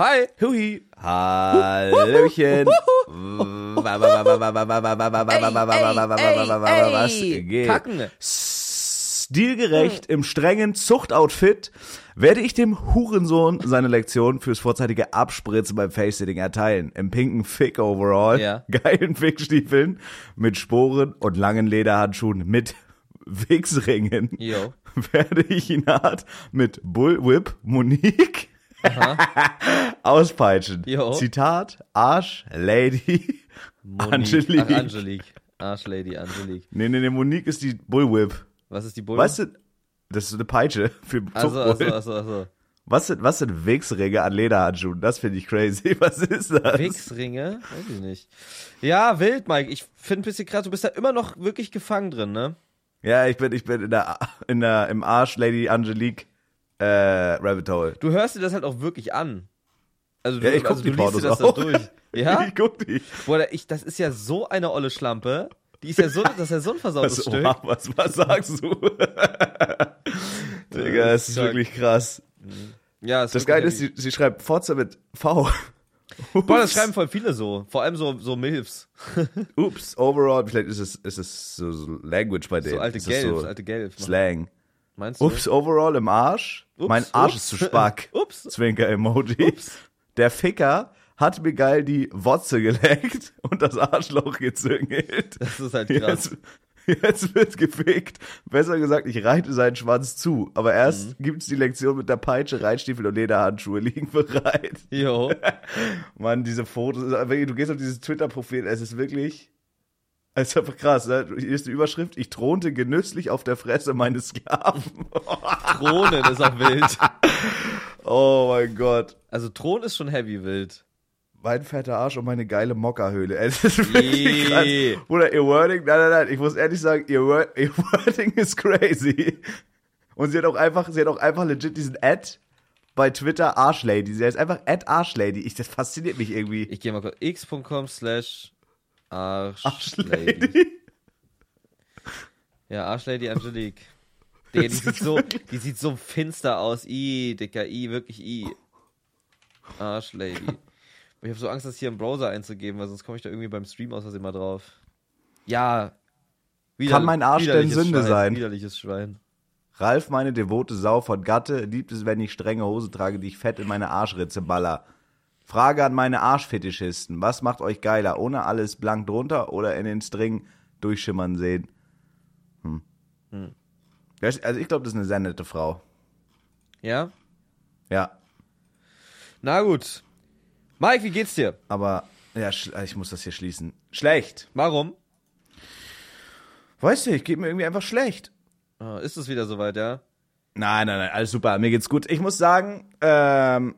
[0.00, 0.28] Hi.
[0.40, 0.82] Hui.
[0.96, 2.66] Hallöchen.
[3.76, 4.30] Was
[7.42, 7.66] geht?
[7.66, 8.08] Kacken.
[8.20, 11.72] Stilgerecht im strengen Zuchtoutfit
[12.14, 16.92] werde ich dem Hurensohn seine Lektion fürs vorzeitige Abspritzen beim Face-Sitting erteilen.
[16.94, 18.64] Im pinken Fick-Overall, Ja.
[18.70, 19.98] geilen Fickstiefeln,
[20.36, 22.76] mit Sporen und langen Lederhandschuhen mit
[23.26, 24.30] Wichsringen
[25.12, 28.48] werde ich ihn hart mit Bullwhip Monique
[30.02, 30.82] auspeitschen.
[30.86, 31.12] Jo.
[31.12, 33.40] Zitat, Arsch, Lady,
[33.82, 34.12] Monique.
[34.12, 34.60] Angelique.
[34.70, 35.34] Ach, Angelique.
[35.58, 36.68] Arschlady Angelique.
[36.70, 38.46] Nee, nee, nee, Monique ist die Bullwhip.
[38.68, 39.18] Was ist die Bull?
[39.18, 39.46] Weißt du,
[40.10, 41.92] das ist eine Peitsche für Also, Zuchtbull.
[41.92, 42.46] also, also, also.
[42.90, 45.00] Was sind, was sind Wichsringe an Lederhandschuhen?
[45.00, 45.94] Das finde ich crazy.
[46.00, 46.78] Was ist das?
[46.78, 47.60] Wichsringe?
[47.60, 48.28] Weiß ich nicht.
[48.80, 49.70] Ja, wild, Mike.
[49.70, 50.62] Ich finde ein bisschen krass.
[50.64, 52.56] Du bist da immer noch wirklich gefangen drin, ne?
[53.02, 56.27] Ja, ich bin, ich bin in der, in der, im Arsch Lady Angelique,
[56.78, 57.94] äh, Rabbit Hole.
[58.00, 59.48] Du hörst dir das halt auch wirklich an.
[60.22, 61.54] Also, du, Ja, ich guck also, die du liest dir Pornos das auch.
[61.54, 61.78] durch.
[62.14, 62.42] Ja?
[62.46, 63.02] Ich guck die.
[63.26, 65.50] Boah, ich, das ist ja so eine olle Schlampe.
[65.82, 67.44] Die ist ja so, das ist ja so ein versautes Was, Stück.
[67.44, 68.70] wow, was, was sagst du?
[70.74, 71.54] Digga, das ist Stark.
[71.54, 72.22] wirklich krass.
[73.00, 75.48] Ja, Das Geile ist, sie, sie schreibt Forza mit V.
[76.32, 77.66] Boah, das schreiben voll viele so.
[77.68, 78.88] Vor allem so, so Milfs.
[79.56, 82.76] Ups, overall, vielleicht ist es, ist es so, Language bei denen.
[82.76, 84.02] So alte Gelbs, so alte Gelbs.
[84.02, 84.48] Slang.
[84.98, 85.26] Meinst du?
[85.26, 86.66] Ups, overall im Arsch.
[86.76, 87.42] Ups, mein Arsch ups.
[87.44, 88.08] ist zu spack.
[88.12, 88.42] Ups.
[88.42, 89.54] Zwinker-Emoji.
[90.16, 95.36] Der Ficker hat mir geil die Wotze geleckt und das Arschloch gezüngelt.
[95.40, 96.36] Das ist halt krass.
[96.86, 98.18] Jetzt, jetzt wird gefickt.
[98.48, 100.50] Besser gesagt, ich reite seinen Schwanz zu.
[100.54, 101.22] Aber erst Mhm.
[101.24, 104.78] gibt's die Lektion mit der Peitsche, Reitstiefel und Lederhandschuhe liegen bereit.
[104.90, 105.32] Jo.
[106.18, 109.50] Mann, diese Fotos, du gehst auf dieses Twitter-Profil, es ist wirklich,
[110.40, 111.26] es ist einfach krass, ne?
[111.38, 114.82] Hier ist die Überschrift, ich thronte genüsslich auf der Fresse meines Sklaven.
[115.78, 116.98] Drohnen ist auch wild.
[118.04, 119.16] Oh mein Gott.
[119.30, 120.84] Also Thron ist schon heavy wild.
[121.42, 123.36] Mein fetter Arsch und meine geile Mockerhöhle.
[123.36, 124.64] Es ist wirklich krass.
[124.64, 124.98] Yee.
[125.06, 128.56] Bruder, ihr Wording, nein, nein, nein, ich muss ehrlich sagen, ihr, Word, ihr Wording ist
[128.56, 129.38] crazy.
[130.14, 132.38] Und sie hat auch einfach, sie hat auch einfach legit diesen Ad
[132.96, 134.12] bei Twitter Arschlady.
[134.12, 135.40] Sie heißt einfach Ad Arschlady.
[135.40, 136.64] Ich, das fasziniert mich irgendwie.
[136.64, 137.16] Ich gehe mal kurz.
[137.20, 138.52] x.com slash
[139.10, 140.34] Arschlady.
[140.34, 140.66] Arschlady.
[142.68, 143.80] Ja, Arschlady Angelique.
[144.54, 146.86] Digga, die sieht so, die sieht so finster aus.
[146.86, 148.48] I, Dicker, I, wirklich I.
[149.78, 150.46] Arschlady.
[151.22, 153.48] Ich habe so Angst, das hier im Browser einzugeben, weil sonst komme ich da irgendwie
[153.48, 154.62] beim Stream aus Versehen mal drauf.
[155.46, 155.92] Ja.
[156.88, 158.36] Kann mein Arsch denn Sünde Schwein, sein?
[158.36, 159.18] Widerliches Schwein.
[159.74, 163.38] Ralf, meine devote Sau von Gatte, liebt es, wenn ich strenge Hose trage, die ich
[163.38, 164.84] fett in meine Arschritze baller.
[165.48, 167.22] Frage an meine Arschfetischisten.
[167.22, 168.18] Was macht euch geiler?
[168.18, 170.46] Ohne alles blank drunter oder in den String
[170.82, 171.68] durchschimmern sehen?
[172.62, 173.54] Hm.
[174.20, 175.80] Das- Also ich glaube, das ist eine sehr nette Frau.
[176.82, 177.10] Ja?
[177.88, 178.10] Ja,
[179.40, 180.02] Na gut.
[180.80, 181.56] Mike, wie geht's dir?
[181.68, 182.04] aber
[182.34, 183.72] ja, ich muss das hier schließen.
[183.90, 184.48] Schlecht.
[184.52, 184.94] Warum?
[186.80, 188.32] Weißt du, ich geht mir irgendwie einfach schlecht.
[188.78, 190.00] Ah, ist es wieder soweit, ja?
[190.54, 191.58] Nein, nein, nein, alles super.
[191.58, 192.08] Mir geht's gut.
[192.10, 193.74] Ich muss sagen, ähm,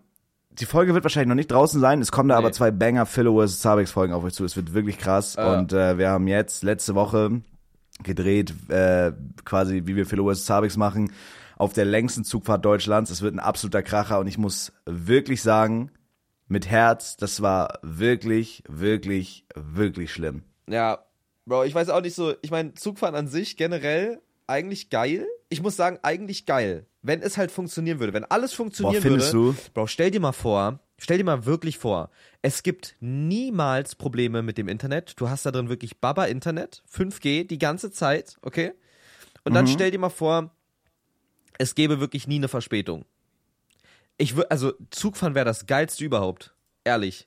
[0.61, 2.01] die Folge wird wahrscheinlich noch nicht draußen sein.
[2.01, 2.45] Es kommen da Nee.
[2.45, 3.61] aber zwei Banger Philo vs.
[3.61, 4.45] Zabex Folgen auf euch zu.
[4.45, 5.37] Es wird wirklich krass.
[5.37, 5.59] Ah.
[5.59, 7.43] Und äh, wir haben jetzt letzte Woche
[8.03, 9.13] gedreht, äh,
[9.45, 10.45] quasi wie wir Philo vs.
[10.45, 11.13] Zabex machen,
[11.57, 13.11] auf der längsten Zugfahrt Deutschlands.
[13.11, 15.91] Es wird ein absoluter Kracher und ich muss wirklich sagen,
[16.49, 20.43] mit Herz, das war wirklich, wirklich, wirklich schlimm.
[20.69, 21.05] Ja,
[21.47, 25.27] Bro, ich weiß auch nicht so, ich meine, Zugfahren an sich generell eigentlich geil.
[25.49, 26.87] Ich muss sagen, eigentlich geil.
[27.03, 29.31] Wenn es halt funktionieren würde, wenn alles funktionieren Boah, würde.
[29.31, 29.57] du?
[29.73, 32.11] Bro, stell dir mal vor, stell dir mal wirklich vor,
[32.43, 35.15] es gibt niemals Probleme mit dem Internet.
[35.19, 38.73] Du hast da drin wirklich Baba-Internet, 5G, die ganze Zeit, okay?
[39.45, 39.55] Und Mhm.
[39.55, 40.55] dann stell dir mal vor,
[41.59, 43.07] es gäbe wirklich nie eine Verspätung.
[44.19, 46.55] Ich würde, also Zugfahren wäre das geilste überhaupt.
[46.85, 47.27] Ehrlich.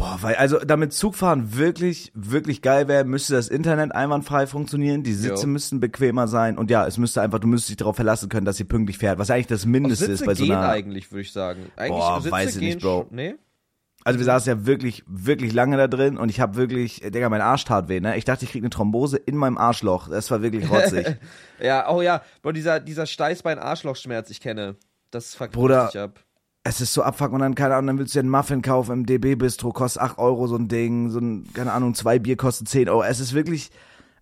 [0.00, 5.12] Boah, weil, also damit Zugfahren wirklich, wirklich geil wäre, müsste das Internet einwandfrei funktionieren, die
[5.12, 5.48] Sitze Jo.
[5.48, 8.56] müssten bequemer sein und ja, es müsste einfach, du müsstest dich darauf verlassen können, dass
[8.56, 10.70] sie pünktlich fährt, was ja eigentlich das Mindeste Sitze ist bei so gehen einer.
[10.70, 11.66] eigentlich, würde ich sagen.
[11.76, 13.08] Eigentlich Boah, Sitze weiß ich gehen nicht, Bro.
[13.10, 13.34] Nee?
[14.02, 17.28] Also wir saßen ja wirklich, wirklich lange da drin und ich habe wirklich, äh, Digga,
[17.28, 18.16] mein Arsch tat weh, ne?
[18.16, 20.08] Ich dachte, ich krieg eine Thrombose in meinem Arschloch.
[20.08, 21.06] Das war wirklich rotzig.
[21.62, 24.76] Ja, oh ja, Bro, dieser, dieser Steißbein-Arschlochschmerz, ich kenne.
[25.10, 26.20] Das fuckt Bruder, ab.
[26.62, 28.92] Es ist so abfuck und dann, keine Ahnung, dann willst du dir einen Muffin kaufen
[28.92, 32.66] im DB-Bistro, kostet 8 Euro so ein Ding, so ein, keine Ahnung, zwei Bier kosten
[32.66, 33.02] 10 Euro.
[33.02, 33.70] Es ist wirklich,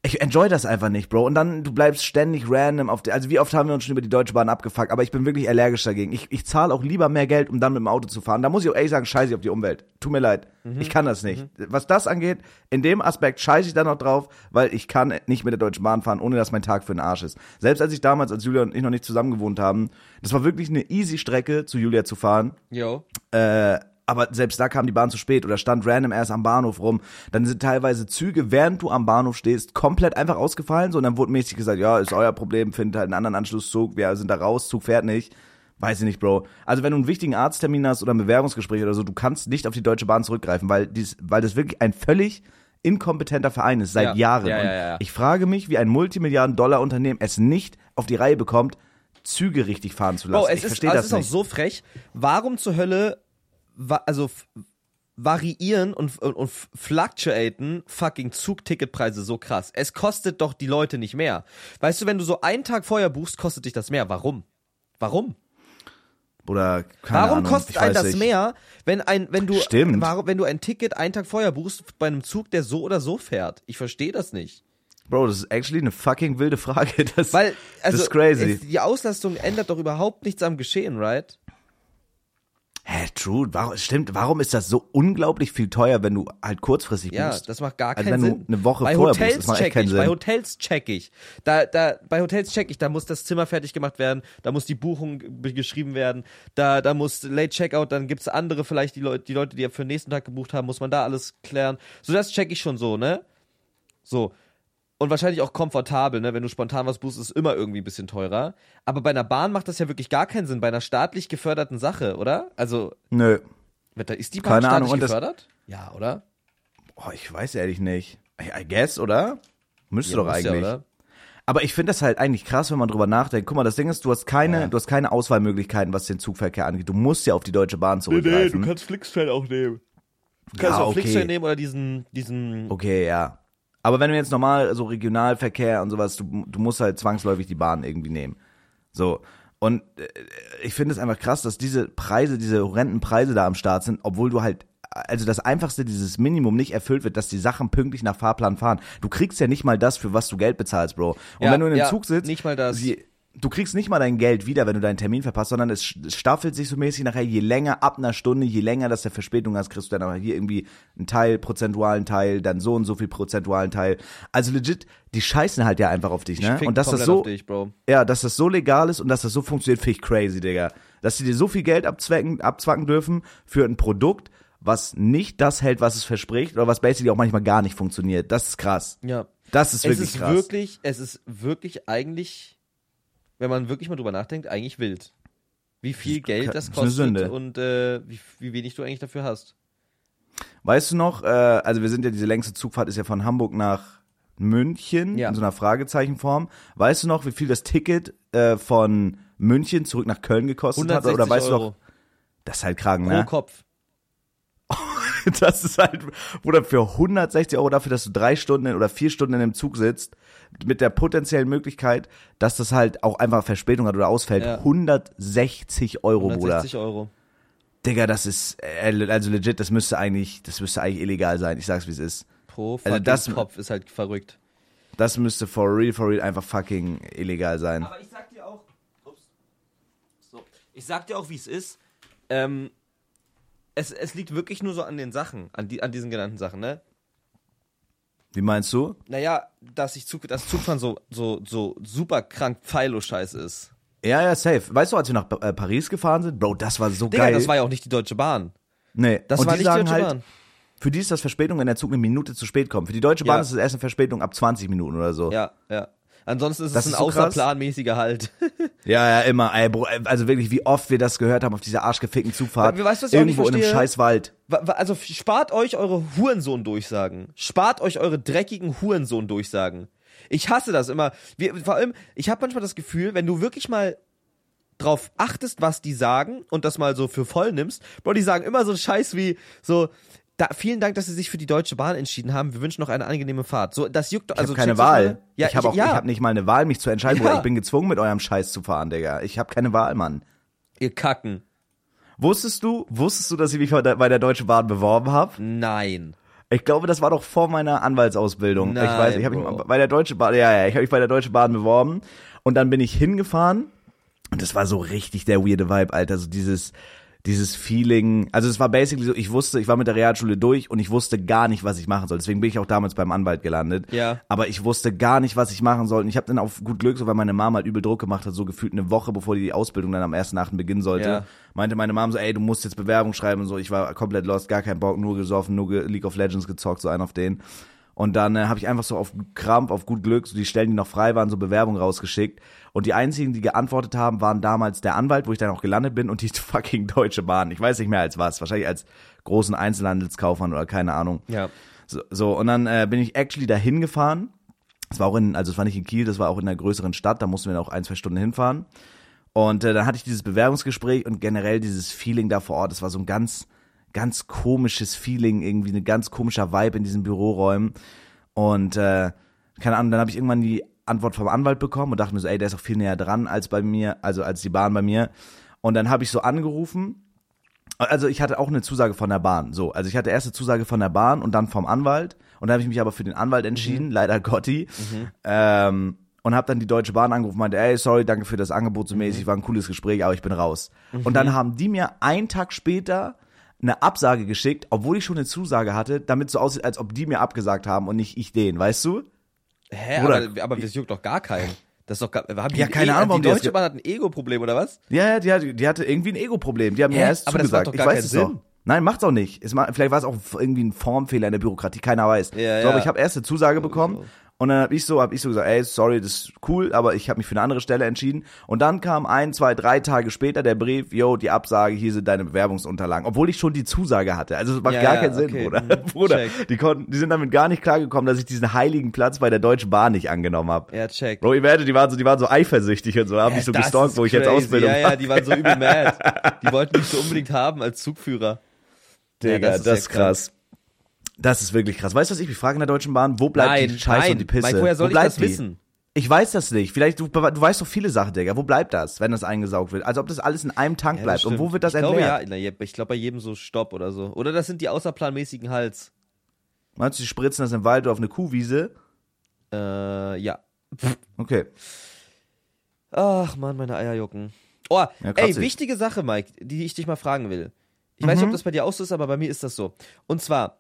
[0.03, 1.27] ich enjoy das einfach nicht, Bro.
[1.27, 3.93] Und dann, du bleibst ständig random auf der, also wie oft haben wir uns schon
[3.93, 6.13] über die Deutsche Bahn abgefuckt, aber ich bin wirklich allergisch dagegen.
[6.13, 8.43] Ich, ich zahle auch lieber mehr Geld, um dann mit dem Auto zu fahren.
[8.43, 9.85] Da muss ich auch ehrlich sagen, scheiße ich auf die Umwelt.
[10.01, 10.47] Tut mir leid.
[10.81, 11.47] Ich kann das nicht.
[11.57, 15.45] Was das angeht, in dem Aspekt scheiße ich da noch drauf, weil ich kann nicht
[15.45, 17.39] mit der Deutschen Bahn fahren, ohne dass mein Tag für den Arsch ist.
[17.59, 19.91] Selbst als ich damals, als Julia und ich noch nicht zusammen gewohnt haben,
[20.21, 22.53] das war wirklich eine easy Strecke, zu Julia zu fahren.
[22.71, 23.05] Yo.
[23.31, 23.79] Äh,
[24.09, 27.01] aber selbst da kam die Bahn zu spät oder stand random erst am Bahnhof rum.
[27.31, 30.93] Dann sind teilweise Züge, während du am Bahnhof stehst, komplett einfach ausgefallen.
[30.93, 33.97] So, und dann wurde mäßig gesagt, ja, ist euer Problem, findet halt einen anderen Anschlusszug,
[33.97, 35.37] wir sind da raus, Zug fährt nicht.
[35.81, 36.47] Weiß ich nicht, Bro.
[36.67, 39.67] Also wenn du einen wichtigen Arzttermin hast oder ein Bewerbungsgespräch oder so, du kannst nicht
[39.67, 42.43] auf die Deutsche Bahn zurückgreifen, weil, dies, weil das wirklich ein völlig
[42.83, 44.15] inkompetenter Verein ist, seit Ja.
[44.15, 44.47] Jahren.
[44.47, 48.77] Ja, ja, ich frage mich, wie ein Multimilliarden-Dollar-Unternehmen es nicht auf die Reihe bekommt,
[49.23, 50.43] Züge richtig fahren zu lassen.
[50.43, 51.31] Bro, es ich ist, verstehe also das ist auch nicht.
[51.31, 51.83] so frech.
[52.15, 53.19] Warum zur Hölle,
[54.07, 54.31] also
[55.17, 59.71] variieren und, und, und fluctuaten fucking Zugticketpreise so krass?
[59.75, 61.45] Es kostet doch die Leute nicht mehr.
[61.81, 64.09] Weißt du, wenn du so einen Tag vorher buchst, kostet dich das mehr.
[64.09, 64.45] Warum?
[64.99, 65.37] Warum?
[66.47, 68.19] Oder keine Warum Ahnung, kostet ein das nicht.
[68.19, 68.55] mehr,
[68.87, 70.01] wenn ein, wenn du, Stimmt.
[70.01, 73.01] warum, wenn du ein Ticket einen Tag vorher buchst bei einem Zug, der so oder
[73.01, 73.63] so fährt?
[73.67, 74.65] Ich verstehe das nicht.
[75.11, 77.05] Bro, das ist actually eine fucking wilde Frage.
[77.17, 78.53] Das, Weil, also, das ist crazy.
[78.53, 81.39] Es, die Auslastung ändert doch überhaupt nichts am Geschehen, right?
[82.91, 83.47] Hä, true.
[83.53, 87.47] Warum, stimmt, warum ist das so unglaublich viel teuer, wenn du halt kurzfristig Ja, buchst?
[87.47, 88.47] das macht gar Also keinen wenn Sinn.
[88.47, 89.99] du eine Woche bei vorher Hotels buchst, das macht echt check keinen ich, Sinn.
[89.99, 91.13] Bei Hotels check ich.
[91.45, 94.65] Da, da, bei Hotels check ich, da muss das Zimmer fertig gemacht werden, da muss
[94.65, 96.25] die Buchung be- geschrieben werden,
[96.55, 99.69] da, da muss Late Checkout, dann gibt's andere, vielleicht die Leute, die Leute, die ja
[99.69, 101.77] für den nächsten Tag gebucht haben, muss man da alles klären.
[102.01, 103.21] So, das check ich schon so, ne?
[104.03, 104.33] So.
[105.01, 106.35] Und wahrscheinlich auch komfortabel, ne?
[106.35, 108.55] Wenn du spontan was buchst, ist es immer irgendwie ein bisschen teurer.
[108.85, 111.79] Aber bei einer Bahn macht das ja wirklich gar keinen Sinn, bei einer staatlich geförderten
[111.79, 112.51] Sache, oder?
[112.57, 113.39] Also, Nö.
[114.17, 115.49] Ist die Bahn Keine staatlich Ahnung, gefördert?
[115.67, 116.23] Ja, oder?
[116.97, 118.19] Oh, ich weiß ehrlich nicht.
[118.41, 119.39] I, I guess, oder?
[119.91, 120.59] Müsste doch ja, eigentlich.
[120.63, 120.85] oder?
[121.47, 123.47] Aber ich finde das halt eigentlich krass, wenn man drüber nachdenkt.
[123.47, 124.67] Guck mal, das Ding ist, du hast keine, Ja.
[124.67, 126.89] du hast keine Auswahlmöglichkeiten, was den Zugverkehr angeht.
[126.89, 128.63] Du musst ja auf die Deutsche Bahn zurückgreifen.
[128.63, 129.81] kannst Flixtrain auch nehmen.
[130.53, 131.01] Du Ja, kannst auch okay.
[131.01, 132.71] Flixtrain nehmen oder diesen, diesen.
[132.71, 133.38] Okay, ja.
[133.83, 137.55] Aber wenn du jetzt normal so Regionalverkehr und sowas, du, du musst halt zwangsläufig die
[137.55, 138.37] Bahn irgendwie nehmen.
[138.93, 139.21] So.
[139.59, 140.07] Und äh,
[140.63, 144.01] ich finde es einfach krass, dass diese Preise, diese horrenden Preise da am Start sind,
[144.03, 148.03] obwohl du halt, also das einfachste, dieses Minimum nicht erfüllt wird, dass die Sachen pünktlich
[148.03, 148.81] nach Fahrplan fahren.
[149.01, 151.11] Du kriegst ja nicht mal das, für was du Geld bezahlst, Bro.
[151.11, 152.77] Und Ja, wenn du in einem ja, Zug sitzt, nicht mal das.
[152.77, 153.05] Sie,
[153.41, 156.15] du kriegst nicht mal dein Geld wieder, wenn du deinen Termin verpasst, sondern es es
[156.15, 159.57] staffelt sich so mäßig nachher, je länger, ab einer Stunde, je länger das der Verspätung
[159.57, 162.95] hast, kriegst du dann aber hier irgendwie einen Teil, prozentualen Teil, dann so und so
[162.95, 163.97] viel prozentualen Teil.
[164.33, 166.61] Also legit, die scheißen halt ja einfach auf dich, ne?
[166.65, 167.45] Und dass das so, dich,
[167.89, 170.71] ja, dass das so legal ist und dass das so funktioniert, finde ich crazy, Digga.
[171.01, 174.31] Dass sie dir so viel Geld abzwecken, abzwacken dürfen für ein Produkt,
[174.61, 178.33] was nicht das hält, was es verspricht, oder was basically auch manchmal gar nicht funktioniert.
[178.33, 178.99] Das ist krass.
[179.03, 179.27] Ja.
[179.51, 180.35] Das ist Es wirklich ist krass.
[180.35, 182.58] wirklich, es ist wirklich eigentlich,
[183.39, 185.13] wenn man wirklich mal drüber nachdenkt, eigentlich wild.
[185.81, 189.55] Wie viel Geld das kostet und äh, wie, wie wenig du eigentlich dafür hast.
[190.65, 193.53] Weißt du noch, äh, also wir sind ja, diese längste Zugfahrt ist ja von Hamburg
[193.55, 194.01] nach
[194.39, 195.29] München Ja.
[195.29, 196.49] in so einer Fragezeichenform.
[196.75, 201.05] Weißt du noch, wie viel das Ticket äh, von München zurück nach Köln gekostet hat?
[201.07, 201.77] 160 Oder weißt du Euro noch,
[202.45, 203.25] das ist halt pro ne?
[203.25, 203.65] Kopf.
[205.41, 206.05] Das ist halt,
[206.43, 209.77] Bruder, für 160 Euro dafür, dass du drei Stunden oder vier Stunden in einem Zug
[209.77, 210.17] sitzt,
[210.65, 212.09] mit der potenziellen Möglichkeit,
[212.39, 214.45] dass das halt auch einfach Verspätung hat oder ausfällt.
[214.45, 214.59] Ja.
[214.59, 216.57] 160 Euro, Bruder.
[216.57, 217.09] 160 Euro.
[217.87, 221.59] Digga, das ist, äh, also legit, das müsste eigentlich, das müsste eigentlich illegal sein.
[221.59, 222.27] Ich sag's, wie es ist.
[222.47, 224.39] Pro fucking das- Kopf ist halt verrückt.
[224.97, 227.85] Das müsste for real, for real einfach fucking illegal sein.
[227.85, 228.65] Aber ich sag dir auch,
[229.05, 229.23] ups,
[230.29, 231.79] so, ich sag dir auch, wie es ist.
[232.29, 232.71] Ähm,
[233.77, 236.59] es, es liegt wirklich nur so an den Sachen, an, die, an diesen genannten Sachen,
[236.59, 236.81] ne?
[238.35, 238.95] Wie meinst du?
[239.09, 239.45] Naja,
[239.75, 243.71] dass ich Zug, das Zugfahren so, so, so super krank Pfeilo-Scheiße ist.
[244.05, 244.63] Ja, ja, safe.
[244.71, 246.39] Weißt du, als wir nach äh, Paris gefahren sind?
[246.39, 247.33] Bro, das war so Digga, geil.
[247.35, 248.53] das war ja auch nicht die Deutsche Bahn.
[248.95, 249.21] nee.
[249.29, 250.23] Das Und war die nicht die Deutsche halt, Bahn.
[250.81, 252.87] Für die ist das Verspätung, wenn der Zug eine Minute zu spät kommt.
[252.87, 253.41] Für die Deutsche Bahn Ja.
[253.41, 255.33] ist es erst eine Verspätung ab 20 Minuten oder so.
[255.33, 255.89] Ja, ja.
[256.29, 257.17] Ansonsten ist Das es ein ist so krass.
[257.29, 258.31] außerplanmäßiger Halt.
[258.85, 259.53] Ja, ja, immer.
[259.55, 262.79] Ey, Bro, also wirklich, wie oft wir das gehört haben auf dieser arschgefickten Zugfahrt.
[262.83, 263.79] Weißt was ich Irgendwo in einem verstehe?
[263.81, 264.35] scheiß Wald.
[264.47, 267.29] Wa- wa- Also spart euch eure Hurensohn-Durchsagen.
[267.35, 269.89] Spart euch eure dreckigen Hurensohn-Durchsagen.
[270.31, 271.13] Ich hasse das immer.
[271.37, 273.99] Wir, vor allem, ich habe manchmal das Gefühl, wenn du wirklich mal
[274.79, 278.45] drauf achtest, was die sagen und das mal so für voll nimmst, Bro, die sagen
[278.45, 279.89] immer so Scheiß wie so,
[280.39, 282.55] da, vielen Dank, dass Sie sich für die Deutsche Bahn entschieden haben.
[282.55, 283.75] Wir wünschen noch eine angenehme Fahrt.
[283.75, 285.19] So, das juckt Ich also habe keine Wahl.
[285.37, 287.37] Ja, ich habe auch, ja, ich habe nicht mal eine Wahl, mich zu entscheiden, Ja.
[287.37, 289.21] Ich bin gezwungen, mit eurem Scheiß zu fahren, Digga.
[289.23, 290.23] Ich habe keine Wahl, Mann.
[290.79, 291.43] ihr Kacken.
[292.19, 295.33] Wusstest du, wusstest du, dass ich mich bei der, Deutschen Bahn beworben habe?
[295.43, 296.15] Nein.
[296.51, 298.73] Ich glaube, das war doch vor meiner Anwaltsausbildung.
[298.73, 300.91] Nein, ich weiß, ich habe mich bei der Deutsche Bahn, ja, ja, ich habe mich
[300.91, 302.01] bei der Deutschen Bahn beworben
[302.45, 303.67] und dann bin ich hingefahren
[304.31, 306.73] und das war so richtig der weirde Vibe, Alter, so dieses
[307.27, 310.71] dieses Feeling, also es war basically so, ich wusste, ich war mit der Realschule durch
[310.71, 312.19] und ich wusste gar nicht, was ich machen soll.
[312.19, 313.93] Deswegen bin ich auch damals beim Anwalt gelandet.
[313.93, 314.21] Ja.
[314.29, 316.03] Aber ich wusste gar nicht, was ich machen soll.
[316.03, 318.25] Und ich habe dann auf gut Glück, so weil meine Mama halt übel Druck gemacht
[318.25, 320.57] hat, so gefühlt eine Woche, bevor die Ausbildung dann am 1.8.
[320.57, 321.25] beginnen sollte, Ja.
[321.55, 323.59] meinte meine Mama so, ey, du musst jetzt Bewerbung schreiben und so.
[323.59, 326.81] Ich war komplett lost, gar keinen Bock, nur gesoffen, nur ge League of Legends gezockt,
[326.81, 327.43] so ein auf den.
[327.95, 330.69] Und dann äh, habe ich einfach so auf Krampf, auf gut Glück, so die Stellen,
[330.71, 332.41] die noch frei waren, so Bewerbungen rausgeschickt.
[332.73, 335.95] Und die einzigen, die geantwortet haben, waren damals der Anwalt, wo ich dann auch gelandet
[335.95, 337.51] bin, und die fucking Deutsche Bahn.
[337.51, 338.41] Ich weiß nicht mehr als was.
[338.41, 338.85] Wahrscheinlich als
[339.25, 341.23] großen Einzelhandelskaufmann oder keine Ahnung.
[341.29, 341.49] Ja.
[341.87, 344.31] So, so und dann äh, bin ich actually dahin gefahren.
[344.91, 346.57] Es war auch in, also es war nicht in Kiel, das war auch in einer
[346.57, 348.67] größeren Stadt, da mussten wir auch ein, zwei Stunden hinfahren.
[349.33, 352.83] Und äh, dann hatte ich dieses Bewerbungsgespräch und generell dieses Feeling da vor Ort, das
[352.83, 353.47] war so ein ganz,
[353.93, 357.75] ganz komisches Feeling, irgendwie ein ganz komischer Vibe in diesen Büroräumen.
[358.35, 359.13] Und äh,
[359.61, 362.29] keine Ahnung, dann habe ich irgendwann die Antwort vom Anwalt bekommen und dachte mir so,
[362.29, 364.83] ey, der ist auch viel näher dran als bei mir, also als die Bahn bei
[364.83, 365.11] mir.
[365.61, 367.05] Und dann habe ich so angerufen
[367.79, 369.53] also ich hatte auch eine Zusage von der Bahn.
[369.53, 372.17] So, also ich hatte erst eine Zusage von der Bahn und dann vom Anwalt.
[372.41, 374.67] Und dann habe ich mich aber für den Anwalt entschieden, leider Gotti.
[375.25, 378.51] Ähm, und habe dann die Deutsche Bahn angerufen und meinte, ey, sorry, danke für das
[378.51, 380.71] Angebot so mäßig, war ein cooles Gespräch, aber ich bin raus.
[381.05, 383.17] Und dann haben die mir einen Tag später
[383.63, 387.07] eine Absage geschickt, obwohl ich schon eine Zusage hatte, damit so aussieht, als ob die
[387.07, 389.03] mir abgesagt haben und nicht ich den, weißt du?
[389.71, 391.51] Hä, Bruder, aber, aber das juckt doch gar keinen.
[391.87, 393.75] Das ist doch gar, haben Ja, ein keine E- Ahnung, warum Die Deutsche Bahn hat
[393.75, 394.81] ein Ego-Problem, oder was?
[394.91, 396.75] Ja, ja, die hatte, die hatte irgendwie ein Ego-Problem.
[396.75, 397.67] Die haben mir erst Aber das macht zugesagt.
[397.69, 398.21] doch ich gar weiß keinen es Sinn.
[398.21, 398.43] doch.
[398.65, 399.55] Nein, macht's auch nicht.
[399.55, 402.33] Ma- vielleicht war es auch irgendwie ein Formfehler in der Bürokratie, keiner weiß.
[402.37, 402.69] Ja, so, ja.
[402.71, 404.05] aber ich habe erst eine Zusage bekommen.
[404.41, 406.95] Und dann habe ich so, habe ich so gesagt, ey, sorry, das ist cool, aber
[406.95, 408.25] ich habe mich für eine andere Stelle entschieden.
[408.47, 412.07] Und dann kam ein, zwei, drei Tage später der Brief, yo, die Absage, hier sind
[412.07, 414.37] deine Bewerbungsunterlagen, obwohl ich schon die Zusage hatte.
[414.37, 415.63] Also es macht Ja, gar ja, keinen Sinn, okay, Bruder.
[415.63, 416.47] mhm, Bruder, check.
[416.49, 419.41] die konnten, die sind damit gar nicht klargekommen, dass ich diesen heiligen Platz bei der
[419.41, 420.77] Deutschen Bahn nicht angenommen habe.
[420.77, 421.21] Ja, check.
[421.21, 423.51] Bro, ihr werdet, die waren so, die waren so eifersüchtig und so, haben mich so
[423.51, 424.37] Das gestalkt, ist wo ich jetzt crazy.
[424.37, 425.95] Ausbildung Ja, ja, die waren so übel mad.
[426.45, 428.41] Die wollten mich so unbedingt haben als Zugführer.
[429.21, 429.89] Digga, Ja, das, ist ja krank.
[429.91, 430.33] krass.
[431.21, 431.95] Das ist wirklich krass.
[431.95, 433.19] Weißt du, was ich mich frage in der Deutschen Bahn?
[433.19, 434.13] Wo bleibt Nein, die Scheiße nein.
[434.13, 434.47] und die Pisse?
[434.47, 435.23] Mike, woher soll Wo ich das die?
[435.23, 435.59] wissen?
[435.95, 436.73] Ich weiß das nicht.
[436.73, 438.37] Vielleicht, du, du weißt doch viele Sachen, Digga.
[438.37, 439.85] Wo bleibt das, wenn das eingesaugt wird?
[439.85, 441.25] Also ob das alles in einem Tank Ja, bleibt.
[441.25, 441.53] Und wo stimmt.
[441.55, 442.21] wird das ich glaube, entleert?
[442.23, 444.13] ja, na, je- ich glaube bei jedem so Stopp oder so.
[444.15, 445.91] Oder das sind die außerplanmäßigen Hals.
[446.77, 448.71] Meinst du, die spritzen das im Wald oder auf eine Kuhwiese?
[449.53, 450.39] Äh, ja.
[451.17, 451.47] Okay.
[452.91, 454.33] Ach man, meine Eier jucken.
[454.71, 457.51] Oh, Ja, ey, wichtige Sache, Mike, die ich dich mal fragen will.
[457.97, 458.29] Ich weiß nicht, Mhm.
[458.31, 459.75] ob das bei dir auch so ist, aber bei mir ist das so.
[460.07, 460.58] Und zwar,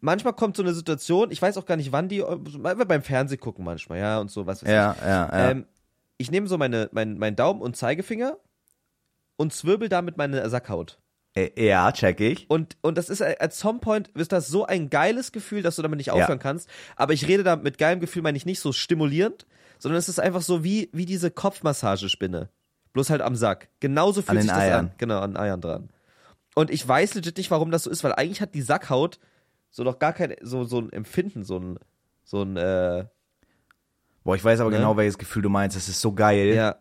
[0.00, 2.22] manchmal kommt so eine Situation, ich weiß auch gar nicht, wann die,
[2.62, 5.50] beim Fernseh gucken manchmal, ja, und so, was weiß Ja, ja, ja.
[5.50, 5.66] Ähm,
[6.16, 8.36] ich nehme so meine, mein, meinen Daumen und Zeigefinger
[9.36, 10.98] und zwirbel damit meine Sackhaut.
[11.36, 12.48] Äh, ja, check ich.
[12.48, 15.74] Und, und das ist äh, at some point ist das so ein geiles Gefühl, dass
[15.76, 16.12] du damit nicht Ja.
[16.14, 16.68] aufhören kannst.
[16.94, 19.44] Aber ich rede da mit geilem Gefühl, meine ich nicht so stimulierend,
[19.80, 22.50] sondern es ist einfach so wie, wie diese Kopfmassagespinne.
[22.92, 23.68] Bloß halt am Sack.
[23.80, 24.78] Genauso fühlt An sich das Eiern.
[24.86, 24.92] an.
[24.98, 25.88] Genau, an Eiern dran.
[26.54, 29.18] Und ich weiß legit nicht, warum das so ist, weil eigentlich hat die Sackhaut
[29.76, 31.78] so noch gar kein, so, so ein Empfinden, so ein,
[32.22, 33.06] so ein, äh,
[34.22, 34.76] Boah, ich weiß aber Ne?
[34.76, 35.76] genau, welches Gefühl du meinst.
[35.76, 36.54] Das ist so geil.
[36.54, 36.76] ja,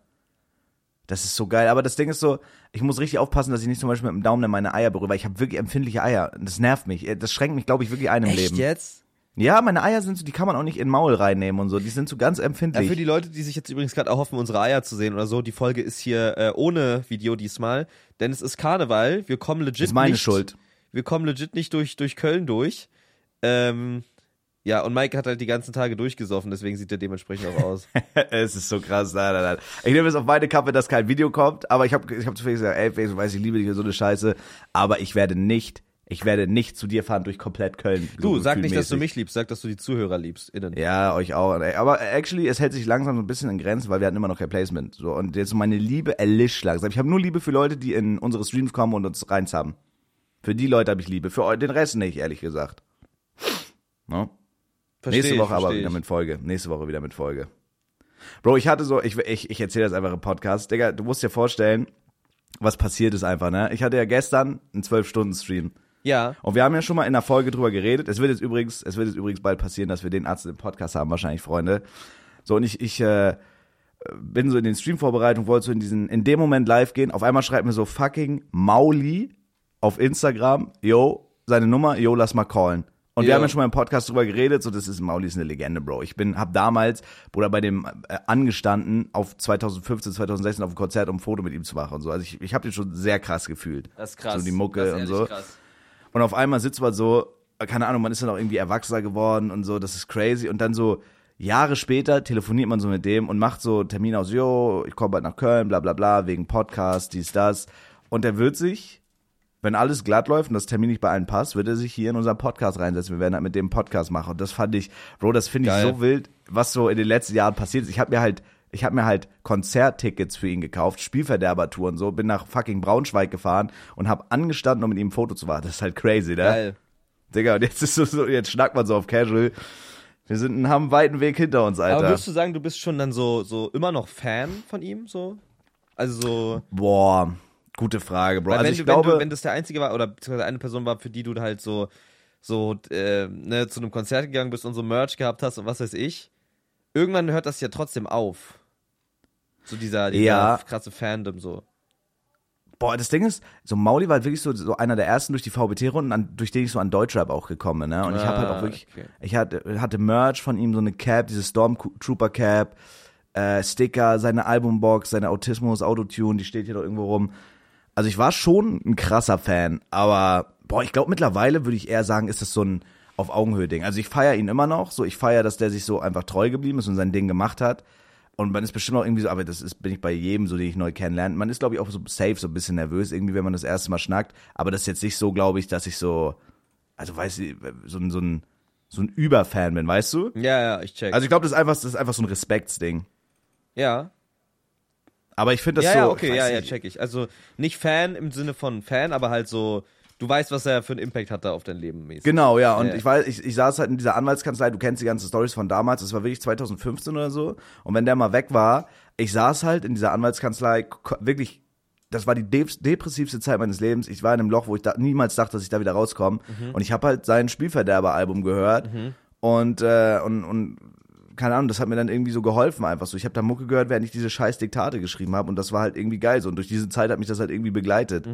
[1.07, 1.67] Das ist so geil.
[1.67, 2.39] Aber das Ding ist so,
[2.71, 4.91] ich muss richtig aufpassen, dass ich nicht zum Beispiel mit dem Daumen in meine Eier
[4.91, 6.31] berühre, weil ich habe wirklich empfindliche Eier.
[6.39, 7.05] Das nervt mich.
[7.19, 8.55] Das schränkt mich, glaube ich, wirklich ein im echt Leben.
[8.57, 9.03] jetzt?
[9.35, 11.69] Ja, meine Eier sind so, die kann man auch nicht in den Maul reinnehmen und
[11.69, 11.79] so.
[11.79, 12.88] Die sind so ganz Ja, empfindlich.
[12.88, 15.41] für die Leute, die sich jetzt übrigens gerade erhoffen, unsere Eier zu sehen oder so,
[15.41, 17.88] die Folge ist hier äh, ohne Video diesmal,
[18.19, 19.27] denn es ist Karneval.
[19.27, 20.55] Wir kommen legit ist meine nicht, Schuld.
[20.93, 22.88] Wir kommen legit nicht durch, durch Köln durch.
[23.41, 24.03] Ähm,
[24.63, 27.88] ja, und Mike hat halt die ganzen Tage durchgesoffen, deswegen sieht er dementsprechend auch aus.
[28.31, 29.13] es ist so krass.
[29.13, 29.57] Nein, nein, nein.
[29.83, 32.38] Ich nehme es auf meine Kappe, dass kein Video kommt, aber ich habe ich hab
[32.38, 34.35] zu Felix gesagt, ey, Felix, du weißt, ich liebe dich und so eine Scheiße,
[34.71, 38.07] aber ich werde nicht, ich werde nicht zu dir fahren durch komplett Köln.
[38.21, 40.50] Du, so sag nicht, dass du mich liebst, sag, dass du die Zuhörer liebst.
[40.51, 40.77] Innen.
[40.77, 41.59] Ja, euch auch.
[41.59, 41.75] Ey.
[41.75, 44.29] Aber actually, es hält sich langsam so ein bisschen in Grenzen, weil wir hatten immer
[44.29, 44.95] noch kein Placement.
[44.95, 46.89] So, und jetzt meine Liebe erlischt langsam.
[46.89, 49.75] Ich habe nur Liebe für Leute, die in unsere Streams kommen und uns reins haben.
[50.43, 51.29] Für die Leute habe ich Liebe.
[51.29, 52.83] Für den Rest nicht, ehrlich gesagt.
[54.07, 54.29] No?
[55.01, 55.93] Versteh Nächste ich, Woche aber wieder ich.
[55.93, 56.38] mit Folge.
[56.41, 57.47] Nächste Woche wieder mit Folge.
[58.41, 60.69] Bro, ich hatte so, ich, ich, ich erzähle das einfach im Podcast.
[60.69, 61.88] Digga, du musst dir vorstellen,
[62.59, 63.69] was passiert ist einfach, ne?
[63.73, 65.71] Ich hatte ja gestern einen 12-Stunden-Stream.
[66.03, 68.09] Ja, Und wir haben ja schon mal in der Folge drüber geredet.
[68.09, 70.57] Es wird jetzt übrigens, es wird jetzt übrigens bald passieren, dass wir den Arzt im
[70.57, 71.81] Podcast haben, wahrscheinlich, Freunde.
[72.43, 73.38] So, und ich, ich äh,
[74.13, 77.12] bin so in den Stream-Vorbereitungen, wollte so in diesen, in dem Moment live gehen.
[77.12, 79.29] Auf einmal schreibt mir so fucking Mauli
[79.83, 82.85] auf Instagram, yo, seine Nummer, yo, lass mal callen.
[83.15, 83.35] Und wir Ja.
[83.35, 85.81] haben ja schon mal im Podcast drüber geredet, so das ist Mauli ist eine Legende,
[85.81, 86.01] Bro.
[86.03, 91.09] Ich bin hab damals Bruder bei dem äh, angestanden auf 2015, 2016 auf dem Konzert,
[91.09, 92.09] um ein Foto mit ihm zu machen und so.
[92.11, 93.89] Also ich, ich habe den schon sehr krass gefühlt.
[93.97, 94.35] das ist krass.
[94.39, 95.25] So die Mucke das ist und so.
[95.25, 95.57] Krass.
[96.13, 97.27] Und auf einmal sitzt man so,
[97.59, 100.47] keine Ahnung, man ist dann auch irgendwie erwachsener geworden und so, das ist crazy.
[100.49, 101.03] Und dann so
[101.37, 105.09] Jahre später telefoniert man so mit dem und macht so Termine aus, jo, ich komme
[105.09, 107.67] bald nach Köln, bla bla bla, wegen Podcast, dies, das.
[108.09, 109.01] Und er wird sich,
[109.63, 112.12] wenn alles glatt läuft und das Termin nicht bei allen passt, wird er sich hier
[112.12, 113.15] in unseren Podcast reinsetzen.
[113.15, 114.32] Wir werden halt mit dem Podcast machen.
[114.32, 117.34] Und das fand ich, Bro, das finde ich so wild, was so in den letzten
[117.34, 117.89] Jahren passiert ist.
[117.89, 118.43] Ich habe mir halt
[118.74, 123.72] ich habe mir halt Konzerttickets für ihn gekauft, Spielverderbertouren so, bin nach fucking Braunschweig gefahren
[123.96, 125.62] und habe angestanden, um mit ihm ein Foto zu machen.
[125.62, 126.38] Das ist halt crazy, ne?
[126.38, 126.75] Geil.
[127.36, 129.51] Digga, und jetzt ist so, jetzt schnackt man so auf Casual.
[130.25, 131.98] Wir sind, haben einen weiten Weg hinter uns, Alter.
[131.98, 135.08] Aber würdest du sagen, du bist schon dann so, so immer noch Fan von ihm?
[135.08, 135.38] So?
[135.96, 136.62] Also so.
[136.72, 137.34] Boah,
[137.77, 138.51] gute Frage, Bro.
[138.51, 140.45] Weil Also wenn, ich du, glaube, wenn, du, wenn das der einzige war, oder beziehungsweise
[140.47, 141.89] eine Person war, für die du halt so,
[142.41, 145.79] so, äh, ne, zu einem Konzert gegangen bist und so Merch gehabt hast und was
[145.79, 146.31] weiß ich,
[146.93, 148.59] irgendwann hört das ja trotzdem auf.
[149.63, 150.57] So dieser, dieser Ja.
[150.65, 151.63] krasse Fandom so.
[152.79, 155.43] boah, das Ding ist, so Mauli war halt wirklich so, so einer der ersten durch
[155.43, 158.05] die VBT-Runden, durch den ich so an Deutschrap auch gekommen bin, ne?
[158.05, 159.05] Und ich habe halt Ah, auch wirklich, okay.
[159.21, 162.75] ich hatte, hatte Merch von ihm, so eine Cap, diese Stormtrooper Cap,
[163.33, 167.31] äh, Sticker, seine Albumbox, seine Autismus, Autotune, die steht hier doch irgendwo rum.
[167.95, 172.03] Also ich war schon ein krasser Fan, aber boah, ich glaube mittlerweile würde ich eher
[172.03, 172.83] sagen, ist das so ein
[173.15, 173.83] auf Augenhöhe Ding.
[173.83, 176.50] Also ich feiere ihn immer noch, so ich feiere, dass der sich so einfach treu
[176.50, 177.83] geblieben ist und sein Ding gemacht hat.
[178.35, 180.57] Und man ist bestimmt auch irgendwie so, aber das ist, bin ich bei jedem so,
[180.57, 181.35] den ich neu kennenlerne.
[181.35, 183.63] Man ist, glaube ich, auch so safe, so ein bisschen nervös, irgendwie, wenn man das
[183.63, 184.33] erste Mal schnackt.
[184.55, 186.33] Aber das ist jetzt nicht so, glaube ich, dass ich so,
[186.95, 188.41] also weiß ich, so ein, so ein,
[188.89, 190.31] so ein Überfan bin, weißt du?
[190.33, 191.13] Ja, ja, ich check.
[191.13, 193.05] Also ich glaube, das ist einfach, das ist einfach so ein Respektsding.
[193.75, 194.09] ja.
[195.35, 195.99] Aber ich finde das ja, so.
[195.99, 196.99] ja, okay, ja, ja, check ich.
[197.01, 199.83] Also nicht Fan im Sinne von Fan, aber halt so,
[200.19, 202.23] du weißt, was er für einen Impact hatte auf dein Leben mäßig.
[202.23, 202.75] Genau, ja.
[202.75, 202.95] Und Ja.
[202.95, 205.67] ich weiß, ich, ich saß halt in dieser Anwaltskanzlei, du kennst die ganzen Stories von
[205.67, 207.55] damals, das war wirklich 2015 oder so.
[207.83, 208.87] Und wenn der mal weg war,
[209.17, 210.85] ich saß halt in dieser Anwaltskanzlei,
[211.19, 211.61] wirklich,
[212.09, 214.07] das war die de depressivste Zeit meines Lebens.
[214.07, 216.39] Ich war in einem Loch, wo ich da, niemals dachte, dass ich da wieder rauskomme.
[216.73, 218.87] Und ich habe halt sein Spielverderber-Album gehört.
[219.39, 220.77] Und, äh, und, und
[221.35, 223.17] keine Ahnung, das hat mir dann irgendwie so geholfen einfach so.
[223.17, 225.81] Ich habe da Mucke gehört, während ich diese scheiß Diktate geschrieben habe und das war
[225.81, 226.49] halt irgendwie geil so.
[226.49, 228.27] Und durch diese Zeit hat mich das halt irgendwie begleitet.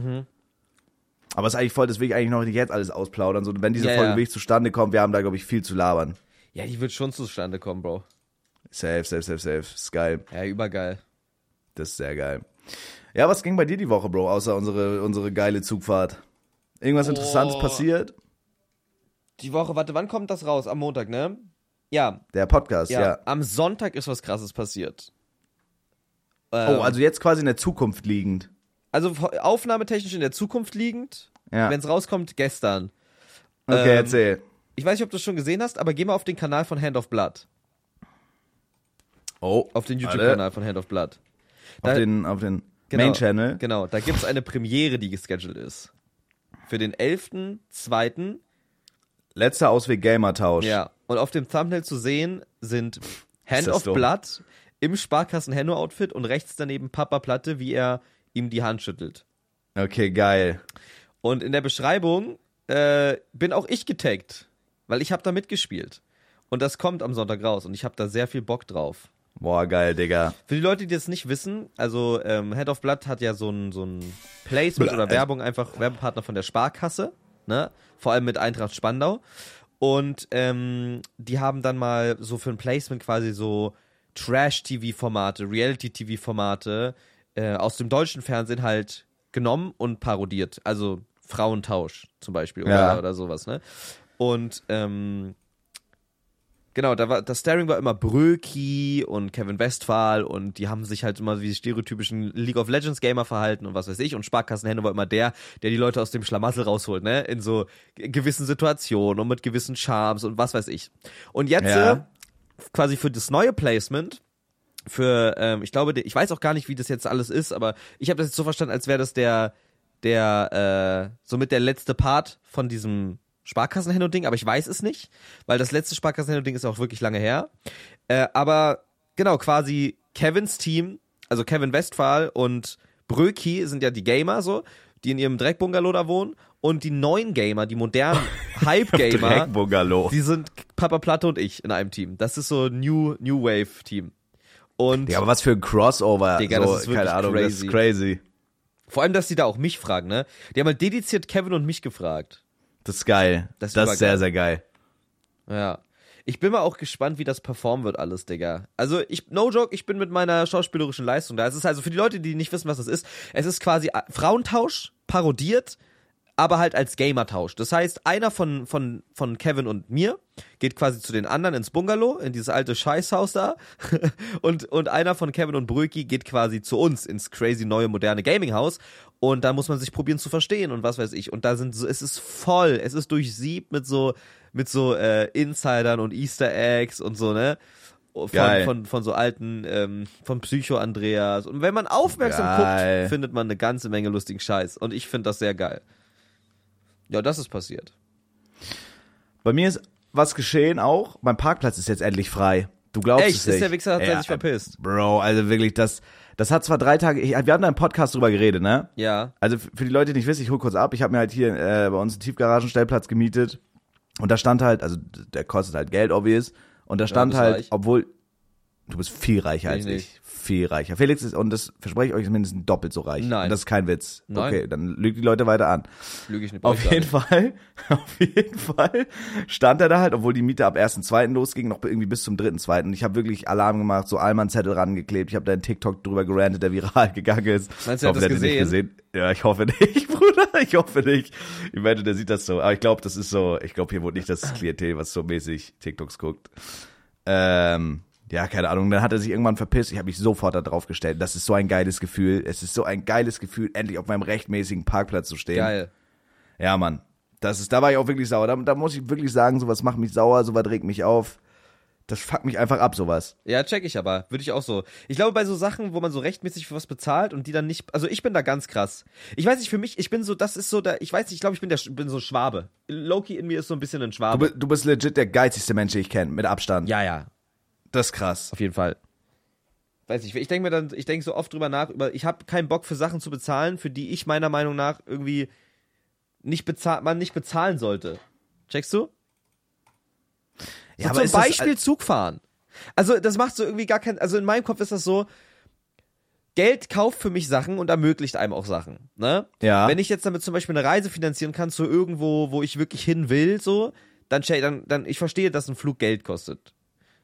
[1.36, 3.44] Aber es ist eigentlich voll, das will ich eigentlich noch nicht jetzt alles ausplaudern.
[3.46, 4.16] So, wenn diese Ja, Folge ja.
[4.18, 6.16] wirklich zustande kommt, wir haben da, glaube ich, viel zu labern.
[6.54, 8.04] Ja, die wird schon zustande kommen, Bro.
[8.72, 9.60] Safe, safe, safe, safe.
[9.60, 10.26] Ist geil.
[10.32, 10.98] Ja, übergeil.
[11.76, 12.42] Das ist sehr geil.
[13.14, 16.22] Ja, was ging bei dir die Woche, Bro, außer unsere, unsere geile Zugfahrt?
[16.80, 17.60] Irgendwas Interessantes Oh.
[17.62, 18.14] passiert?
[19.42, 20.68] Die Woche, warte, wann kommt das raus?
[20.68, 21.38] Am Montag, ne?
[21.92, 23.02] Ja, Der Podcast, ja.
[23.02, 23.20] ja.
[23.26, 25.12] Am Sonntag ist was krasses passiert.
[26.52, 28.50] Oh, Ähm, also jetzt quasi in der Zukunft liegend.
[28.92, 31.32] also aufnahmetechnisch in der Zukunft liegend.
[31.52, 31.70] Ja.
[31.70, 32.92] Wenn es rauskommt, gestern.
[33.68, 34.42] Okay, ähm, erzähl.
[34.76, 36.64] Ich weiß nicht, ob du es schon gesehen hast, aber geh mal auf den Kanal
[36.66, 37.48] von Hand of Blood.
[39.42, 40.00] Oh, Auf den.
[40.00, 41.20] YouTube-Kanal von Hand of Blood.
[41.82, 43.58] Auf Da- den, auf den Genau, Main-Channel.
[43.58, 45.94] Genau, da gibt's eine Premiere, die gescheduled ist.
[46.68, 48.38] Für den 11.2.
[49.34, 50.66] Letzter Ausweg Gamer-Tausch.
[50.66, 50.92] Ja.
[51.08, 53.00] Und auf dem Thumbnail zu sehen sind
[53.46, 53.96] Hand of dumm.
[53.96, 54.44] Blood
[54.80, 58.02] im Sparkassen Henno Outfit und rechts daneben Papa Platte, wie er
[58.34, 59.26] ihm die Hand schüttelt.
[59.76, 60.62] Okay, geil.
[61.22, 62.38] Und in der Beschreibung
[62.68, 64.48] äh, bin auch ich getaggt,
[64.88, 66.02] weil ich habe da mitgespielt.
[66.50, 69.10] Und das kommt am Sonntag raus und ich habe da sehr viel Bock drauf.
[69.40, 70.34] Boah, geil, Digga.
[70.48, 73.50] Für die Leute, die das nicht wissen, also ähm, Head of Blood hat ja so
[73.50, 74.14] ein, so ein
[74.44, 77.14] Placement oder Werbung, einfach Werbepartner von der Sparkasse,
[77.50, 77.70] ne?
[77.98, 79.20] Vor allem mit Eintracht Spandau.
[79.80, 83.74] Und ähm, die haben dann mal so für ein Placement quasi so
[84.16, 86.96] Trash-TV-Formate, Reality-TV-Formate
[87.36, 90.60] äh, aus dem deutschen Fernsehen halt genommen und parodiert.
[90.64, 92.98] Also Frauentausch zum Beispiel oder, Ja.
[92.98, 93.62] oder sowas, ne?
[94.18, 95.36] Und ähm,
[96.76, 101.04] Genau, da war, das Staring war immer Bröki und Kevin Westphal und die haben sich
[101.04, 104.24] halt immer wie die stereotypischen League of Legends Gamer verhalten und was weiß ich und
[104.24, 108.46] Sparkassenhände war immer der, der die Leute aus dem Schlamassel rausholt, ne, in so gewissen
[108.46, 110.92] Situationen und mit gewissen Charmes und was weiß ich.
[111.34, 111.92] Und jetzt Ja.
[111.94, 112.02] äh,
[112.74, 114.22] quasi für das neue Placement
[114.88, 117.76] für, ähm, ich glaube, ich weiß auch gar nicht, wie das jetzt alles ist, aber
[117.98, 119.54] ich habe das jetzt so verstanden, als wäre das der,
[120.04, 123.20] der, äh, somit der letzte Part von diesem
[123.50, 125.10] Sparkassenhändler-Ding, aber ich weiß es nicht,
[125.48, 127.50] weil das letzte Sparkassenhändler-Ding ist auch wirklich lange her.
[128.08, 128.84] Äh, aber
[129.16, 134.64] genau, quasi Kevins Team, also Kevin Westphal und Bröki sind ja die Gamer so,
[135.04, 138.22] die in ihrem Dreckbungalow da wohnen und die neuen Gamer, die modernen
[138.64, 139.48] Hype-Gamer,
[140.12, 142.18] die sind Papa Platte und ich in einem Team.
[142.18, 144.12] Das ist so New, New Wave Team.
[144.78, 146.38] Und Ja, aber was für ein Crossover.
[146.38, 148.16] Digga, so, das ist wirklich keine Ahnung, das ist crazy.
[148.16, 148.20] crazy.
[148.88, 150.26] vor allem, dass die da auch mich fragen, ne?
[150.56, 152.44] Die haben halt dediziert Kevin und mich gefragt.
[152.84, 153.50] Das ist geil.
[153.60, 154.64] Das Das ist ist, sehr, sehr geil.
[155.50, 155.80] Ja.
[156.26, 158.68] Ich bin mal auch gespannt, wie das performen wird alles, Digga.
[158.78, 161.48] Also ich, no joke, ich bin mit meiner schauspielerischen Leistung da.
[161.48, 163.88] Es ist also für die Leute, die nicht wissen, was das ist, es ist quasi
[163.88, 165.78] äh, Frauentausch parodiert
[166.40, 167.56] aber halt als Gamer-Tausch.
[167.56, 170.18] Das heißt, einer von, von, von Kevin und mir
[170.60, 173.58] geht quasi zu den anderen ins Bungalow, in dieses alte Scheißhaus da.
[174.42, 178.24] und, und einer von Kevin und Bröki geht quasi zu uns ins crazy neue moderne
[178.24, 178.80] Gaming-Haus.
[179.22, 181.34] Und da muss man sich probieren zu verstehen und was weiß ich.
[181.34, 184.14] Und da sind so, es ist voll, es ist durchsiebt mit so,
[184.54, 187.58] mit so äh, Insidern und Easter Eggs und so, ne?
[188.14, 188.66] Von, Geil.
[188.66, 191.46] von, von so alten, ähm, von Psycho Andreas.
[191.48, 193.02] Und wenn man aufmerksam Geil.
[193.04, 194.78] guckt, findet man eine ganze Menge lustigen Scheiß.
[194.78, 195.82] Und ich finde das sehr geil.
[197.10, 197.94] Ja, das ist passiert.
[199.44, 201.18] Bei mir ist was geschehen auch.
[201.22, 202.68] Mein Parkplatz ist jetzt endlich frei.
[202.94, 203.36] Du glaubst Echt?
[203.36, 203.62] es Ist nicht.
[203.62, 204.82] der Wichser, hat Ja, sich verpisst?
[204.82, 206.02] Bro, also wirklich, das,
[206.40, 208.88] das hat zwar drei Tage, ich, wir hatten da im Podcast drüber geredet, ne?
[208.96, 209.34] Ja.
[209.42, 210.94] Also für die Leute, die nicht wissen, ich hol kurz ab.
[210.94, 213.60] Ich habe mir halt hier äh, bei uns einen Tiefgaragenstellplatz gemietet
[214.22, 214.96] und da stand halt, also
[215.34, 216.54] der kostet halt Geld, obvious.
[216.86, 217.68] Und da stand bist halt, reich.
[217.72, 218.08] obwohl
[218.88, 220.19] du bist viel reicher Bin als ich ich.
[220.50, 220.98] Viel reicher.
[220.98, 223.24] Felix ist und das verspreche ich euch ist mindestens doppelt so reich.
[223.24, 223.44] Nein.
[223.44, 224.24] Und das ist kein Witz.
[224.28, 224.48] Nein.
[224.48, 225.84] Okay, dann lügt die Leute weiter an.
[226.28, 226.66] Lüge ich nicht.
[226.66, 227.54] Auf jeden Fall,
[227.90, 229.06] auf jeden Fall
[229.46, 231.34] stand er da halt, obwohl die Miete ab 1.2.
[231.34, 232.86] losging, noch irgendwie bis zum 3.2.
[232.86, 235.30] Und ich habe wirklich Alarm gemacht, so Allmann-Zettel rangeklebt.
[235.30, 237.72] Ich habe da einen TikTok drüber gerantet, der viral gegangen ist.
[237.86, 238.96] Meinst du, er hat das der nicht gesehen?
[239.14, 240.48] Ja, ich hoffe nicht, Bruder.
[240.62, 241.32] Ich hoffe nicht.
[241.74, 242.60] Ich wette, der sieht das so.
[242.60, 245.22] Aber ich glaube, das ist so, ich glaube, hier wohnt nicht das Klientel, was so
[245.22, 246.50] mäßig TikToks guckt.
[247.28, 248.90] Ähm, ja, keine Ahnung.
[248.90, 249.92] Dann hat er sich irgendwann verpisst.
[249.92, 251.22] Ich habe mich sofort da drauf gestellt.
[251.22, 252.44] Das ist so ein geiles Gefühl.
[252.46, 255.58] Es ist so ein geiles Gefühl, endlich auf meinem rechtmäßigen Parkplatz zu stehen.
[255.58, 255.92] Geil.
[256.58, 257.02] Ja, Mann.
[257.42, 258.48] Das ist, da war ich auch wirklich sauer.
[258.48, 261.40] Da, da muss ich wirklich sagen, sowas macht mich sauer, sowas regt mich auf.
[262.08, 263.38] Das fuckt mich einfach ab, sowas.
[263.46, 264.26] Ja, check ich aber.
[264.30, 264.84] Würde ich auch so.
[265.08, 267.68] Ich glaube, bei so Sachen, wo man so rechtmäßig für was bezahlt und die dann
[267.68, 267.94] nicht.
[267.94, 269.06] Also ich bin da ganz krass.
[269.36, 271.04] Ich weiß nicht, für mich, ich bin so, das ist so der.
[271.04, 272.70] Ich weiß nicht, ich glaube, ich bin der bin so ein Schwabe.
[272.88, 274.50] Loki in mir ist so ein bisschen ein Du, Schwabe.
[274.50, 276.90] bi- du bist legit der geizigste Mensch, den ich kenne, mit Abstand.
[276.90, 277.28] ja, ja.
[277.92, 278.52] Das ist krass.
[278.54, 278.98] Auf jeden Fall.
[280.08, 282.46] Weiß nicht, ich denke mir dann, ich denke so oft drüber nach, über, ich habe
[282.46, 285.50] keinen Bock für Sachen zu bezahlen, für die ich meiner Meinung nach irgendwie
[286.42, 288.20] nicht bezahlt, man nicht bezahlen sollte.
[288.70, 289.10] Checkst du?
[290.98, 292.42] Ja, so aber zum das- Beispiel Zug fahren.
[292.96, 295.26] Also das macht so irgendwie gar keinen, also in meinem Kopf ist das so,
[296.56, 299.10] Geld kauft für mich Sachen und ermöglicht einem auch Sachen.
[299.16, 299.48] Ne?
[299.62, 299.88] Ja.
[299.88, 303.04] Wenn ich jetzt damit zum Beispiel eine Reise finanzieren kann zu irgendwo, wo ich wirklich
[303.04, 303.94] hin will, so,
[304.28, 306.74] dann, dann, dann ich verstehe, dass ein Flug Geld kostet.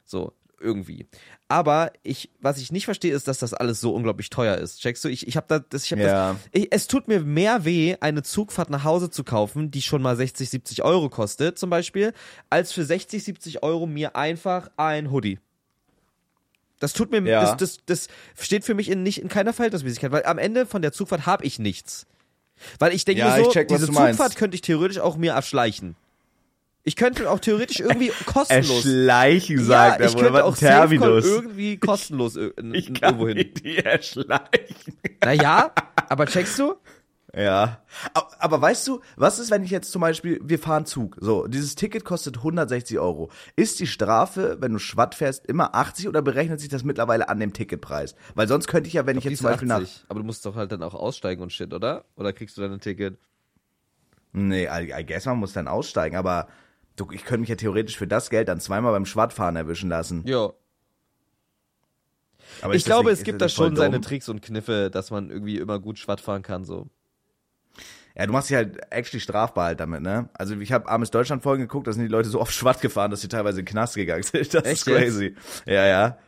[0.04, 1.06] So, irgendwie.
[1.48, 4.80] Aber ich, was ich nicht verstehe, ist, dass das alles so unglaublich teuer ist.
[4.80, 5.08] Checkst du?
[5.08, 6.32] Ich, ich habe da, das, ich habe Ja.
[6.32, 6.40] das.
[6.52, 10.16] Ich, es tut mir mehr weh, eine Zugfahrt nach Hause zu kaufen, die schon mal
[10.16, 12.12] 60, 70 Euro kostet, zum Beispiel,
[12.50, 15.38] als für 60, 70 Euro mir einfach ein Hoodie.
[16.78, 17.40] Das tut mir, Ja.
[17.40, 20.82] das, das, das steht für mich in, nicht in keiner Verhältnismäßigkeit, weil am Ende von
[20.82, 22.06] der Zugfahrt habe ich nichts.
[22.78, 24.18] Weil ich denke Ja, mir so, ich check, diese du meinst.
[24.18, 25.96] Zugfahrt könnte ich theoretisch auch mir erschleichen.
[26.86, 28.86] Ich könnte auch theoretisch irgendwie kostenlos.
[28.86, 31.26] Erschleichen, ja, sagt er, ich könnte auch Terminus.
[31.26, 33.52] irgendwie kostenlos Ich kann irgendwo hin.
[33.62, 34.94] die erschleichen.
[35.20, 35.72] Naja,
[36.08, 36.76] aber checkst du?
[37.34, 37.82] Ja.
[38.14, 41.48] Aber, aber weißt du, was ist, wenn ich jetzt zum Beispiel, wir fahren Zug, so,
[41.48, 43.32] dieses Ticket kostet 160 Euro.
[43.56, 47.40] Ist die Strafe, wenn du Schwatt fährst, immer 80 oder berechnet sich das mittlerweile an
[47.40, 48.14] dem Ticketpreis?
[48.36, 50.04] Weil sonst könnte ich ja, wenn ich, Die jetzt zum Beispiel nach, 80.
[50.08, 52.04] Aber du musst doch halt dann auch aussteigen und shit, oder?
[52.14, 53.18] Oder kriegst du dann ein Ticket?
[54.32, 56.46] nee, I, I guess man muss dann aussteigen, aber
[56.96, 60.22] du, ich könnte mich ja theoretisch für das Geld dann zweimal beim Schwattfahren erwischen lassen.
[60.26, 60.50] Ja.
[62.62, 64.02] Aber Ich glaube, nicht- es gibt da schon seine dumm?
[64.02, 66.88] Tricks und Kniffe, dass man irgendwie immer gut Schwatt fahren kann, so.
[68.16, 70.30] Ja, du machst dich halt actually strafbar halt damit, ne?
[70.32, 73.10] Also ich habe Armes Deutschland Folgen geguckt, da sind die Leute so oft Schwatt gefahren,
[73.10, 74.36] dass sie teilweise in den Knast gegangen sind.
[74.54, 75.34] Das Echt ist crazy.
[75.66, 76.18] Ja, ja.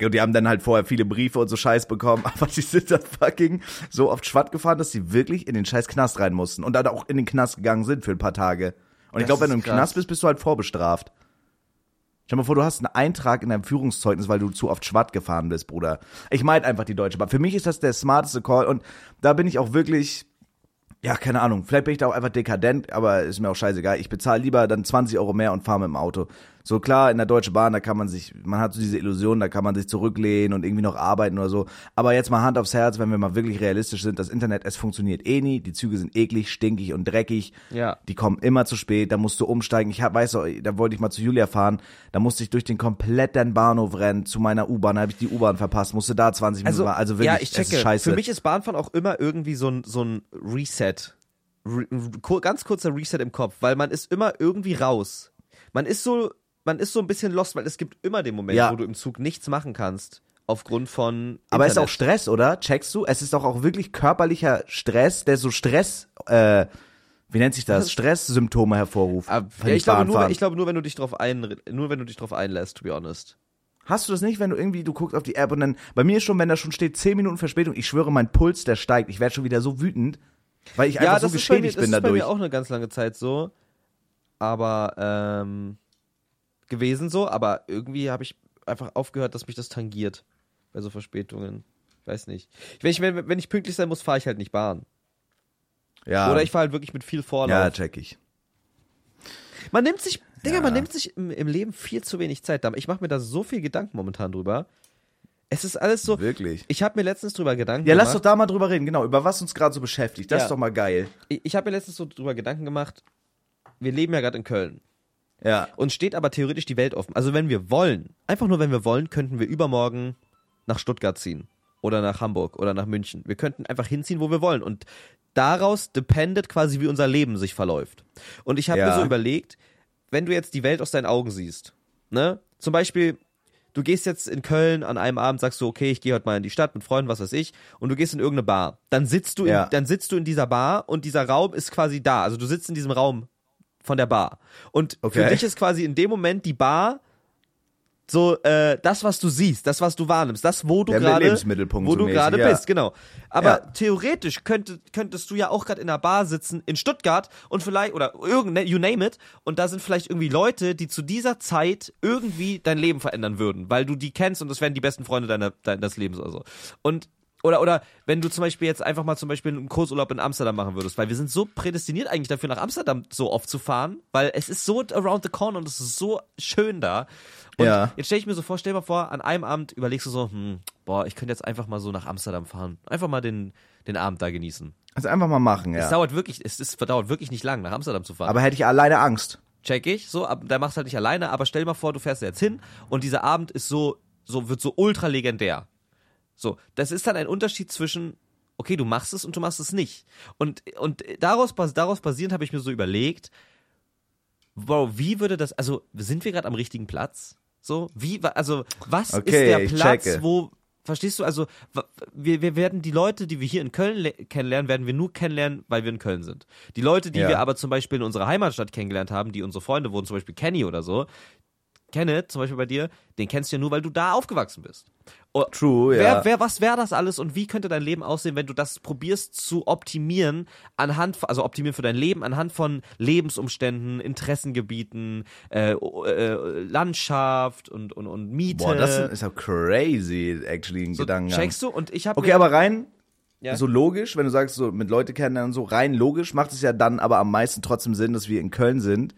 [0.00, 2.90] Und die haben dann halt vorher viele Briefe und so Scheiß bekommen, aber die sind
[2.90, 6.64] dann fucking so oft Schwatt gefahren, dass sie wirklich in den scheiß Knast rein mussten
[6.64, 8.74] und dann auch in den Knast gegangen sind für ein paar Tage.
[9.12, 9.74] Und ich Das glaube, wenn du im krass.
[9.74, 11.12] Knast bist, bist du halt vorbestraft.
[12.26, 14.84] Stell dir mal vor, du hast einen Eintrag in deinem Führungszeugnis, weil du zu oft
[14.84, 15.98] Schwatt gefahren bist, Bruder.
[16.30, 17.30] Ich meinte einfach die Deutsche Bahn.
[17.30, 18.82] Für mich ist das der smarteste Call und
[19.22, 20.26] da bin ich auch wirklich,
[21.02, 23.98] ja, keine Ahnung, vielleicht bin ich da auch einfach dekadent, aber ist mir auch scheißegal.
[23.98, 26.26] Ich bezahle lieber dann 20 Euro mehr und fahre mit dem Auto.
[26.68, 29.40] So klar, in der Deutschen Bahn, da kann man sich, man hat so diese Illusion,
[29.40, 31.64] da kann man sich zurücklehnen und irgendwie noch arbeiten oder so.
[31.94, 34.76] Aber jetzt mal Hand aufs Herz, wenn wir mal wirklich realistisch sind, das Internet, es
[34.76, 35.60] funktioniert eh nie.
[35.60, 37.54] Die Züge sind eklig, stinkig und dreckig.
[37.70, 37.96] Ja.
[38.06, 39.90] Die kommen immer zu spät, da musst du umsteigen.
[39.90, 41.80] Ich hab, weiß auch, da wollte ich mal zu Julia fahren,
[42.12, 45.28] da musste ich durch den kompletten Bahnhof rennen zu meiner U-Bahn, da habe ich die
[45.28, 46.98] U-Bahn verpasst, musste da 20 Minuten Also, warten.
[46.98, 47.78] Also wirklich, ja, ich checke.
[47.80, 48.10] scheiße.
[48.10, 50.96] Für mich ist Bahnfahren auch immer irgendwie so ein, so ein Reset.
[51.64, 51.86] Re
[52.42, 55.32] ganz kurzer Reset im Kopf, weil man ist immer irgendwie raus.
[55.72, 56.30] Man ist so,
[56.68, 58.70] man ist so ein bisschen lost, weil es gibt immer den Moment, Ja.
[58.70, 60.20] wo du im Zug nichts machen kannst.
[60.46, 61.38] Aufgrund von.
[61.50, 61.88] Aber es ist auch.
[61.88, 62.60] Stress, oder?
[62.60, 63.04] Checkst du?
[63.06, 66.66] Es ist doch auch wirklich körperlicher Stress, der so Stress, äh,
[67.30, 67.90] wie nennt sich das?
[67.92, 69.28] Stresssymptome hervorruft.
[69.30, 71.98] Wenn ja, ich, glaube nur, ich glaube nur, wenn du dich drauf ein, nur wenn
[71.98, 73.36] du dich drauf einlässt, to be honest.
[73.86, 76.04] Hast du das nicht, wenn du irgendwie, du guckst auf die App und dann, bei
[76.04, 78.76] mir ist schon, wenn da schon steht 10 Minuten Verspätung, ich schwöre, mein Puls, der
[78.76, 79.08] steigt.
[79.08, 80.18] Ich werde schon wieder so wütend.
[80.76, 82.20] Weil ich Ja, einfach so das ist bei mir, geschädigt das bin ist bei dadurch.
[82.22, 83.50] mir auch eine ganz lange Zeit so.
[84.38, 85.78] Aber, ähm,
[86.68, 90.24] gewesen so, aber irgendwie habe ich einfach aufgehört, dass mich das tangiert.
[90.72, 91.64] Bei so Verspätungen.
[92.02, 92.48] Ich weiß nicht.
[92.80, 94.82] Wenn ich, wenn, wenn ich pünktlich sein muss, fahre ich halt nicht Bahn.
[96.06, 97.50] ja, Oder ich fahre halt wirklich mit viel Vorlauf.
[97.50, 98.18] ja, check ich.
[99.72, 100.60] Man nimmt sich, Digga, Ja.
[100.62, 102.64] man nimmt sich im, im Leben viel zu wenig Zeit.
[102.76, 104.66] Ich mache mir da so viel Gedanken momentan drüber.
[105.50, 106.18] Es ist alles so.
[106.20, 106.64] Wirklich.
[106.68, 108.24] Ich habe mir letztens drüber Gedanken Ja, lass doch gemacht.
[108.26, 110.30] da mal drüber reden, genau, über was uns gerade so beschäftigt.
[110.30, 110.44] Das Ja.
[110.44, 111.08] ist doch mal geil.
[111.28, 113.02] Ich, ich habe mir letztens so drüber Gedanken gemacht.
[113.80, 114.80] Wir leben ja gerade in Köln.
[115.42, 115.68] Ja.
[115.76, 117.14] Uns steht aber theoretisch die Welt offen.
[117.14, 120.16] Also wenn wir wollen, einfach nur wenn wir wollen, könnten wir übermorgen
[120.66, 121.48] nach Stuttgart ziehen.
[121.80, 123.22] Oder nach Hamburg oder nach München.
[123.24, 124.62] Wir könnten einfach hinziehen, wo wir wollen.
[124.64, 124.84] Und
[125.34, 128.04] daraus dependet quasi, wie unser Leben sich verläuft.
[128.42, 128.88] Und ich habe Ja.
[128.88, 129.56] mir so überlegt,
[130.10, 131.74] wenn du jetzt die Welt aus deinen Augen siehst,
[132.10, 132.40] ne?
[132.58, 133.16] Zum Beispiel,
[133.74, 136.36] du gehst jetzt in Köln an einem Abend, sagst du, okay, ich gehe heute mal
[136.38, 138.78] in die Stadt mit Freunden, was weiß ich, und du gehst in irgendeine Bar.
[138.90, 139.66] Dann sitzt du, in, Ja.
[139.66, 142.24] dann sitzt du in dieser Bar und dieser Raum ist quasi da.
[142.24, 143.28] Also du sitzt in diesem Raum
[143.88, 144.38] von der Bar.
[144.70, 145.28] Und für Okay.
[145.30, 147.00] dich ist quasi in dem Moment die Bar
[148.10, 151.30] so äh, das, was du siehst, das, was du wahrnimmst, das, wo du Der gerade,
[151.72, 152.48] wo du gerade ja.
[152.48, 152.94] bist, genau.
[153.28, 153.70] Aber Ja.
[153.74, 157.92] theoretisch könnte, könntest du ja auch gerade in einer Bar sitzen in Stuttgart und vielleicht
[157.92, 161.92] oder irgendein, you name it, und da sind vielleicht irgendwie Leute, die zu dieser Zeit
[162.00, 165.28] irgendwie dein Leben verändern würden, weil du die kennst und das wären die besten Freunde
[165.28, 166.44] deiner, deines Lebens oder so.
[166.80, 167.10] Und
[167.42, 170.56] oder, oder wenn du zum Beispiel jetzt einfach mal zum Beispiel einen Kursurlaub in Amsterdam
[170.56, 173.98] machen würdest, weil wir sind so prädestiniert eigentlich dafür, nach Amsterdam so oft zu fahren,
[174.12, 177.06] weil es ist so around the corner und es ist so schön da.
[177.56, 177.92] Und Ja.
[177.96, 180.10] jetzt stell ich mir so vor, stell dir mal vor, an einem Abend überlegst du
[180.10, 182.78] so, hm, boah, ich könnte jetzt einfach mal so nach Amsterdam fahren.
[182.86, 183.52] Einfach mal den,
[183.86, 184.74] den Abend da genießen.
[184.94, 185.90] Also einfach mal machen, Es ja.
[185.90, 188.28] dauert wirklich, es, es dauert wirklich nicht lang, nach Amsterdam zu fahren.
[188.30, 189.40] Aber hätte ich alleine Angst.
[189.62, 192.00] Check ich, so, da machst du halt nicht alleine, aber stell dir mal vor, du
[192.00, 195.66] fährst jetzt hin und dieser Abend ist so, so, wird so ultra legendär.
[196.40, 198.16] So, das ist dann ein Unterschied zwischen,
[198.58, 200.06] okay, du machst es und du machst es nicht.
[200.38, 203.32] Und, und daraus, daraus basierend habe ich mir so überlegt,
[204.54, 207.36] wow, wie würde das, also sind wir gerade am richtigen Platz?
[207.60, 210.52] So, wie, also, was Okay, ist der Platz, wo,
[210.84, 211.48] verstehst du, also,
[212.14, 215.12] wir, wir werden die Leute, die wir hier in Köln le- kennenlernen, werden wir nur
[215.12, 216.46] kennenlernen, weil wir in Köln sind.
[216.76, 217.28] Die Leute, die Ja.
[217.28, 220.36] wir aber zum Beispiel in unserer Heimatstadt kennengelernt haben, die unsere Freunde wurden, zum Beispiel
[220.36, 221.06] Kenny oder so,
[221.92, 224.86] Kenneth, zum Beispiel bei dir, den kennst du ja nur, weil du da aufgewachsen bist.
[225.32, 226.22] Oh, True, ja.
[226.24, 229.34] Wer, was wäre das alles und wie könnte dein Leben aussehen, wenn du das probierst
[229.34, 230.46] zu optimieren
[230.76, 238.06] anhand, also optimieren für dein Leben anhand von Lebensumständen, Interessengebieten, äh, äh, Landschaft und, und,
[238.06, 238.64] und Miete.
[238.64, 241.40] Boah, das ist ja crazy, actually, ein so, Gedankengang.
[241.40, 241.68] checkst du?
[241.68, 242.86] Und ich habe Okay, aber rein
[243.40, 243.56] Ja.
[243.56, 246.60] so logisch, wenn du sagst, so mit Leute kennenlernen und so, rein logisch macht es
[246.62, 249.14] ja dann aber am meisten trotzdem Sinn, dass wir in Köln sind.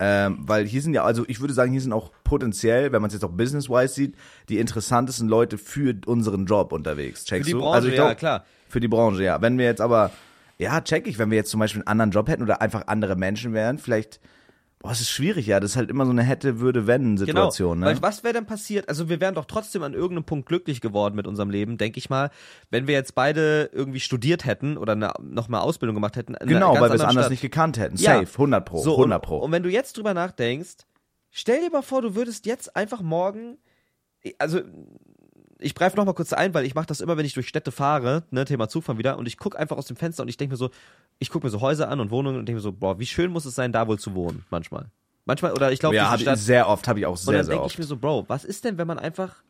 [0.00, 3.08] Ähm, weil hier sind ja, also ich würde sagen, hier sind auch potenziell, wenn man
[3.08, 4.14] es jetzt auch business-wise sieht,
[4.48, 7.22] die interessantesten Leute für unseren Job unterwegs.
[7.22, 7.60] für Checkst die du?
[7.60, 8.44] Branche, also ich ja glaub, klar.
[8.68, 9.40] Für die Branche, ja.
[9.42, 10.12] Wenn wir jetzt aber,
[10.56, 13.16] ja, check ich, wenn wir jetzt zum Beispiel einen anderen Job hätten oder einfach andere
[13.16, 14.20] Menschen wären, vielleicht,
[14.88, 15.60] boah, es ist schwierig, ja.
[15.60, 17.90] Das ist halt immer so eine hätte, würde, wenn Situation, genau.
[17.90, 17.96] ne?
[17.96, 18.88] Weil was wäre denn passiert?
[18.88, 22.08] Also wir wären doch trotzdem an irgendeinem Punkt glücklich geworden mit unserem Leben, denke ich
[22.08, 22.30] mal,
[22.70, 26.36] wenn wir jetzt beide irgendwie studiert hätten oder eine, noch mal Ausbildung gemacht hätten.
[26.40, 27.30] genau, weil wir es anders Stadt.
[27.30, 27.96] nicht gekannt hätten.
[27.96, 28.20] Ja.
[28.20, 29.36] Safe, 100 pro, So, 100 und, pro.
[29.38, 30.76] Und wenn du jetzt drüber nachdenkst,
[31.30, 33.58] stell dir mal vor, du würdest jetzt einfach morgen,
[34.38, 34.62] also
[35.58, 37.72] ich greife noch mal kurz ein, weil ich mache das immer, wenn ich durch Städte
[37.72, 40.52] fahre, ne, Thema Zugfahren wieder, und ich gucke einfach aus dem Fenster und ich denke
[40.52, 40.70] mir so,
[41.18, 43.30] ich gucke mir so Häuser an und Wohnungen und denke mir so, boah, wie schön
[43.30, 44.90] muss es sein, da wohl zu wohnen, manchmal.
[45.24, 47.44] Manchmal, oder ich glaube, ja, hab ich, sehr oft, habe ich auch und sehr, dann
[47.44, 47.74] sehr denke oft.
[47.74, 49.42] ich mir so, Bro, was ist denn, wenn man einfach.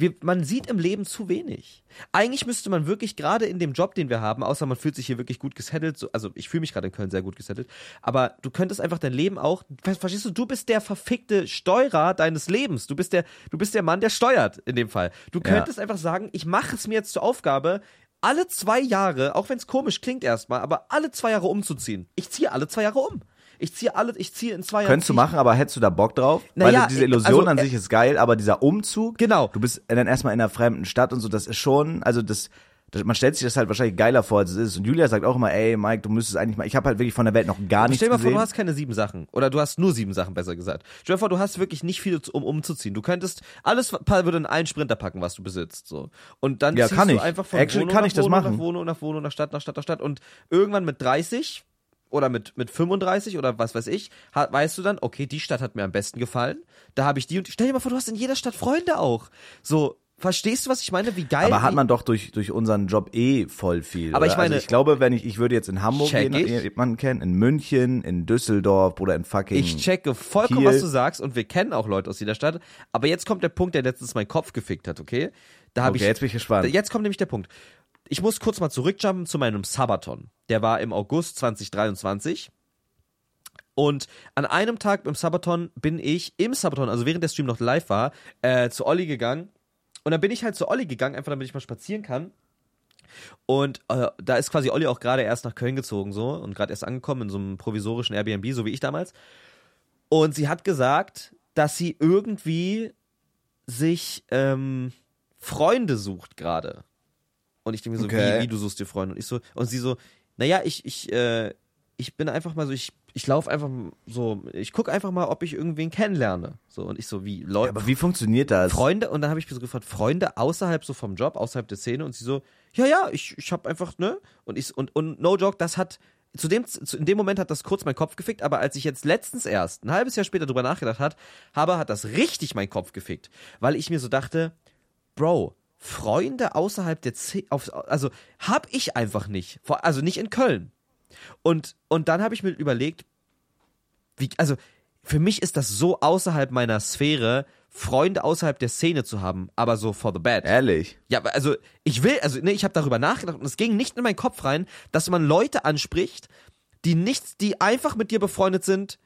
[0.00, 1.82] Wir, man sieht im Leben zu wenig.
[2.12, 5.06] Eigentlich müsste man wirklich gerade in dem Job, den wir haben, außer man fühlt sich
[5.06, 7.68] hier wirklich gut gesettelt, so, also ich fühle mich gerade in Köln sehr gut gesettelt,
[8.00, 12.14] aber du könntest einfach dein Leben auch, ver- verstehst du, du bist der verfickte Steuerer
[12.14, 12.86] deines Lebens.
[12.86, 15.10] Du bist der, du bist der Mann, der steuert in dem Fall.
[15.32, 15.54] Du Ja.
[15.56, 17.80] könntest einfach sagen, ich mache es mir jetzt zur Aufgabe,
[18.20, 22.08] alle zwei Jahre, auch wenn es komisch klingt erstmal, aber alle zwei Jahre umzuziehen.
[22.14, 23.20] Ich ziehe alle zwei Jahre um.
[23.58, 24.90] Ich ziehe alle, ich ziehe in zwei Jahren.
[24.92, 26.42] Könntest du machen, aber hättest du da Bock drauf?
[26.54, 29.48] Naja, Weil diese Illusion also, an äh, sich ist geil, aber dieser Umzug, Genau.
[29.52, 32.50] du bist dann erstmal in einer fremden Stadt und so, das ist schon, also das,
[32.90, 34.76] das man stellt sich das halt wahrscheinlich geiler vor, als es ist.
[34.78, 37.12] Und Julia sagt auch immer, ey, Mike, du müsstest eigentlich mal, ich habe halt wirklich
[37.12, 38.34] von der Welt noch gar nichts Stell dir mal vor, gesehen.
[38.36, 39.26] du hast keine sieben Sachen.
[39.32, 40.84] Oder du hast nur sieben Sachen, besser gesagt.
[41.02, 42.94] Stell dir vor, du hast wirklich nicht viel, um umzuziehen.
[42.94, 45.86] Du könntest, alles würde in einen Sprinter packen, was du besitzt.
[45.86, 46.08] So.
[46.40, 47.20] Und dann Ja, ziehst kann du ich.
[47.20, 48.52] einfach von Actually Wohnung kann nach ich das Wohnung machen.
[48.52, 50.00] nach Wohnung nach Wohnung nach Stadt nach Stadt nach Stadt.
[50.00, 51.64] Und irgendwann mit 30
[52.10, 55.60] oder mit, mit 35 oder was weiß ich, ha- weißt du dann, okay, die Stadt
[55.60, 56.58] hat mir am besten gefallen.
[56.94, 57.52] Da habe ich die und die.
[57.52, 59.30] Stell dir mal vor, du hast in jeder Stadt Freunde auch.
[59.62, 61.14] So, verstehst du, was ich meine?
[61.16, 61.46] Wie geil.
[61.46, 64.14] aber hat man doch durch, durch unseren Job eh voll viel.
[64.14, 64.32] Aber oder?
[64.32, 67.20] ich meine- also ich glaube, wenn ich, ich würde jetzt in Hamburg gehen, jemanden kennen,
[67.20, 69.56] in München, in Düsseldorf oder in fucking.
[69.58, 70.68] Ich checke vollkommen, Kiel.
[70.68, 72.60] was du sagst und wir kennen auch Leute aus jeder Stadt.
[72.90, 75.30] Aber jetzt kommt der Punkt, der letztens meinen Kopf gefickt hat, okay?
[75.74, 76.68] Da habe okay, ich jetzt bin ich gespannt.
[76.72, 77.48] Jetzt kommt nämlich der Punkt.
[78.10, 80.30] Ich muss kurz mal zurückjumpen zu meinem Sabaton.
[80.48, 82.50] Der war im August 2023.
[83.74, 87.60] Und an einem Tag im Sabaton bin ich im Sabaton, also während der Stream noch
[87.60, 89.50] live war, äh, zu Olli gegangen.
[90.02, 92.32] Und dann bin ich halt zu Olli gegangen, einfach damit ich mal spazieren kann.
[93.46, 96.72] Und äh, da ist quasi Olli auch gerade erst nach Köln gezogen so und gerade
[96.72, 99.12] erst angekommen in so einem provisorischen Airbnb, so wie ich damals.
[100.08, 102.92] Und sie hat gesagt, dass sie irgendwie
[103.66, 104.92] sich ähm,
[105.38, 106.84] Freunde sucht gerade.
[107.68, 108.38] Und ich denke mir so, Okay.
[108.38, 109.14] wie, wie du suchst dir Freunde?
[109.14, 109.96] Und ich so, und sie so,
[110.36, 111.52] naja, ich, ich, äh,
[111.96, 113.68] ich bin einfach mal so, ich, ich laufe einfach
[114.06, 116.58] so, ich gucke einfach mal, ob ich irgendwen kennenlerne.
[116.68, 118.72] So, und ich so, wie, Ja, Leute, aber wie funktioniert das?
[118.72, 121.76] Freunde, und dann habe ich mir so gefragt, Freunde außerhalb so vom Job, außerhalb der
[121.78, 124.18] Szene, und sie so, ja, ja, ich, ich habe einfach, ne?
[124.44, 125.98] Und ich, und, und no joke, das hat,
[126.36, 128.84] zu dem, zu, in dem Moment hat das kurz meinen Kopf gefickt, aber als ich
[128.84, 131.16] jetzt letztens erst, ein halbes Jahr später drüber nachgedacht hat,
[131.54, 133.30] habe, hat das richtig meinen Kopf gefickt.
[133.58, 134.52] Weil ich mir so dachte,
[135.16, 139.60] Bro, Freunde außerhalb der Szene, also hab ich einfach nicht.
[139.68, 140.72] Also nicht in Köln.
[141.42, 143.06] Und, und dann habe ich mir überlegt,
[144.16, 144.56] wie, also
[145.04, 149.76] für mich ist das so außerhalb meiner Sphäre, Freunde außerhalb der Szene zu haben, aber
[149.76, 150.44] so for the bad.
[150.44, 150.98] Ehrlich.
[151.08, 154.02] Ja, also ich will, also ne, ich habe darüber nachgedacht und es ging nicht in
[154.02, 156.28] meinen Kopf rein, dass man Leute anspricht,
[156.84, 158.98] die nichts, die einfach mit dir befreundet sind,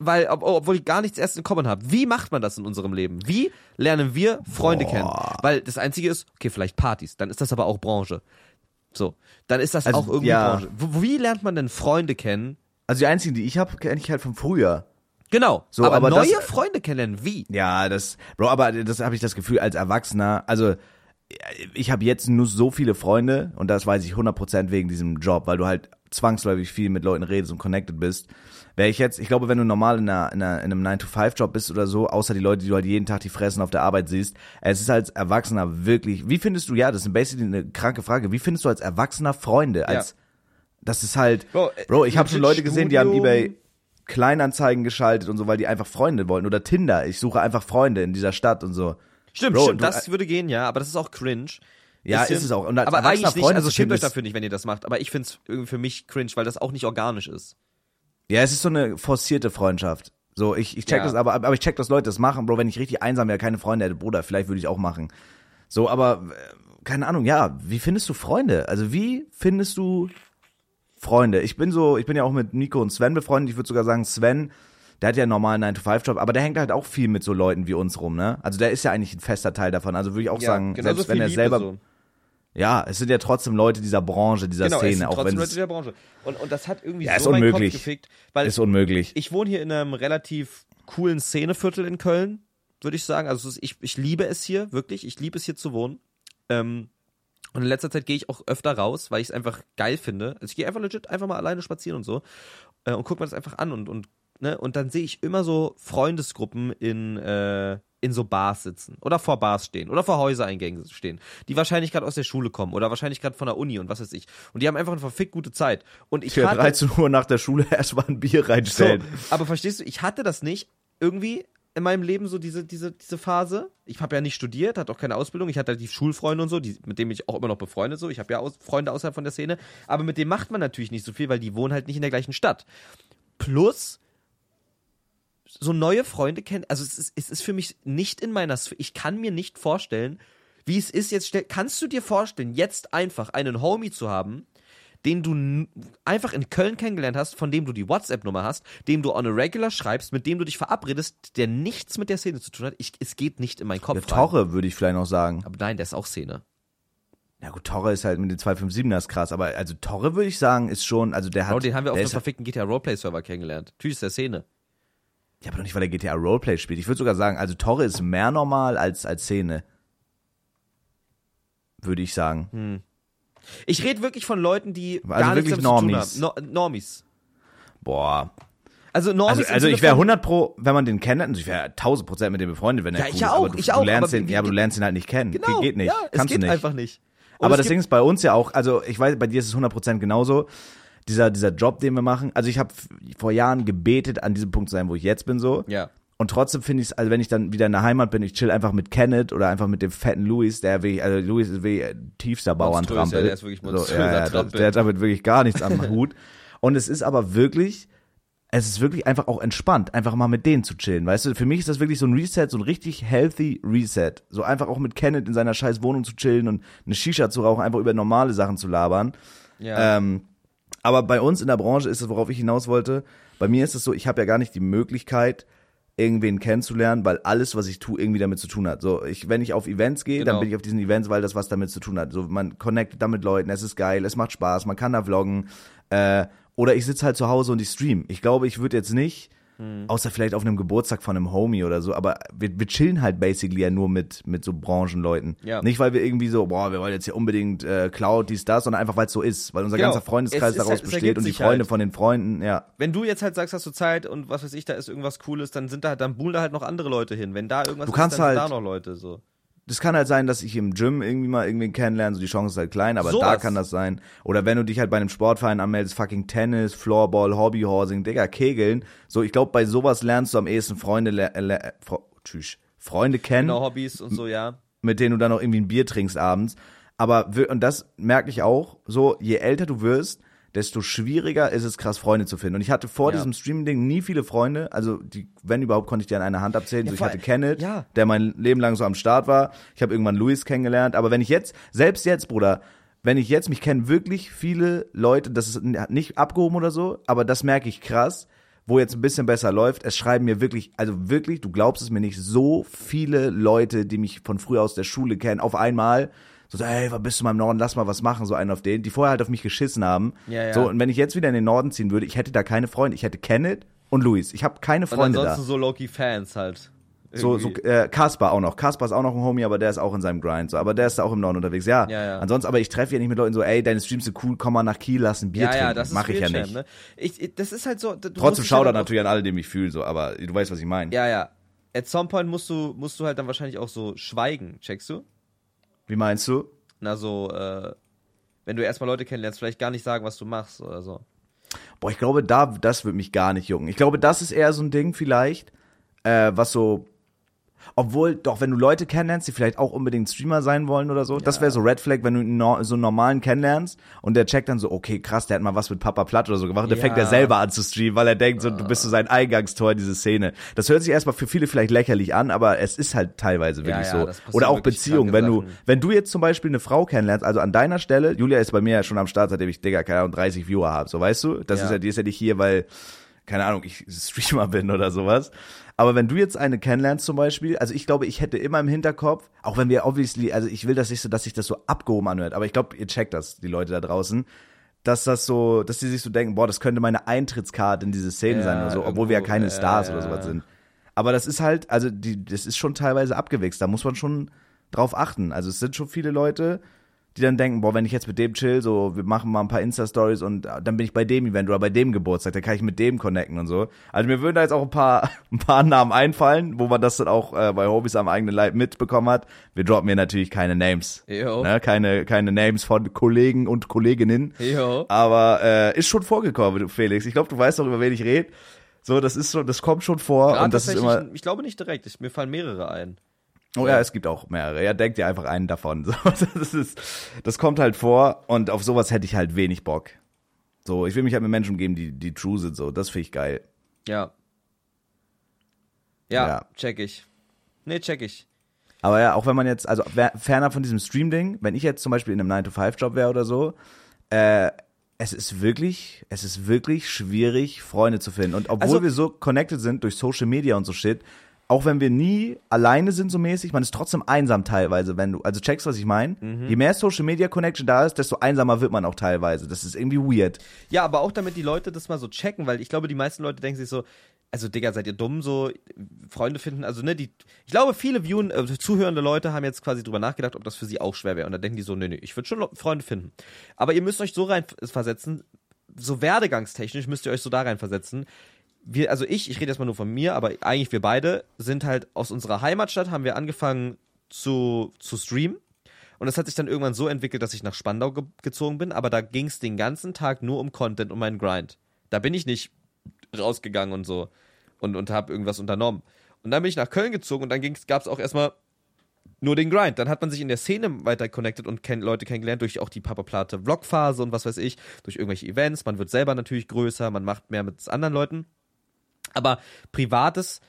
[0.00, 1.82] weil ob, obwohl die gar nichts erst in Common haben.
[1.92, 3.20] Wie macht man das in unserem Leben?
[3.26, 4.90] Wie lernen wir Freunde Boah.
[4.90, 5.10] kennen?
[5.42, 8.22] Weil das einzige ist, okay, vielleicht Partys, dann ist das aber auch Branche.
[8.92, 9.14] So,
[9.46, 10.56] dann ist das Also, auch irgendwie ja.
[10.56, 10.68] Branche.
[11.00, 12.56] Wie lernt man denn Freunde kennen?
[12.88, 14.86] Also die einzigen, die ich habe, kenne ich halt von früher.
[15.30, 17.46] Genau, So, aber, aber das- neue Freunde kennenlernen, wie?
[17.50, 20.74] Ja, das, Bro, aber das habe ich das Gefühl als Erwachsener, also
[21.74, 25.46] ich habe jetzt nur so viele Freunde und das weiß ich 100% wegen diesem Job,
[25.46, 28.26] weil du halt zwangsläufig viel mit Leuten redest und connected bist.
[28.80, 31.52] Wäre ich jetzt, ich glaube, wenn du normal in, einer, in, einer, in einem 9-to-5-Job
[31.52, 33.82] bist oder so, außer die Leute, die du halt jeden Tag die Fressen auf der
[33.82, 37.66] Arbeit siehst, es ist als Erwachsener wirklich, wie findest du, ja, das ist basically eine
[37.66, 39.86] kranke Frage, wie findest du als Erwachsener Freunde?
[39.86, 40.14] Als,
[40.80, 43.26] Das ist halt, Bro, Bro, äh, ich habe schon Leute gesehen, die haben Studium.
[43.26, 43.56] eBay
[44.06, 46.46] Kleinanzeigen geschaltet und so, weil die einfach Freunde wollten.
[46.46, 48.96] Oder Tinder, ich suche einfach Freunde in dieser Stadt und so.
[49.34, 51.50] Stimmt, Bro, stimmt, du- das würde gehen, ja, aber das ist auch cringe.
[52.02, 52.38] Ja, Bisschen.
[52.38, 52.66] ist es auch.
[52.66, 55.10] Aber eigentlich nicht, Freunde also schämt euch dafür nicht, wenn ihr das macht, aber ich
[55.10, 57.56] find's irgendwie für mich cringe, weil das auch nicht organisch ist.
[58.30, 60.12] Ja, es ist so eine forcierte Freundschaft.
[60.36, 61.04] So, ich, ich check Ja.
[61.04, 62.58] das, aber, aber ich check, dass Leute das machen, Bro.
[62.58, 65.08] Wenn ich richtig einsam wäre, keine Freunde hätte, Bruder, vielleicht würde ich auch machen.
[65.68, 68.68] So, aber, äh, keine Ahnung, ja, wie findest du Freunde?
[68.68, 70.08] Also, wie findest du
[70.96, 71.40] Freunde?
[71.40, 73.50] Ich bin so, ich bin ja auch mit Nico und Sven befreundet.
[73.50, 74.52] Ich würde sogar sagen, Sven,
[75.02, 77.66] der hat ja einen normalen 9-to-5-Job, aber der hängt halt auch viel mit so Leuten
[77.66, 78.38] wie uns rum, ne?
[78.42, 79.96] Also, der ist ja eigentlich ein fester Teil davon.
[79.96, 81.74] Also, würde ich auch sagen, selbst wenn er selber,
[82.54, 85.32] ja, es sind ja trotzdem Leute dieser Branche, dieser genau, es Szene, sind auch trotzdem
[85.32, 85.94] wenn Leute es der Branche.
[86.24, 87.72] Und, und das hat irgendwie Ja, ist so meinen Kopf unmöglich.
[87.74, 89.12] gefickt, weil ist unmöglich.
[89.14, 92.42] ich wohne hier in einem relativ coolen Szeneviertel in Köln,
[92.82, 93.28] würde ich sagen.
[93.28, 95.06] Also es ich, ich liebe es hier, wirklich.
[95.06, 96.00] Ich liebe es hier zu wohnen.
[96.48, 96.90] Ähm,
[97.52, 100.36] und in letzter Zeit gehe ich auch öfter raus, weil ich es einfach geil finde.
[100.40, 102.22] Also ich gehe einfach legit einfach mal alleine spazieren und so
[102.84, 104.08] äh, und guck mir das einfach an und, und,
[104.40, 109.18] ne, und dann sehe ich immer so Freundesgruppen in, äh, in so Bars sitzen oder
[109.18, 112.88] vor Bars stehen oder vor Häusereingängen stehen, die wahrscheinlich gerade aus der Schule kommen oder
[112.90, 114.26] wahrscheinlich gerade von der Uni und was weiß ich.
[114.52, 115.84] Und die haben einfach eine verfickt gute Zeit.
[116.08, 119.04] Und ich Für hatte- 13 Uhr nach der Schule erstmal ein Bier so, reinstellen.
[119.30, 123.16] aber verstehst du, ich hatte das nicht irgendwie in meinem Leben so diese, diese, diese
[123.16, 123.70] Phase.
[123.84, 125.48] Ich habe ja nicht studiert, hatte auch keine Ausbildung.
[125.50, 128.00] Ich hatte die Schulfreunde und so, die, mit denen ich auch immer noch befreundet.
[128.00, 130.60] So, ich habe ja aus, Freunde außerhalb von der Szene, aber mit denen macht man
[130.60, 132.66] natürlich nicht so viel, weil die wohnen halt nicht in der gleichen Stadt.
[133.38, 134.00] Plus
[135.60, 136.64] so neue Freunde kennen.
[136.68, 138.76] Also es ist, es ist für mich nicht in meiner Sphäre.
[138.78, 140.20] Ich kann mir nicht vorstellen,
[140.66, 141.32] wie es ist jetzt.
[141.48, 144.46] Kannst du dir vorstellen, jetzt einfach einen Homie zu haben,
[145.04, 145.66] den du
[146.04, 149.30] einfach in Köln kennengelernt hast, von dem du die WhatsApp-Nummer hast, dem du on a
[149.30, 152.74] regular schreibst, mit dem du dich verabredest, der nichts mit der Szene zu tun hat.
[152.78, 154.06] Ich, es geht nicht in meinen Kopf rein.
[154.06, 155.42] Torre würde ich vielleicht noch sagen.
[155.44, 156.42] Aber nein, der ist auch Szene.
[157.38, 160.38] Na gut, Torre ist halt mit den 257 das krass, aber also Torre würde ich
[160.38, 161.52] sagen, ist schon, also der hat.
[161.54, 163.72] Bro, den haben wir auf der halt- verfickten GTA Roleplay-Server kennengelernt.
[163.78, 164.44] Natürlich ist der Szene.
[165.42, 166.78] Ja, aber doch nicht, weil der GTA Roleplay spielt.
[166.78, 169.64] Ich würde sogar sagen, also Torre ist mehr normal als als Szene.
[171.82, 172.82] Würde ich sagen.
[173.66, 176.20] Ich rede wirklich von Leuten, die Also gar wirklich haben.
[176.20, 177.04] No, Normies.
[177.80, 178.30] Boah.
[178.92, 181.46] Also Normies Also, also ich wäre von- 100 pro, wenn man den kennt, also ich
[181.46, 183.28] wäre 1000 Prozent mit dem befreundet, wenn er Ja, cool ich ist.
[183.28, 184.92] auch, aber du, ich du auch, lernst aber den, ja, aber du lernst ihn halt
[184.94, 185.30] nicht kennen.
[185.30, 185.86] Genau, Geht nicht.
[185.86, 186.52] Ja, es Kannst geht du nicht.
[186.52, 187.00] einfach nicht.
[187.38, 189.38] Und Aber es das Ding ist bei uns ja auch, also ich weiß, bei dir
[189.38, 190.48] ist es 100% genauso.
[191.10, 192.72] Dieser, dieser Job, den wir machen, also ich habe
[193.18, 195.64] vor Jahren gebetet, an diesem Punkt zu sein, wo ich jetzt bin, so.
[195.66, 195.90] Ja.
[196.18, 198.34] Und trotzdem finde ich es, also wenn ich dann wieder in der Heimat bin, ich
[198.34, 201.62] chill einfach mit Kenneth oder einfach mit dem fetten Louis, der wirklich, also Louis ist
[201.64, 203.18] wirklich äh, tiefster Bauerntrampel.
[203.18, 205.88] ja, der ist wirklich so, ja, ja, der, der hat damit wirklich gar nichts am
[205.88, 206.14] Hut.
[206.60, 207.88] Und es ist aber wirklich,
[208.52, 211.34] es ist wirklich einfach auch entspannt, einfach mal mit denen zu chillen, weißt du?
[211.34, 214.12] Für mich ist das wirklich so ein Reset, so ein richtig healthy Reset.
[214.28, 217.42] So einfach auch mit Kenneth in seiner scheiß Wohnung zu chillen und eine Shisha zu
[217.42, 219.12] rauchen, einfach über normale Sachen zu labern.
[219.58, 219.96] Ja.
[219.96, 220.22] Ähm,
[220.82, 223.04] aber bei uns in der Branche ist es, worauf ich hinaus wollte,
[223.38, 225.46] bei mir ist es so, ich habe ja gar nicht die Möglichkeit,
[225.96, 228.80] irgendwen kennenzulernen, weil alles, was ich tue, irgendwie damit zu tun hat.
[228.80, 230.32] So, ich, wenn ich auf Events gehe, Genau.
[230.32, 232.12] dann bin ich auf diesen Events, weil das was damit zu tun hat.
[232.12, 235.02] So, man connectet da mit Leuten, es ist geil, es macht Spaß, man kann da
[235.02, 235.48] vloggen.
[235.90, 236.26] Äh,
[236.56, 238.04] oder ich sitze halt zu Hause und ich stream.
[238.08, 239.84] Ich glaube, ich würde jetzt nicht, Hm.
[239.88, 243.20] außer vielleicht auf einem Geburtstag von einem Homie oder so, aber wir, wir chillen halt
[243.20, 245.36] basically ja nur mit, mit so Branchenleuten.
[245.44, 245.60] Ja.
[245.60, 248.64] Nicht, weil wir irgendwie so, boah, wir wollen jetzt hier unbedingt äh, Cloud, dies, das,
[248.64, 249.52] sondern einfach, weil es so ist.
[249.54, 249.90] Weil unser Genau.
[249.90, 251.66] ganzer Freundeskreis daraus halt- es besteht und die Freunde halt.
[251.68, 252.64] von den Freunden, ja.
[252.78, 255.18] wenn du jetzt halt sagst, hast du Zeit und was weiß ich, da ist irgendwas
[255.18, 257.34] Cooles, dann sind da dann buhlen da halt noch andere Leute hin.
[257.34, 259.20] Wenn da irgendwas Du kannst ist, dann sind halt- da noch Leute so.
[259.70, 262.54] Das kann halt sein, dass ich im Gym irgendwie mal irgendwen kennenlerne, so die Chance
[262.54, 263.40] ist halt klein, aber da Sowas.
[263.40, 264.00] kann das sein.
[264.24, 268.84] Oder wenn du dich halt bei einem Sportverein anmeldest, fucking Tennis, Floorball, Hobbyhorsing, Digga, Kegeln.
[269.06, 273.46] So, ich glaube, bei sowas lernst du am ehesten Freunde, äh, Fro tschüss, Freunde kennen,
[273.46, 274.58] Genau, Hobbys und so, ja.
[274.82, 276.56] mit denen du dann auch irgendwie ein Bier trinkst abends.
[276.96, 280.20] Aber, und das merke ich auch, so, je älter du wirst,
[280.54, 282.56] desto schwieriger ist es krass, Freunde zu finden.
[282.56, 283.18] Und ich hatte vor Ja.
[283.18, 284.72] diesem Streaming-Ding nie viele Freunde.
[284.72, 286.86] Also, die, wenn überhaupt, konnte ich die an einer Hand abzählen.
[286.86, 287.86] Ja, so, ich hatte Kenneth, ja.
[287.96, 289.52] der mein Leben lang so am Start war.
[289.76, 290.96] Ich habe irgendwann Luis kennengelernt.
[290.96, 292.62] Aber wenn ich jetzt, selbst jetzt, Bruder,
[293.02, 297.24] wenn ich jetzt, mich kennen wirklich viele Leute, das ist nicht abgehoben oder so, aber
[297.24, 298.26] das merke ich krass,
[298.66, 299.84] wo jetzt ein bisschen besser läuft.
[299.84, 303.98] Es schreiben mir wirklich, also wirklich, du glaubst es mir nicht, so viele Leute, die
[303.98, 306.10] mich von früher aus der Schule kennen, auf einmal.
[306.52, 308.60] So, ey, was bist du mal im Norden, lass mal was machen, so einen auf
[308.60, 310.14] den, die vorher halt auf mich geschissen haben.
[310.26, 310.52] Ja, ja.
[310.52, 312.66] So, und wenn ich jetzt wieder in den Norden ziehen würde, ich hätte da keine
[312.66, 312.96] Freunde.
[312.96, 314.34] Ich hätte Kenneth und Luis.
[314.34, 315.22] Ich habe keine Und Freunde da.
[315.22, 316.70] ansonsten so Loki-Fans halt.
[317.12, 317.62] So, so Irgendwie.
[317.62, 318.54] äh, Kaspar auch noch.
[318.56, 320.50] Kaspar ist auch noch ein Homie, aber der ist auch in seinem Grind.
[320.52, 321.66] So, aber der ist da auch im Norden unterwegs.
[321.66, 321.88] Ja.
[321.88, 322.18] Ja, ja.
[322.20, 324.52] Ansonsten, aber ich treffe ja nicht mit Leuten so, ey, deine Streams sind cool, komm
[324.52, 325.66] mal nach Kiel, lass ein Bier ja, trinken.
[325.66, 326.54] ja, das Mach ich ja nicht.
[326.54, 326.64] Ne?
[326.96, 327.94] ich, ich, das ist halt so.
[327.94, 330.58] Trotzdem Shoutout dann auch- natürlich an alle, die mich fühlen, so, aber du weißt, was
[330.60, 330.92] ich meine.
[330.94, 331.30] Ja, ja.
[331.76, 335.04] At some point musst du, musst du halt dann wahrscheinlich auch so schweigen, checkst du?
[335.90, 336.48] Wie meinst du?
[336.78, 337.74] Na, so, äh,
[338.44, 341.00] wenn du erstmal Leute kennenlernst, vielleicht gar nicht sagen, was du machst oder so.
[341.80, 343.66] Boah, ich glaube, da, das wird mich gar nicht jucken.
[343.66, 345.52] Ich glaube, das ist eher so ein Ding vielleicht,
[346.04, 346.86] äh, was so.
[347.76, 351.18] Obwohl, doch, wenn du Leute kennenlernst, die vielleicht auch unbedingt Streamer sein wollen oder so,
[351.18, 354.48] das wäre so Red Flag, wenn du nor- so einen normalen kennenlernst und der checkt
[354.48, 356.70] dann so, okay, krass, der hat mal was mit Papa Platt oder so gemacht, und
[356.70, 356.82] der Ja.
[356.84, 359.72] fängt er selber an zu streamen, weil er denkt, so, du bist so sein Eingangstor
[359.72, 360.32] in diese Szene.
[360.54, 363.86] Das hört sich erstmal für viele vielleicht lächerlich an, aber es ist halt teilweise wirklich
[363.92, 364.32] ja, so.
[364.32, 367.52] Oder auch Beziehungen, wenn du, wenn du jetzt zum Beispiel eine Frau kennenlernst, also an
[367.52, 370.12] deiner Stelle, Julia ist bei mir ja schon am Start, seitdem ich, Digga, keine Ahnung,
[370.12, 371.44] 30 Viewer habe, so weißt du?
[371.44, 371.66] Das Ja.
[371.66, 372.66] ist ja, die ist ja nicht hier, weil,
[373.26, 375.30] keine Ahnung, ich Streamer bin oder sowas.
[375.80, 378.68] Aber wenn du jetzt eine kennenlernst zum Beispiel, also ich glaube, ich hätte immer im
[378.68, 381.56] Hinterkopf, auch wenn wir obviously, also ich will das nicht so, dass sich das so
[381.66, 384.26] abgehoben anhört, aber ich glaube, ihr checkt das, die Leute da draußen,
[384.84, 388.10] dass das so, dass die sich so denken, boah, das könnte meine Eintrittskarte in diese
[388.10, 389.94] Szene Ja, sein oder so, obwohl wir ja keine ja, Stars ja.
[389.94, 390.44] oder sowas sind.
[390.94, 394.30] Aber das ist halt, also die, das ist schon teilweise abgewichst, da muss man schon
[394.72, 395.32] drauf achten.
[395.32, 396.60] Also es sind schon viele Leute,
[397.16, 399.48] die dann denken, boah, wenn ich jetzt mit dem chill, so, wir machen mal ein
[399.48, 402.42] paar Insta-Stories und äh, dann bin ich bei dem Event oder bei dem Geburtstag, dann
[402.42, 403.68] kann ich mit dem connecten und so.
[403.92, 406.98] Also mir würden da jetzt auch ein paar, ein paar Namen einfallen, wo man das
[406.98, 409.26] dann auch äh, bei Hobbys am eigenen Leib mitbekommen hat.
[409.54, 411.04] Wir droppen hier natürlich keine Names.
[411.08, 411.42] Jo.
[411.42, 411.58] Ne?
[411.60, 414.34] Keine, keine Names von Kollegen und Kolleginnen.
[414.38, 414.84] Jo.
[414.88, 417.06] Aber äh, ist schon vorgekommen, Felix.
[417.06, 418.28] Ich glaube, du weißt doch, über wen ich rede.
[418.82, 421.06] So, das ist schon, das kommt schon vor Gerade und das ist immer.
[421.12, 422.96] ich glaube nicht direkt, ich, mir fallen mehrere ein.
[423.56, 424.62] Oh ja, es gibt auch mehrere.
[424.64, 425.84] Ja, denk dir einfach einen davon.
[426.14, 426.80] So, das ist,
[427.24, 429.90] das kommt halt vor und auf sowas hätte ich halt wenig Bock.
[430.64, 432.70] So, ich will mich halt mit Menschen umgeben, die, die true sind, so.
[432.70, 433.40] Das finde ich geil.
[433.88, 434.12] Ja.
[436.10, 436.46] Ja, Ja.
[436.54, 437.06] check ich.
[437.64, 438.26] Nee, check ich.
[438.82, 439.82] Aber ja, auch wenn man jetzt, also
[440.16, 443.54] ferner von diesem Stream-Ding, wenn ich jetzt zum Beispiel in einem 9-to-5-Job wäre oder so,
[444.10, 444.50] äh,
[444.96, 448.34] es ist wirklich, es ist wirklich schwierig, Freunde zu finden.
[448.34, 451.02] Und obwohl Also- wir so connected sind durch Social Media und so Shit,
[451.50, 455.20] auch wenn wir nie alleine sind so mäßig, man ist trotzdem einsam teilweise, wenn du,
[455.22, 456.16] also checkst, was ich meine?
[456.20, 456.46] Mhm.
[456.48, 459.48] Je mehr Social Media Connection da ist, desto einsamer wird man auch teilweise.
[459.48, 460.38] Das ist irgendwie weird.
[460.70, 463.24] Ja, aber auch damit die Leute das mal so checken, weil ich glaube, die meisten
[463.24, 463.82] Leute denken sich so,
[464.30, 465.50] also Digga, seid ihr dumm, so
[466.08, 467.10] Freunde finden, also ne, die,
[467.46, 470.66] ich glaube, viele viewen, äh, zuhörende Leute haben jetzt quasi drüber nachgedacht, ob das für
[470.66, 471.26] sie auch schwer wäre.
[471.26, 473.10] Und dann denken die so, nee, nee, ich würde schon Freunde finden.
[473.56, 475.24] Aber ihr müsst euch so rein versetzen,
[475.76, 478.06] so werdegangstechnisch müsst ihr euch so da rein versetzen.
[478.62, 481.64] Wir, also ich, ich rede jetzt mal nur von mir, aber eigentlich wir beide sind
[481.64, 483.78] halt aus unserer Heimatstadt, haben wir angefangen
[484.10, 485.38] zu, zu streamen.
[485.98, 488.72] Und das hat sich dann irgendwann so entwickelt, dass ich nach Spandau ge gezogen bin,
[488.72, 491.58] aber da ging es den ganzen Tag nur um Content, um meinen Grind.
[491.90, 492.50] Da bin ich nicht
[493.16, 494.08] rausgegangen und so
[494.60, 495.82] und, und habe irgendwas unternommen.
[496.22, 498.32] Und dann bin ich nach Köln gezogen und dann gab es auch erstmal
[499.20, 499.78] nur den Grind.
[499.78, 502.68] Dann hat man sich in der Szene weiter connected und kennt Leute kennengelernt durch auch
[502.68, 505.64] die Papa Plate Vlog-Phase und was weiß ich, durch irgendwelche Events.
[505.64, 508.26] Man wird selber natürlich größer, man macht mehr mit anderen Leuten.
[509.14, 509.38] Aber
[509.72, 510.40] privates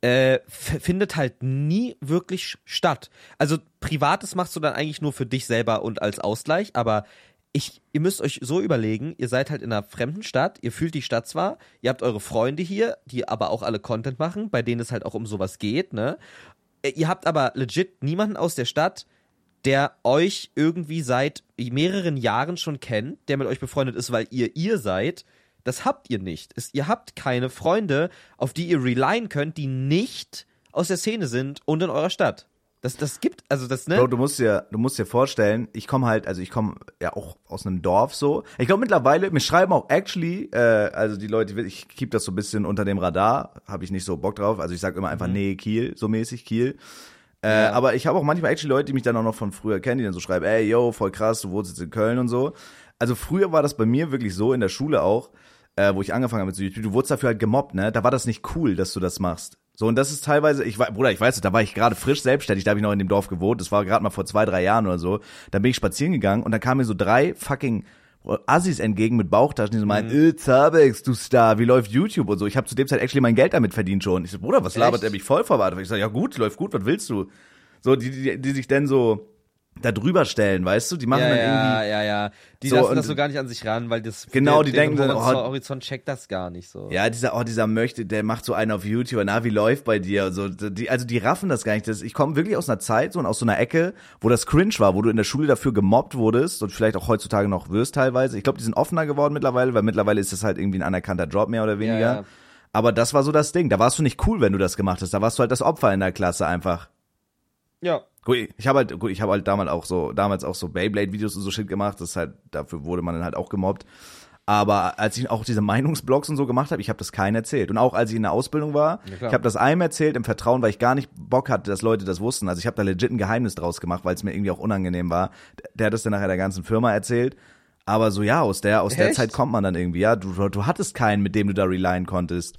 [0.00, 3.10] äh, findet halt nie wirklich statt.
[3.38, 7.04] Also privates machst du dann eigentlich nur für dich selber und als Ausgleich, aber
[7.52, 10.94] ich, ihr müsst euch so überlegen, ihr seid halt in einer fremden Stadt, ihr fühlt
[10.94, 14.62] die Stadt zwar, ihr habt eure Freunde hier, die aber auch alle Content machen, bei
[14.62, 16.18] denen es halt auch um sowas geht, ne?
[16.82, 19.06] Äh, ihr habt aber legit niemanden aus der Stadt,
[19.64, 24.54] der euch irgendwie seit mehreren Jahren schon kennt, der mit euch befreundet ist, weil ihr
[24.56, 25.24] ihr seid.
[25.68, 26.54] Das habt ihr nicht.
[26.56, 28.08] Es, ihr habt keine Freunde,
[28.38, 32.48] auf die ihr relyen könnt, die nicht aus der Szene sind und in eurer Stadt.
[32.80, 33.96] Das, das gibt, also das, ne?
[33.96, 37.14] Bro, du musst dir, du musst dir vorstellen, ich komme halt, also ich komme ja
[37.14, 38.44] auch aus einem Dorf so.
[38.56, 42.32] Ich glaube mittlerweile, mir schreiben auch actually, äh, also die Leute, ich keep das so
[42.32, 44.60] ein bisschen unter dem Radar, habe ich nicht so Bock drauf.
[44.60, 45.34] Also ich sag immer einfach, mhm.
[45.34, 46.78] nee, Kiel, so mäßig Kiel.
[47.42, 47.72] Äh, ja.
[47.72, 49.98] Aber ich habe auch manchmal actually Leute, die mich dann auch noch von früher kennen,
[49.98, 52.54] die dann so schreiben, ey, yo, voll krass, du wohnst jetzt in Köln und so.
[52.98, 55.30] Also früher war das bei mir wirklich so, in der Schule auch,
[55.78, 57.92] äh, wo ich angefangen habe mit YouTube, du wurdest dafür halt gemobbt, ne?
[57.92, 59.58] Da war das nicht cool, dass du das machst.
[59.74, 62.22] So, und das ist teilweise, ich war, Bruder, ich weiß, da war ich gerade frisch
[62.22, 64.44] selbstständig, da habe ich noch in dem Dorf gewohnt, das war gerade mal vor zwei,
[64.44, 65.20] drei Jahren oder so.
[65.52, 67.84] Dann bin ich spazieren gegangen und dann kamen mir so drei fucking
[68.46, 70.30] Assis entgegen mit Bauchtaschen, die so meinen, mhm.
[70.30, 72.46] äh, Zabex, du Star, wie läuft YouTube und so.
[72.46, 74.24] Ich habe zu dem Zeit actually mein Geld damit verdient schon.
[74.24, 75.04] Ich so, Bruder, was labert Echt?
[75.04, 75.80] der mich voll verwartet?
[75.80, 77.30] Ich sag, ja gut, läuft gut, was willst du?
[77.80, 79.28] So, die, die, die sich denn so,
[79.82, 80.96] da drüber stellen, weißt du?
[80.96, 81.90] Die machen ja, dann ja, irgendwie.
[81.90, 82.30] Ja, ja,
[82.62, 84.26] Die so, lassen das so gar nicht an sich ran, weil das.
[84.30, 86.88] Genau, die denken so, oh, Horizont checkt das gar nicht so.
[86.90, 89.98] Ja, dieser, oh, dieser möchte, der macht so einen auf YouTube, na, wie läuft bei
[89.98, 90.32] dir?
[90.32, 91.88] So, die, also die raffen das gar nicht.
[91.88, 94.46] Das, ich komme wirklich aus einer Zeit so und aus so einer Ecke, wo das
[94.46, 97.70] cringe war, wo du in der Schule dafür gemobbt wurdest und vielleicht auch heutzutage noch
[97.70, 98.36] wirst teilweise.
[98.36, 101.26] Ich glaube, die sind offener geworden mittlerweile, weil mittlerweile ist das halt irgendwie ein anerkannter
[101.26, 101.98] Job mehr oder weniger.
[101.98, 102.24] Ja, ja.
[102.72, 103.68] Aber das war so das Ding.
[103.68, 105.14] Da warst du nicht cool, wenn du das gemacht hast.
[105.14, 106.88] Da warst du halt das Opfer in der Klasse einfach.
[107.80, 108.02] Ja.
[108.28, 111.34] Gut, ich habe halt, gut, ich habe halt damals auch so, damals auch so Beyblade-Videos
[111.34, 111.98] und so Shit gemacht.
[111.98, 113.86] Das ist halt, dafür wurde man dann halt auch gemobbt.
[114.44, 117.70] Aber als ich auch diese Meinungsblogs und so gemacht habe, ich habe das keinen erzählt.
[117.70, 120.24] Und auch als ich in der Ausbildung war, ja, ich habe das einem erzählt im
[120.24, 122.50] Vertrauen, weil ich gar nicht Bock hatte, dass Leute das wussten.
[122.50, 125.08] Also ich habe da legit ein Geheimnis draus gemacht, weil es mir irgendwie auch unangenehm
[125.08, 125.30] war.
[125.72, 127.34] Der hat es dann nachher der ganzen Firma erzählt.
[127.86, 129.00] Aber so ja, aus der aus Echt?
[129.00, 130.00] der Zeit kommt man dann irgendwie.
[130.00, 132.58] Ja, du, du hattest keinen, mit dem du da relyen konntest.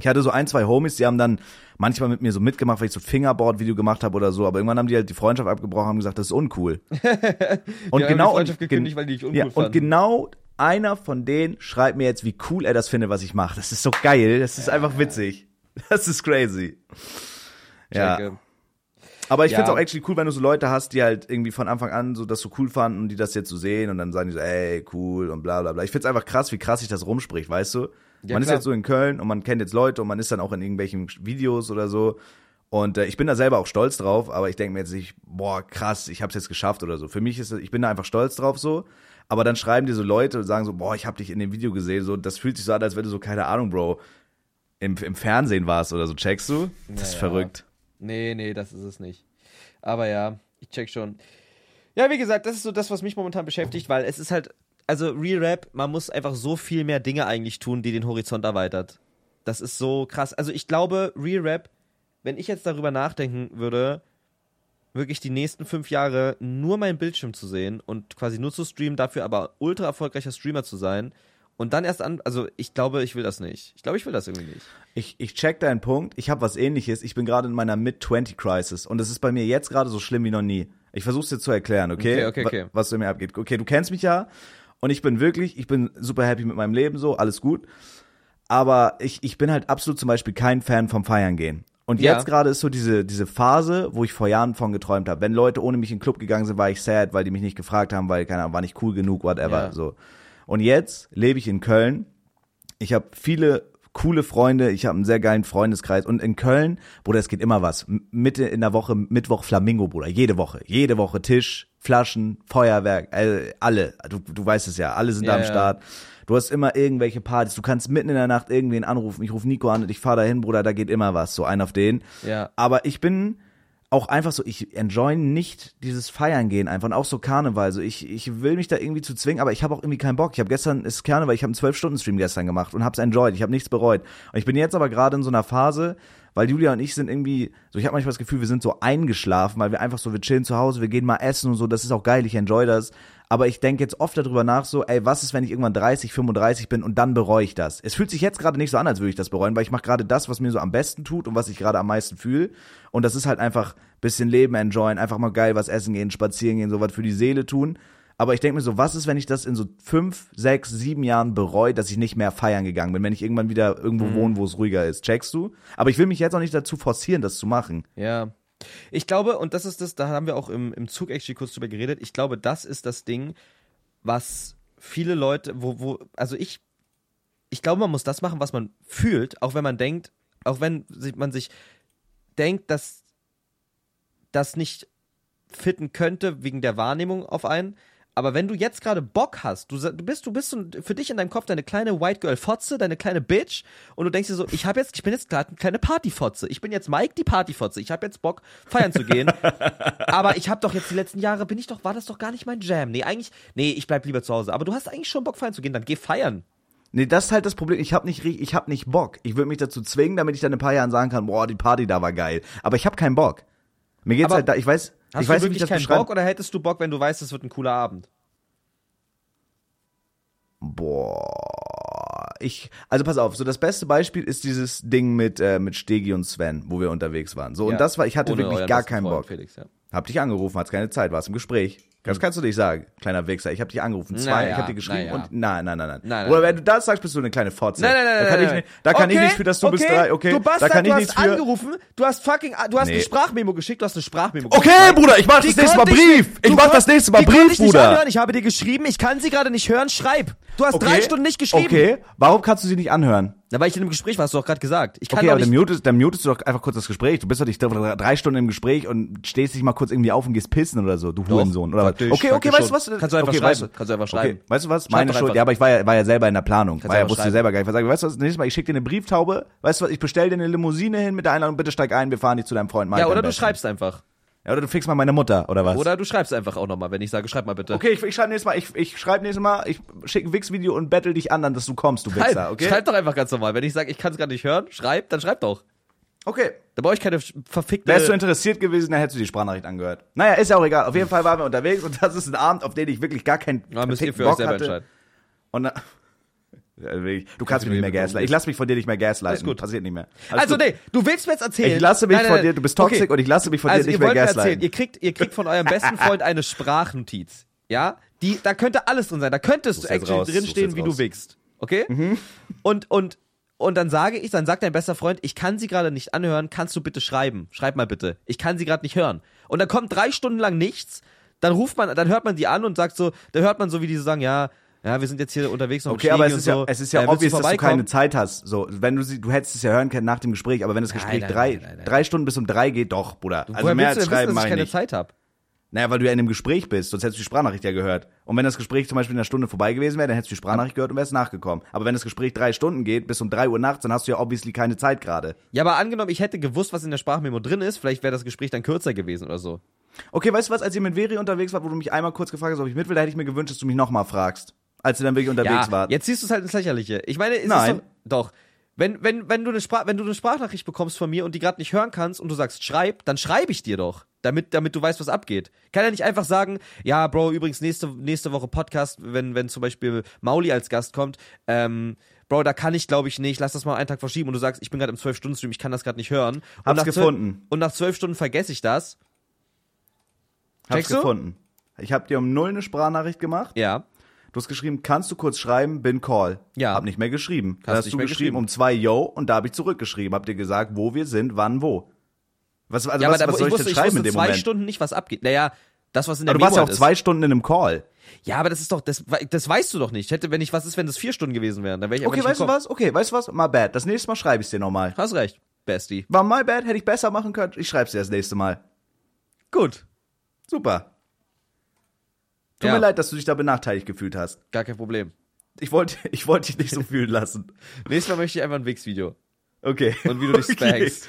[0.00, 1.40] Ich hatte so ein, zwei Homies, die haben dann
[1.76, 4.78] manchmal mit mir so mitgemacht, weil ich so Fingerboard-Video gemacht habe oder so, aber irgendwann
[4.78, 6.80] haben die halt die Freundschaft abgebrochen und haben gesagt, das ist uncool.
[7.90, 11.56] und ja, genau und, gekündigt, weil die ich uncool ja, und genau einer von denen
[11.58, 13.56] schreibt mir jetzt, wie cool er das findet, was ich mache.
[13.56, 15.46] Das ist so geil, das ist ja, einfach witzig.
[15.88, 16.76] Das ist crazy.
[17.92, 18.36] Ja.
[19.28, 19.58] Aber ich ja.
[19.58, 21.90] finde es auch actually cool, wenn du so Leute hast, die halt irgendwie von Anfang
[21.90, 24.30] an so das so cool fanden und die das jetzt so sehen und dann sagen
[24.30, 25.84] die so, ey, cool und bla bla bla.
[25.84, 27.88] Ich finde es einfach krass, wie krass sich das rumspricht, weißt du?
[28.22, 28.54] Ja, man klar.
[28.54, 30.52] ist jetzt so in Köln und man kennt jetzt Leute und man ist dann auch
[30.52, 32.18] in irgendwelchen Videos oder so.
[32.70, 35.14] Und äh, ich bin da selber auch stolz drauf, aber ich denke mir jetzt nicht,
[35.24, 37.08] boah, krass, ich hab's jetzt geschafft oder so.
[37.08, 38.84] Für mich ist ich bin da einfach stolz drauf so.
[39.28, 41.52] Aber dann schreiben dir so Leute und sagen so, boah, ich hab dich in dem
[41.52, 42.02] Video gesehen.
[42.02, 44.00] So, das fühlt sich so an, als wenn du so, keine Ahnung, Bro,
[44.80, 46.14] im, im Fernsehen warst oder so.
[46.14, 46.70] Checkst du?
[46.88, 47.02] Das naja.
[47.02, 47.64] ist verrückt.
[47.98, 49.24] Nee, nee, das ist es nicht.
[49.82, 51.18] Aber ja, ich check schon.
[51.94, 54.54] Ja, wie gesagt, das ist so das, was mich momentan beschäftigt, weil es ist halt
[54.88, 58.44] also Real Rap, man muss einfach so viel mehr Dinge eigentlich tun, die den Horizont
[58.44, 58.98] erweitert.
[59.44, 60.32] Das ist so krass.
[60.32, 61.70] Also ich glaube, Real Rap,
[62.22, 64.02] wenn ich jetzt darüber nachdenken würde,
[64.94, 68.96] wirklich die nächsten fünf Jahre nur meinen Bildschirm zu sehen und quasi nur zu streamen,
[68.96, 71.12] dafür aber ultra erfolgreicher Streamer zu sein
[71.58, 73.74] und dann erst an, also ich glaube, ich will das nicht.
[73.76, 74.66] Ich glaube, ich will das irgendwie nicht.
[74.94, 76.14] Ich, ich check deinen Punkt.
[76.16, 77.02] Ich habe was ähnliches.
[77.02, 80.24] Ich bin gerade in meiner Mid-20-Crisis und es ist bei mir jetzt gerade so schlimm
[80.24, 80.72] wie noch nie.
[80.92, 82.26] Ich versuch's dir zu erklären, okay?
[82.26, 82.66] Okay, okay, okay.
[82.72, 83.36] Was du mir abgeht.
[83.36, 84.28] Okay, du kennst mich ja
[84.80, 87.66] und ich bin wirklich, ich bin super happy mit meinem Leben so, alles gut.
[88.48, 91.64] Aber ich, ich bin halt absolut zum Beispiel kein Fan vom Feiern gehen.
[91.84, 92.12] Und ja.
[92.12, 95.20] jetzt gerade ist so diese, diese Phase, wo ich vor Jahren von geträumt habe.
[95.20, 97.42] Wenn Leute ohne mich in den Club gegangen sind, war ich sad, weil die mich
[97.42, 99.64] nicht gefragt haben, weil, keine Ahnung, war nicht cool genug, whatever.
[99.64, 99.72] Ja.
[99.72, 99.94] So.
[100.46, 102.06] Und jetzt lebe ich in Köln.
[102.78, 103.64] Ich habe viele
[103.98, 107.62] coole Freunde, ich habe einen sehr geilen Freundeskreis und in Köln, Bruder, es geht immer
[107.62, 107.84] was.
[108.12, 113.54] Mitte in der Woche, Mittwoch Flamingo, Bruder, jede Woche, jede Woche Tisch, Flaschen, Feuerwerk, äh,
[113.58, 115.82] alle, du, du weißt es ja, alle sind ja, da am Start.
[116.26, 119.48] Du hast immer irgendwelche Partys, du kannst mitten in der Nacht irgendwen anrufen, ich rufe
[119.48, 122.04] Nico an und ich fahr dahin, Bruder, da geht immer was, so ein auf den.
[122.24, 122.50] Ja.
[122.54, 123.38] Aber ich bin
[123.90, 127.72] auch einfach so, ich enjoy nicht dieses Feiern gehen einfach und auch so Karneval.
[127.72, 130.16] So ich, ich will mich da irgendwie zu zwingen, aber ich habe auch irgendwie keinen
[130.16, 130.32] Bock.
[130.34, 132.98] Ich habe gestern ist Karneval, ich habe einen zwölf Stunden Stream gestern gemacht und hab's
[132.98, 133.34] enjoyed.
[133.34, 134.02] Ich habe nichts bereut.
[134.32, 135.96] Und ich bin jetzt aber gerade in so einer Phase,
[136.38, 138.78] weil Julia und ich sind irgendwie, so ich habe manchmal das Gefühl, wir sind so
[138.78, 141.66] eingeschlafen, weil wir einfach so, wir chillen zu Hause, wir gehen mal essen und so,
[141.66, 142.92] das ist auch geil, ich enjoy das.
[143.28, 146.12] Aber ich denke jetzt oft darüber nach, so, ey, was ist, wenn ich irgendwann 30,
[146.12, 147.80] 35 bin und dann bereue ich das?
[147.80, 149.72] Es fühlt sich jetzt gerade nicht so an, als würde ich das bereuen, weil ich
[149.72, 152.16] mache gerade das, was mir so am besten tut und was ich gerade am meisten
[152.16, 152.50] fühle.
[152.92, 156.58] Und das ist halt einfach bisschen Leben enjoyen, einfach mal geil was essen gehen, spazieren
[156.58, 157.80] gehen, sowas für die Seele tun.
[158.20, 161.04] Aber ich denke mir so, was ist, wenn ich das in so fünf, sechs, sieben
[161.04, 164.14] Jahren bereue, dass ich nicht mehr feiern gegangen bin, wenn ich irgendwann wieder irgendwo Mhm.
[164.14, 165.04] wohne, wo es ruhiger ist.
[165.04, 165.54] Checkst du?
[165.76, 167.86] Aber ich will mich jetzt auch nicht dazu forcieren, das zu machen.
[167.94, 168.32] Ja.
[168.90, 171.52] Ich glaube, und das ist das, da haben wir auch im, im Zug actually kurz
[171.54, 173.34] drüber geredet, ich glaube, das ist das Ding,
[174.02, 176.58] was viele Leute, wo, wo, also ich,
[177.50, 180.10] ich glaube, man muss das machen, was man fühlt, auch wenn man denkt,
[180.44, 181.50] auch wenn man sich
[182.36, 183.04] denkt, dass
[184.32, 184.88] das nicht
[185.50, 187.76] fitten könnte wegen der Wahrnehmung auf einen.
[188.18, 191.08] Aber wenn du jetzt gerade Bock hast, du, du bist, du bist so, für dich
[191.08, 193.62] in deinem Kopf deine kleine White Girl Fotze, deine kleine Bitch,
[193.94, 196.48] und du denkst dir so, ich habe jetzt, ich bin jetzt gerade eine kleine Partyfotze.
[196.48, 197.80] Ich bin jetzt Mike die Partyfotze.
[197.80, 199.30] Ich habe jetzt Bock feiern zu gehen.
[200.08, 202.32] aber ich habe doch jetzt die letzten Jahre bin ich doch, war das doch gar
[202.32, 202.90] nicht mein Jam.
[202.90, 204.52] Nee, eigentlich, nee, ich bleib lieber zu Hause.
[204.52, 206.42] Aber du hast eigentlich schon Bock feiern zu gehen, dann geh feiern.
[206.90, 207.78] Nee, das ist halt das Problem.
[207.78, 209.20] Ich habe nicht, ich hab nicht Bock.
[209.22, 211.46] Ich würde mich dazu zwingen, damit ich dann in ein paar Jahren sagen kann, boah,
[211.46, 212.40] die Party da war geil.
[212.64, 213.44] Aber ich habe keinen Bock.
[214.02, 215.98] Mir geht's Aber halt da, ich weiß, Hast ich weiß, du wie ich wirklich keinen
[215.98, 218.08] Bock oder hättest du Bock, wenn du weißt, es wird ein cooler Abend?
[220.60, 225.76] Boah, ich, also pass auf, so das beste Beispiel ist dieses Ding mit, äh, mit
[225.76, 227.54] Stegi und Sven, wo wir unterwegs waren.
[227.54, 227.72] So, Ja.
[227.72, 229.26] und das war, ich hatte Ohne wirklich gar keinen Freund, Bock.
[229.26, 229.64] Felix, ja.
[229.92, 231.78] Hab dich angerufen, hat's keine Zeit, warst im Gespräch.
[232.08, 233.52] Das kannst du nicht sagen, kleiner Wichser.
[233.52, 235.14] Ich hab dich angerufen, zwei, Naja, ich hab dir geschrieben naja.
[235.14, 236.00] und nein, nein, nein, nein.
[236.02, 237.82] Nein, Oder wenn du das sagst, bist du eine kleine Fotze.
[237.82, 239.60] Nein, nein, nein, da kann nein, ich nicht, da kann ich Okay, nicht für, dass
[239.60, 241.18] du bis drei, okay, Du Bastard, da kann ich du hast für.
[241.30, 243.02] angerufen, du hast fucking, du hast eine Nee.
[243.02, 244.94] Sprachmemo geschickt, du hast eine Sprachmemo Okay, geschickt.
[244.96, 246.28] Bruder, ich mach das nächste Mal ich Brief.
[246.42, 247.88] Ich mach das nächste Mal Brief, ich nicht Bruder.
[247.90, 248.08] Anhören.
[248.08, 250.34] Ich habe dir geschrieben, ich kann sie gerade nicht hören, schreib.
[250.56, 251.66] Du hast drei Stunden nicht geschrieben.
[251.66, 253.34] Okay, warum kannst du sie nicht anhören?
[253.50, 254.98] Da war ich in einem Gespräch, was hast du doch gerade gesagt.
[255.00, 257.20] Ich kann Okay, doch aber dann mutest, dann mutest du doch einfach kurz das Gespräch.
[257.20, 260.26] Du bist doch nicht drei Stunden im Gespräch und stehst dich mal kurz irgendwie auf
[260.26, 261.72] und gehst pissen oder so, du Hurensohn.
[261.72, 261.94] Oder was?
[261.98, 263.00] Praktisch, Okay, okay, praktisch weißt du was?
[263.00, 264.38] Kannst du einfach okay, schreiben, Weißt, du- kannst du einfach schreiben.
[264.38, 264.88] Okay, weißt du was?
[264.90, 265.34] Meine Schuld.
[265.34, 266.80] Ja, aber ich war ja, war ja selber in der Planung.
[266.80, 267.32] Kannst war ja, wusste schreiben.
[267.32, 267.66] selber gar nicht.
[267.66, 267.88] was sagen.
[267.88, 268.16] Weißt du was?
[268.16, 269.46] Nächstes Mal, ich schicke dir eine Briefthaube.
[269.62, 269.92] Weißt du was?
[269.92, 271.56] Ich bestell dir eine Limousine hin mit der Einladung.
[271.56, 273.02] Bitte steig ein, wir fahren dich zu deinem Freund Mike.
[273.02, 274.02] Ja, oder du schreibst einfach.
[274.46, 275.76] Ja, oder du fixst mal meine Mutter, oder was?
[275.76, 277.74] Oder du schreibst einfach auch nochmal, wenn ich sage, schreib mal bitte.
[277.74, 280.74] Okay, ich, ich schreibe nächstes Mal, ich, ich schreibe nächstes Mal, ich schicke ein Wix-Video
[280.74, 282.68] und battle dich an, dass du kommst, du Wichser, Schreib, okay?
[282.68, 283.52] schreib doch einfach ganz normal.
[283.52, 285.64] Wenn ich sage, ich kann es gerade nicht hören, schreib, dann schreib doch.
[286.28, 286.50] Okay.
[286.74, 287.88] Da brauche ich keine verfickte.
[287.90, 290.04] Wärst du interessiert gewesen, dann hättest du die Sprachnachricht angehört.
[290.14, 290.84] Naja, ist ja auch egal.
[290.86, 293.24] Auf jeden Fall waren wir unterwegs und das ist ein Abend, auf den ich wirklich
[293.24, 294.64] gar keinen ja, müsst ihr für euch Bock selber hatte.
[294.64, 294.86] entscheiden.
[295.50, 295.72] Und dann,
[297.38, 298.24] du kannst mich nicht mehr gaslighten.
[298.24, 299.26] Ich lass mich von dir nicht mehr gaslighten.
[299.38, 299.56] Alles gut.
[299.58, 300.06] Passiert nicht mehr.
[300.30, 300.64] Alles Also gut.
[300.66, 301.72] nee, du willst mir jetzt erzählen.
[301.76, 303.12] Ich lasse mich Nein, nein, von dir, du bist toxisch Okay.
[303.12, 304.48] und ich lasse mich von also dir nicht ihr mehr wollt mir gaslighten.
[304.50, 307.46] erzählen, ihr kriegt, ihr kriegt von eurem besten Freund eine Sprachnotiz.
[307.68, 307.96] Ja?
[308.22, 309.32] Die, da könnte alles drin sein.
[309.32, 310.98] Da könntest du actually raus, drinstehen, wie jetzt du raus.
[310.98, 311.38] wickst.
[311.58, 311.86] Okay?
[312.62, 313.18] Und, und,
[313.58, 316.48] und dann sage ich, dann sagt dein bester Freund, ich kann sie gerade nicht anhören,
[316.48, 317.48] kannst du bitte schreiben?
[317.50, 318.16] Schreib mal bitte.
[318.24, 319.20] Ich kann sie gerade nicht hören.
[319.48, 321.02] Und dann kommt drei Stunden lang nichts,
[321.40, 323.82] dann ruft man, dann hört man die an und sagt so, da hört man so,
[323.82, 324.48] wie die so sagen, ja,
[324.84, 326.50] ja, wir sind jetzt hier unterwegs noch Okay, aber es ist so.
[326.50, 328.46] ja, es ist ja Äh, obvious, dass du keine Zeit hast.
[328.46, 330.84] So, wenn du sie, du hättest es ja hören können nach dem Gespräch, aber wenn
[330.84, 331.84] das Gespräch nein, drei, nein, nein, nein.
[331.84, 333.46] drei Stunden bis um drei geht, doch, Bruder.
[333.48, 334.72] Also Woher mehr du als denn wissen, schreiben dass ich keine nicht.
[334.72, 335.12] Zeit habe?
[335.70, 338.08] Naja, weil du ja in einem Gespräch bist, sonst hättest du die Sprachnachricht ja gehört.
[338.24, 340.34] Und wenn das Gespräch zum Beispiel in einer Stunde vorbei gewesen wäre, dann hättest du
[340.34, 341.62] die Sprachnachricht gehört und wärst nachgekommen.
[341.72, 344.12] Aber wenn das Gespräch drei Stunden geht, bis um drei Uhr nachts, dann hast du
[344.12, 345.36] ja obviously keine Zeit gerade.
[345.52, 348.24] Ja, aber angenommen, ich hätte gewusst, was in der Sprachmemo drin ist, vielleicht wäre das
[348.24, 349.60] Gespräch dann kürzer gewesen oder so.
[350.12, 352.30] Okay, weißt du was, als ihr mit Veri unterwegs wart, wo du mich einmal kurz
[352.30, 354.04] gefragt hast, ob ich mit will, da hätte ich mir gewünscht, dass du mich nochmal
[354.04, 354.54] fragst.
[354.82, 355.90] Als ihr dann wirklich unterwegs Ja, wart.
[355.90, 357.02] jetzt siehst du es halt ins Lächerliche.
[357.06, 357.76] Ich meine, es Nein.
[357.76, 358.32] ist doch, doch.
[358.76, 361.40] Wenn, wenn, wenn, du eine Sprach, wenn du eine Sprachnachricht bekommst von mir und die
[361.40, 364.06] gerade nicht hören kannst und du sagst, schreib, dann schreibe ich dir doch.
[364.22, 365.52] Damit, damit du weißt, was abgeht.
[365.72, 369.60] Kann ja nicht einfach sagen, ja, Bro, übrigens nächste, nächste Woche Podcast, wenn, wenn zum
[369.60, 371.96] Beispiel Mauli als Gast kommt, ähm,
[372.28, 374.38] Bro, da kann ich, glaube ich, nicht, lass das mal einen Tag verschieben und du
[374.38, 376.36] sagst, ich bin gerade im 12-Stunden-Stream, ich kann das gerade nicht hören.
[376.36, 377.46] Und Hab's gefunden.
[377.48, 378.98] Und nach zwölf Stunden vergesse ich das.
[380.68, 381.36] Hab's gefunden.
[381.78, 383.56] Ich habe dir um null eine Sprachnachricht gemacht.
[383.56, 383.84] Ja.
[384.32, 386.40] Du hast geschrieben, kannst du kurz schreiben, bin call.
[386.56, 386.74] Ja.
[386.74, 387.60] Hab nicht mehr geschrieben.
[387.64, 388.36] Dann Hast du geschrieben, geschrieben.
[388.36, 390.14] um zwei Yo und da habe ich zurückgeschrieben.
[390.14, 391.90] Hab dir gesagt, wo wir sind, wann, wo.
[392.68, 394.04] Was, also ja, was, aber was soll ich ich, wusste, denn ich schreiben wusste in
[394.04, 394.38] dem zwei Moment?
[394.40, 395.22] Stunden nicht, was abgeht.
[395.22, 395.52] Naja,
[395.92, 396.76] das, was in der Aber du warst ja auch ist.
[396.76, 397.84] zwei Stunden in einem Call.
[398.24, 400.10] Ja, aber das ist doch, das, das weißt du doch nicht.
[400.10, 401.80] Hätte, wenn ich, was ist, wenn das vier Stunden gewesen wären?
[401.80, 402.68] Dann wäre ich Okay, weißt du was?
[402.68, 403.28] Okay, weißt du was?
[403.28, 403.74] My bad.
[403.74, 404.94] Das nächste Mal schreibe ich dir nochmal.
[404.96, 406.04] Hast recht, Bestie.
[406.08, 407.52] War my bad, hätte ich besser machen können.
[407.56, 408.62] Ich schreib's dir das nächste Mal.
[409.50, 409.86] Gut.
[410.46, 410.94] Super.
[412.60, 412.74] Tut Ja.
[412.74, 414.40] mir leid, dass du dich da benachteiligt gefühlt hast.
[414.50, 415.12] Gar kein Problem.
[415.60, 417.52] Ich wollte, ich wollte dich nicht so fühlen lassen.
[417.88, 419.14] Nächstes Mal möchte ich einfach ein Wix-Video.
[419.62, 419.94] Okay.
[420.04, 420.52] Und wie du dich Okay.
[420.70, 421.08] spankst.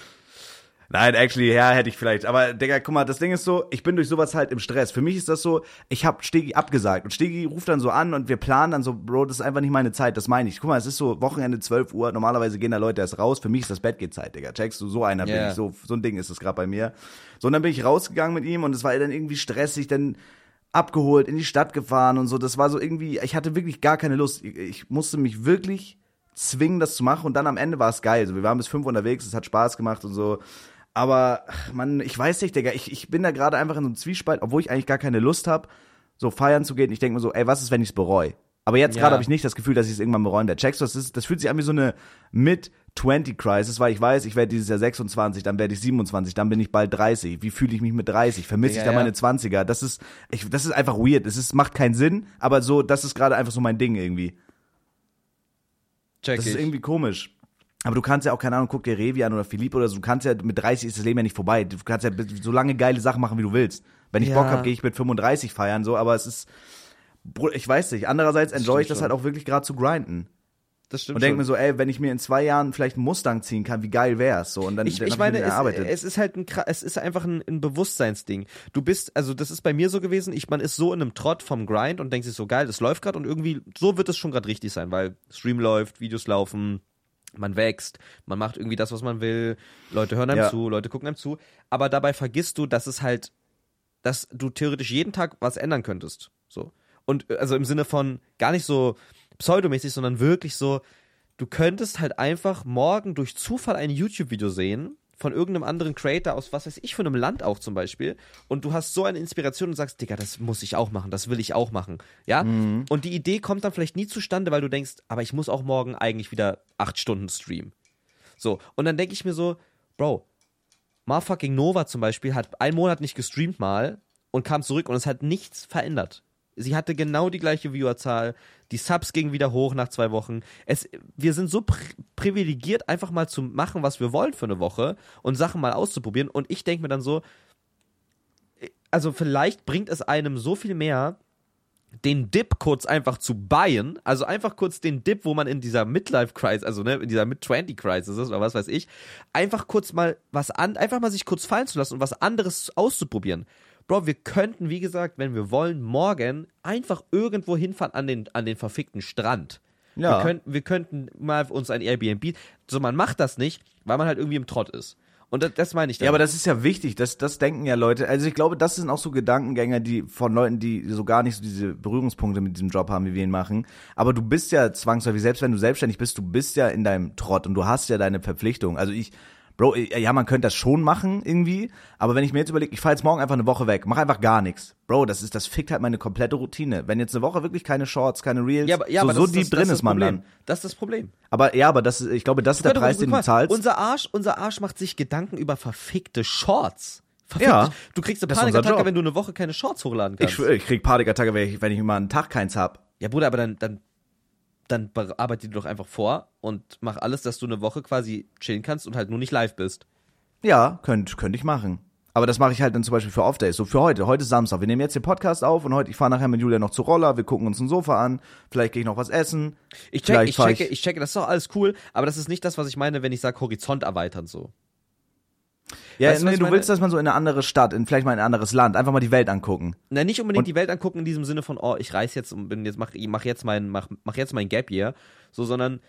[0.92, 2.26] Nein, actually, ja, hätte ich vielleicht.
[2.26, 4.92] Aber, Digga, guck mal, das Ding ist so, ich bin durch sowas halt im Stress.
[4.92, 7.06] Für mich ist das so, ich hab Stegi abgesagt.
[7.06, 9.62] Und Stegi ruft dann so an und wir planen dann so, Bro, das ist einfach
[9.62, 10.60] nicht meine Zeit, das meine ich.
[10.60, 13.40] Guck mal, es ist so Wochenende 12 Uhr, normalerweise gehen da Leute erst raus.
[13.40, 14.52] Für mich ist das Bettgehzeit, Digga.
[14.52, 15.50] Checkst du, so einer bin Ja.
[15.50, 15.54] ich.
[15.54, 16.94] So, so ein Ding ist es gerade bei mir.
[17.38, 20.18] So, und dann bin ich rausgegangen mit ihm und es war dann irgendwie stressig, dann
[20.72, 22.40] abgeholt, in die Stadt gefahren und so.
[22.40, 24.44] Das war so irgendwie, ich hatte wirklich gar keine Lust.
[24.44, 26.00] Ich, ich musste mich wirklich
[26.36, 28.26] zwingen, das zu machen und dann am Ende war es geil.
[28.26, 30.40] So, wir waren bis fünf unterwegs, es hat Spaß gemacht und so.
[31.00, 33.96] Aber, Mann, ich weiß nicht, Digga, ich, ich bin da gerade einfach in so einem
[33.96, 35.70] Zwiespalt, obwohl ich eigentlich gar keine Lust habe,
[36.18, 36.92] so feiern zu gehen.
[36.92, 38.34] Ich denke mir so, ey, was ist, wenn ich es bereue?
[38.66, 39.04] Aber jetzt Ja.
[39.04, 40.60] gerade habe ich nicht das Gefühl, dass ich es irgendwann bereuen werde.
[40.60, 41.94] Checkst du, das, ist, das fühlt sich an wie so eine
[42.34, 46.60] Mid-20-Crisis, weil ich weiß, ich werde dieses Jahr 26, dann werde ich 27, dann bin
[46.60, 47.42] ich bald 30.
[47.42, 48.46] Wie fühle ich mich mit 30?
[48.46, 48.98] Vermisse Ja, ich da ja.
[48.98, 49.64] meine 20er?
[49.64, 51.26] Das ist, ich, das ist einfach weird.
[51.26, 54.38] Es ist, macht keinen Sinn, aber so, das ist gerade einfach so mein Ding irgendwie.
[56.22, 56.52] Check Das ich.
[56.54, 57.39] ist irgendwie komisch.
[57.84, 59.96] Aber du kannst ja auch, keine Ahnung, guck dir Revi an oder Philipp oder so,
[59.96, 61.64] du kannst ja, mit 30 ist das Leben ja nicht vorbei.
[61.64, 62.12] Du kannst ja
[62.42, 63.84] so lange geile Sachen machen, wie du willst.
[64.12, 64.36] Wenn ich Ja.
[64.36, 66.50] Bock habe, gehe ich mit 35 feiern, so, aber es ist,
[67.54, 68.08] ich weiß nicht.
[68.08, 69.04] Andererseits enjoy ich das schon.
[69.04, 70.28] halt auch wirklich gerade zu grinden.
[70.90, 71.38] das stimmt Und denk schon.
[71.38, 73.90] mir so, ey, wenn ich mir in zwei Jahren vielleicht einen Mustang ziehen kann, wie
[73.90, 74.62] geil wär's, so.
[74.62, 75.88] Und dann, Ich, dann ich meine, es, erarbeitet.
[75.88, 78.46] es ist halt ein, es ist einfach ein, ein Bewusstseinsding.
[78.74, 81.14] Du bist, also das ist bei mir so gewesen, ich, man ist so in einem
[81.14, 84.10] Trott vom Grind und denkt sich so, geil, das läuft gerade und irgendwie, so wird
[84.10, 86.82] es schon gerade richtig sein, weil Stream läuft, Videos laufen,
[87.38, 89.58] man wächst, man macht irgendwie das, was man will,
[89.92, 90.50] Leute hören einem Ja.
[90.50, 91.38] zu, Leute gucken einem zu,
[91.70, 93.32] aber dabei vergisst du, dass es halt,
[94.02, 96.32] dass du theoretisch jeden Tag was ändern könntest.
[96.48, 96.72] So.
[97.06, 98.96] Und äh, also im Sinne von gar nicht so
[99.38, 100.82] pseudomäßig, sondern wirklich so,
[101.38, 106.54] du könntest halt einfach morgen durch Zufall ein YouTube-Video sehen von irgendeinem anderen Creator aus
[106.54, 108.16] was weiß ich für einem Land auch zum Beispiel
[108.48, 111.30] und du hast so eine Inspiration und sagst, Digga, das muss ich auch machen, das
[111.30, 112.42] will ich auch machen, ja?
[112.90, 115.62] Und die Idee kommt dann vielleicht nie zustande, weil du denkst, aber ich muss auch
[115.62, 117.74] morgen eigentlich wieder acht Stunden streamen.
[118.38, 119.58] So, und dann denke ich mir so,
[119.98, 120.26] Bro,
[121.06, 124.00] Motherfucking Nova zum Beispiel hat einen Monat nicht gestreamt mal
[124.32, 126.24] und kam zurück und es hat nichts verändert.
[126.62, 128.36] Sie hatte genau die gleiche Viewerzahl,
[128.72, 130.42] die Subs gingen wieder hoch nach zwei Wochen.
[130.66, 131.78] Es, wir sind so pri
[132.16, 136.30] privilegiert, einfach mal zu machen, was wir wollen für eine Woche und Sachen mal auszuprobieren.
[136.30, 137.22] Und ich denke mir dann so,
[138.92, 141.18] also vielleicht bringt es einem so viel mehr,
[142.06, 145.86] den Dip kurz einfach zu buyen, also einfach kurz den Dip, wo man in dieser
[145.86, 148.88] Midlife-Crisis, also ne, in dieser Mid-20-Crisis ist oder was weiß ich,
[149.34, 152.76] einfach kurz mal was an, einfach mal sich kurz fallen zu lassen und was anderes
[152.76, 153.46] auszuprobieren.
[153.90, 158.46] Bro, wir könnten, wie gesagt, wenn wir wollen, morgen einfach irgendwo hinfahren an den, an
[158.46, 159.62] den verfickten Strand.
[159.96, 160.18] Ja.
[160.18, 162.36] Wir, könnten, wir könnten mal uns ein Airbnb,
[162.70, 164.96] so man macht das nicht, weil man halt irgendwie im Trott ist.
[165.32, 167.74] Und das, das meine ich Ja, aber das ist ja wichtig, das, das denken ja
[167.74, 168.08] Leute.
[168.08, 171.38] Also ich glaube, das sind auch so Gedankengänger, die von Leuten, die so gar nicht
[171.38, 173.66] so diese Berührungspunkte mit diesem Job haben, wie wir ihn machen.
[173.96, 177.16] Aber du bist ja zwangsläufig, selbst wenn du selbstständig bist, du bist ja in deinem
[177.16, 178.78] Trott und du hast ja deine Verpflichtung.
[178.78, 179.12] Also ich,
[179.60, 182.80] Bro, ja, man könnte das schon machen irgendwie, aber wenn ich mir jetzt überlege, ich
[182.80, 184.74] fahre jetzt morgen einfach eine Woche weg, mach einfach gar nichts.
[184.88, 186.88] Bro, das ist, das fickt halt meine komplette Routine.
[186.88, 189.24] Wenn jetzt eine Woche wirklich keine Shorts, keine Reels, ja, aber, ja, so, aber so
[189.24, 190.16] das, deep das, drin das ist man Problem.
[190.22, 190.26] dann.
[190.46, 191.10] Das ist das Problem.
[191.30, 193.54] Aber ja, aber das ist, ich glaube, das ist der Preis, den du zahlst.
[193.54, 197.04] Unser Arsch, unser Arsch macht sich Gedanken über verfickte Shorts.
[197.26, 200.20] Verfickte, Ja, du kriegst eine das Panikattacke, wenn du eine Woche keine Shorts hochladen ich
[200.20, 200.36] kannst.
[200.36, 202.88] schwöre, ich krieg Panikattacke, wenn ich, wenn ich mal einen Tag keins hab.
[203.00, 203.82] Ja, Bruder, aber dann, dann,
[204.72, 208.62] dann arbeite dir doch einfach vor und mach alles, dass du eine Woche quasi chillen
[208.62, 209.86] kannst und halt nur nicht live bist.
[210.44, 211.80] Ja, könnte könnt ich machen.
[212.14, 213.56] Aber das mache ich halt dann zum Beispiel für Off-Days.
[213.56, 214.08] So für heute.
[214.08, 214.60] Heute ist Samstag.
[214.62, 216.82] Wir nehmen jetzt den Podcast auf und heute, ich fahre nachher mit Julia noch zu
[216.82, 217.18] Roller.
[217.18, 218.20] Wir gucken uns ein Sofa an.
[218.52, 219.56] Vielleicht gehe ich noch was essen.
[219.92, 222.28] Ich, check, ich, fahr checke, ich checke, das ist doch alles cool, aber das ist
[222.28, 224.52] nicht das, was ich meine, wenn ich sage Horizont erweitern so.
[225.98, 226.56] Ja, Weißt nee, du meine?
[226.56, 228.76] willst, dass man so in eine andere Stadt, in vielleicht mal in ein anderes Land,
[228.76, 229.76] einfach mal die Welt angucken.
[229.90, 232.32] Na, nicht unbedingt Und- die Welt angucken in diesem Sinne von, oh, ich reise jetzt
[232.32, 234.94] und bin jetzt, mach, mach jetzt mein, mach, mach jetzt mein Gap Year,
[235.32, 235.80] so, sondern,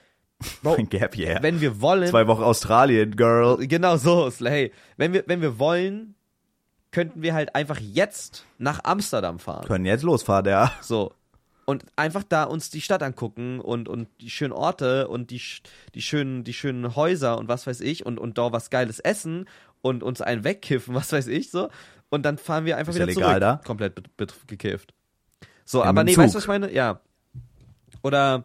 [0.63, 1.39] Bro, Ein Gap Year.
[1.43, 3.59] wenn wir wollen, Zwei Wochen Australien, Girl.
[3.67, 6.15] Genau so, hey, wenn wir, wenn wir wollen,
[6.93, 9.67] könnten wir halt einfach jetzt nach Amsterdam fahren.
[9.67, 10.73] Können jetzt losfahren, ja.
[10.81, 11.13] So.
[11.67, 15.41] Und einfach da uns die Stadt angucken und, und die schönen Orte und die,
[15.95, 19.47] die, schönen, die schönen Häuser und was weiß ich und, und da was Geiles essen
[19.83, 21.69] und uns einen wegkiffen, was weiß ich so.
[22.11, 23.41] Und dann fahren wir einfach Ist ja wieder legal zurück.
[23.41, 23.67] da?
[23.67, 24.93] Komplett gekifft.
[25.65, 26.49] So, Ja, aber nee, dem weißt du, Zug.
[26.49, 26.73] was ich meine?
[26.73, 27.01] Ja.
[28.03, 28.45] Oder,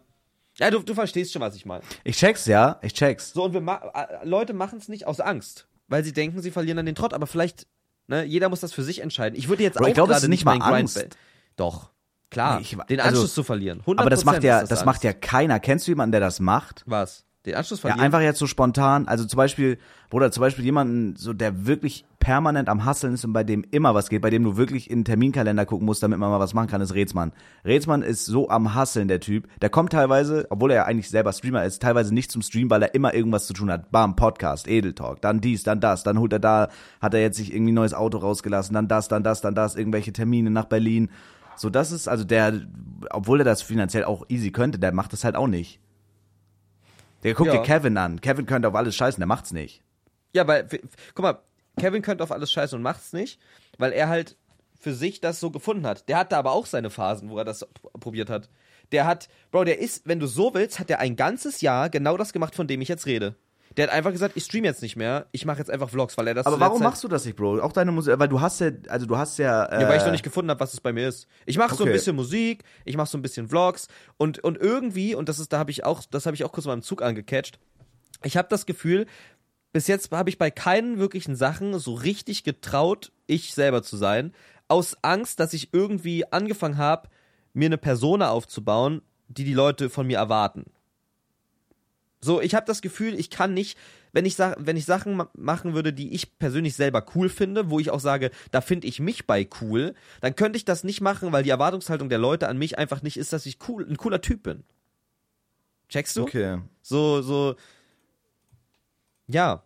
[0.57, 1.83] ja, du, du verstehst schon, was ich meine.
[2.03, 2.79] Ich check's, ja.
[2.81, 3.33] Ich check's.
[3.33, 3.81] So, und wir ma
[4.23, 7.25] Leute machen es nicht aus Angst, weil sie denken, sie verlieren dann den Trott, aber
[7.27, 7.67] vielleicht,
[8.07, 9.37] ne, jeder muss das für sich entscheiden.
[9.37, 10.95] Ich würde jetzt Bro, auch ich glaube, es gerade nicht mal Grind Angst.
[10.95, 11.09] be-
[11.55, 11.89] Doch,
[12.29, 13.81] klar, Nee, ich- den also- Anschluss zu verlieren.
[13.85, 14.85] 100% Aber das macht ja, das, Angst.
[14.85, 15.59] macht ja keiner.
[15.59, 16.83] Kennst du jemanden, der das macht?
[16.85, 17.25] Was?
[17.45, 18.05] Den Anschluss Ja, verlieren?
[18.05, 19.77] einfach jetzt so spontan, also zum Beispiel,
[20.09, 23.93] Bruder, zum Beispiel jemanden, so der wirklich permanent am Hasseln ist und bei dem immer
[23.93, 26.53] was geht, bei dem du wirklich in den Terminkalender gucken musst, damit man mal was
[26.55, 27.33] machen kann, ist Rätsmann.
[27.63, 29.47] Rätsmann ist so am Hasseln, der Typ.
[29.61, 32.81] Der kommt teilweise, obwohl er ja eigentlich selber Streamer ist, teilweise nicht zum Stream, weil
[32.81, 33.91] er immer irgendwas zu tun hat.
[33.91, 36.69] Bam, Podcast, Edeltalk, dann dies, dann das, dann holt er da,
[37.01, 39.75] hat er jetzt sich irgendwie ein neues Auto rausgelassen, dann das, dann das, dann das,
[39.75, 41.09] irgendwelche Termine nach Berlin.
[41.57, 42.61] So, das ist, also der,
[43.11, 45.79] obwohl er das finanziell auch easy könnte, der macht das halt auch nicht.
[47.25, 47.57] Der guckt Ja.
[47.57, 48.21] dir Kevin an.
[48.21, 49.81] Kevin könnte auf alles scheißen, der macht's nicht.
[50.33, 50.67] Ja, weil,
[51.15, 51.39] guck mal,
[51.77, 53.39] Kevin könnte auf alles scheißen und macht's nicht,
[53.77, 54.37] weil er halt
[54.79, 56.07] für sich das so gefunden hat.
[56.07, 57.67] Der hatte aber auch seine Phasen, wo er das
[57.99, 58.49] probiert hat.
[58.91, 62.15] Der hat, Bro, der ist, wenn du so willst, hat er ein ganzes Jahr genau
[62.15, 63.35] das gemacht, von dem ich jetzt rede.
[63.77, 66.27] Der hat einfach gesagt, ich stream jetzt nicht mehr, ich mache jetzt einfach Vlogs, weil
[66.27, 67.59] er das Aber warum Zeit- machst du das nicht, Bro?
[67.61, 69.65] Auch deine Musik, weil du hast ja, also du hast ja.
[69.65, 71.27] Äh, Ja, weil ich noch nicht gefunden habe, was es bei mir ist.
[71.45, 71.97] Ich mache so ein Okay.
[71.97, 75.57] bisschen Musik, ich mache so ein bisschen Vlogs und, und irgendwie, und das ist, da
[75.59, 77.59] habe ich auch, das habe ich auch kurz mal im Zug angecatcht,
[78.23, 79.05] ich habe das Gefühl,
[79.73, 84.31] bis jetzt habe ich bei keinen wirklichen Sachen so richtig getraut, ich selber zu sein,
[84.69, 87.09] aus Angst, dass ich irgendwie angefangen habe,
[87.53, 90.65] mir eine Persona aufzubauen, die die Leute von mir erwarten.
[92.21, 93.77] So, ich habe das Gefühl, ich kann nicht,
[94.11, 97.79] wenn ich, wenn ich Sachen ma machen würde, die ich persönlich selber cool finde, wo
[97.79, 101.31] ich auch sage, da finde ich mich bei cool, dann könnte ich das nicht machen,
[101.31, 104.21] weil die Erwartungshaltung der Leute an mich einfach nicht ist, dass ich cool, ein cooler
[104.21, 104.63] Typ bin.
[105.89, 106.23] Checkst du?
[106.23, 106.61] Okay.
[106.81, 107.55] So, so.
[109.27, 109.63] Ja.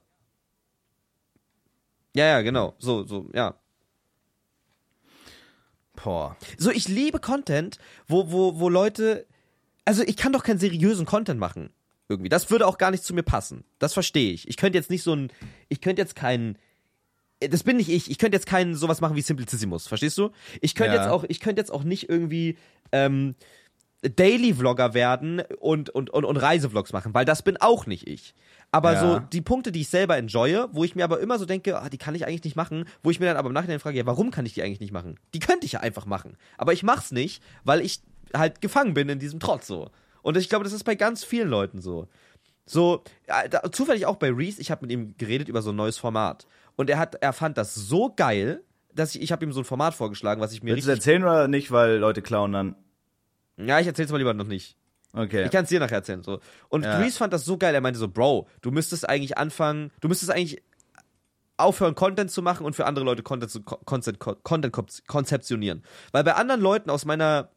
[2.15, 2.75] Ja, ja, genau.
[2.79, 3.55] So, so, ja.
[6.03, 6.35] Boah.
[6.57, 7.77] So, ich liebe Content,
[8.07, 9.25] wo, wo, wo Leute.
[9.85, 11.71] Also, ich kann doch keinen seriösen Content machen.
[12.10, 12.30] Irgendwie.
[12.30, 13.64] Das würde auch gar nicht zu mir passen.
[13.78, 14.47] Das verstehe ich.
[14.47, 15.32] Ich könnte jetzt nicht so ein.
[15.70, 16.57] Ich könnte jetzt keinen.
[17.39, 18.10] Das bin nicht ich.
[18.12, 19.88] Ich könnte jetzt keinen sowas machen wie Simplicissimus.
[19.88, 20.32] Verstehst du?
[20.60, 21.01] Ich könnte Ja.
[21.03, 22.57] jetzt auch, ich könnte jetzt auch nicht irgendwie
[22.91, 23.36] ähm,
[24.01, 28.34] Daily-Vlogger werden und, und, und, und Reisevlogs machen, weil das bin auch nicht ich.
[28.72, 28.99] Aber Ja.
[28.99, 31.89] so die Punkte, die ich selber enjoye, wo ich mir aber immer so denke, ah,
[31.89, 34.05] die kann ich eigentlich nicht machen, wo ich mir dann aber im Nachhinein frage, ja,
[34.05, 35.20] warum kann ich die eigentlich nicht machen?
[35.34, 36.38] Die könnte ich ja einfach machen.
[36.57, 37.99] Aber ich mach's nicht, weil ich
[38.34, 39.89] halt gefangen bin in diesem Trotz so.
[40.22, 42.07] Und ich glaube, das ist bei ganz vielen Leuten so.
[42.65, 45.76] So, ja, da, zufällig auch bei Reese, ich habe mit ihm geredet über so ein
[45.76, 46.45] neues Format.
[46.76, 48.61] Und er hat, er fand das so geil,
[48.93, 51.07] dass ich, ich habe ihm so ein Format vorgeschlagen, was ich mir Willst du richtig.
[51.07, 52.76] erzählen oder nicht, weil Leute klauen dann?
[53.57, 54.78] Ja, ich erzähl's mal lieber noch nicht.
[55.13, 55.45] Okay.
[55.45, 56.22] Ich kann es dir nachher erzählen.
[56.22, 56.39] So.
[56.70, 56.97] Und Ja.
[56.99, 57.74] Reese fand das so geil.
[57.74, 60.61] Er meinte so, Bro, du müsstest eigentlich anfangen, du müsstest eigentlich
[61.57, 65.84] aufhören, Content zu machen und für andere Leute Content, zu, Content, Content konz- konzeptionieren.
[66.11, 67.49] Weil bei anderen Leuten aus meiner,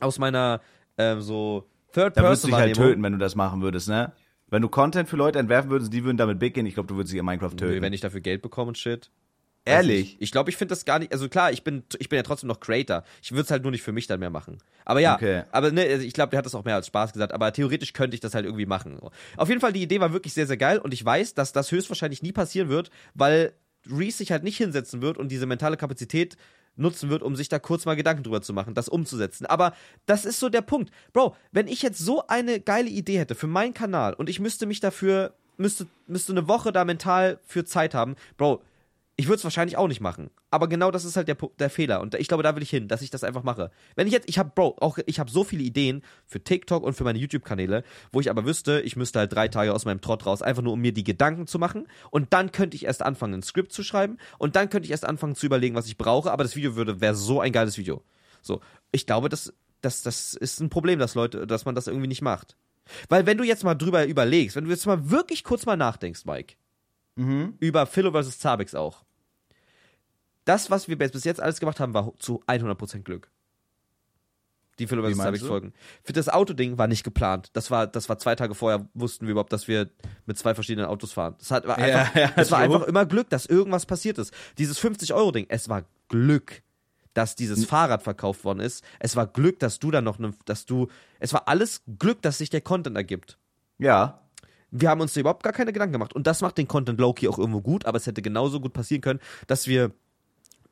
[0.00, 0.60] aus meiner,
[0.96, 3.88] ähm, so Third da würdest du Person dich halt töten, wenn du das machen würdest,
[3.88, 4.12] ne?
[4.50, 6.96] Wenn du Content für Leute entwerfen würdest, die würden damit big gehen, ich glaube, du
[6.96, 7.74] würdest sie in Minecraft töten.
[7.76, 9.10] Nö, wenn ich dafür Geld bekomme und shit.
[9.66, 10.16] Ehrlich?
[10.20, 11.12] Ich glaube, ich finde das gar nicht.
[11.12, 13.04] Also klar, ich bin, ich bin ja trotzdem noch Creator.
[13.22, 14.58] Ich würde es halt nur nicht für mich dann mehr machen.
[14.86, 15.42] Aber ja, Okay.
[15.52, 17.34] aber ne, also ich glaube, der hat das auch mehr als Spaß gesagt.
[17.34, 18.98] Aber theoretisch könnte ich das halt irgendwie machen.
[19.36, 21.70] Auf jeden Fall, die Idee war wirklich sehr, sehr geil und ich weiß, dass das
[21.70, 23.52] höchstwahrscheinlich nie passieren wird, weil
[23.86, 26.38] Reese sich halt nicht hinsetzen wird und diese mentale Kapazität
[26.78, 29.46] nutzen wird, um sich da kurz mal Gedanken drüber zu machen, das umzusetzen.
[29.46, 29.74] Aber
[30.06, 30.90] das ist so der Punkt.
[31.12, 34.66] Bro, wenn ich jetzt so eine geile Idee hätte für meinen Kanal und ich müsste
[34.66, 38.62] mich dafür, müsste, müsste eine Woche da mental für Zeit haben, Bro,
[39.20, 40.30] ich würde es wahrscheinlich auch nicht machen.
[40.48, 42.00] Aber genau das ist halt der, der Fehler.
[42.00, 43.72] Und ich glaube, da will ich hin, dass ich das einfach mache.
[43.96, 46.92] Wenn ich jetzt, ich habe, Bro, auch ich habe so viele Ideen für TikTok und
[46.94, 50.24] für meine YouTube-Kanäle, wo ich aber wüsste, ich müsste halt drei Tage aus meinem Trott
[50.24, 51.88] raus, einfach nur um mir die Gedanken zu machen.
[52.12, 54.18] Und dann könnte ich erst anfangen, ein Skript zu schreiben.
[54.38, 56.30] Und dann könnte ich erst anfangen zu überlegen, was ich brauche.
[56.30, 58.04] Aber das Video würde, wäre so ein geiles Video.
[58.40, 58.60] So,
[58.92, 62.22] ich glaube, das, das, das ist ein Problem, dass Leute, dass man das irgendwie nicht
[62.22, 62.56] macht.
[63.08, 66.24] Weil wenn du jetzt mal drüber überlegst, wenn du jetzt mal wirklich kurz mal nachdenkst,
[66.24, 66.54] Mike,
[67.18, 67.54] Mhm.
[67.58, 68.38] über Philo vs.
[68.38, 69.04] Zabex auch.
[70.48, 73.30] Das, was wir bis jetzt alles gemacht haben, war zu 100% Glück.
[74.78, 75.16] Die Philo Wie vs.
[75.16, 75.48] meinst Zabex du?
[75.48, 75.72] Folgen.
[76.04, 77.50] Für das Autoding war nicht geplant.
[77.52, 79.90] Das war, das war zwei Tage vorher, wussten wir überhaupt, dass wir
[80.24, 81.34] mit zwei verschiedenen Autos fahren.
[81.38, 84.32] Das hat, war Ja, einfach, ja, das war einfach immer Glück, dass irgendwas passiert ist.
[84.56, 86.62] Dieses 50-Euro-Ding, es war Glück,
[87.12, 88.84] dass dieses Fahrrad verkauft worden ist.
[89.00, 90.86] Es war Glück, dass du dann noch, ne, dass du,
[91.18, 93.36] es war alles Glück, dass sich der Content ergibt
[93.78, 94.20] Ja.
[94.70, 96.14] wir haben uns da überhaupt gar keine Gedanken gemacht.
[96.14, 99.00] Und das macht den Content Loki auch irgendwo gut, aber es hätte genauso gut passieren
[99.02, 99.90] können, dass wir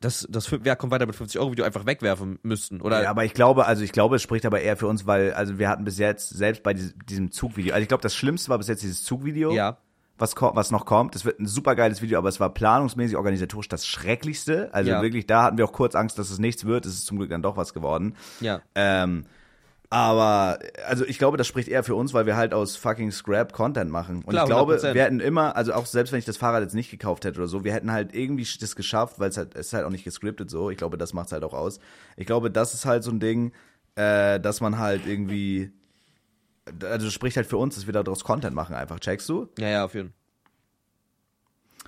[0.06, 2.80] das, das Wer kommt weiter mit 50 Euro Video einfach wegwerfen müssten.
[2.80, 5.32] Oder Ja, aber ich glaube, also ich glaube, es spricht aber eher für uns, weil,
[5.32, 8.58] also wir hatten bis jetzt, selbst bei diesem, Zugvideo, also ich glaube, das Schlimmste war
[8.58, 9.52] bis jetzt dieses Zugvideo.
[9.52, 9.78] ja.
[10.18, 11.14] was, was noch kommt.
[11.16, 14.70] Es wird ein super geiles Video, aber es war planungsmäßig, organisatorisch das Schrecklichste.
[14.72, 15.02] Also Ja.
[15.02, 16.86] wirklich, da hatten wir auch kurz Angst, dass es nichts wird.
[16.86, 18.14] Es ist zum Glück dann doch was geworden.
[18.40, 18.60] Ja.
[18.74, 19.26] Ähm,
[19.90, 23.52] aber, also ich glaube, das spricht eher für uns, weil wir halt aus fucking Scrap
[23.52, 24.16] Content machen.
[24.16, 24.94] Und Klar, ich glaube, 100%.
[24.94, 27.48] wir hätten immer, also auch selbst wenn ich das Fahrrad jetzt nicht gekauft hätte oder
[27.48, 30.04] so, wir hätten halt irgendwie das geschafft, weil es halt, es ist halt auch nicht
[30.04, 30.70] gescriptet so.
[30.70, 31.78] Ich glaube, das macht's halt auch aus.
[32.16, 33.52] Ich glaube, das ist halt so ein Ding,
[33.94, 35.70] äh, dass man halt irgendwie,
[36.82, 38.98] also spricht halt für uns, dass wir daraus Content machen einfach.
[39.00, 39.48] Checkst du?
[39.58, 40.25] Ja, ja, auf jeden Fall.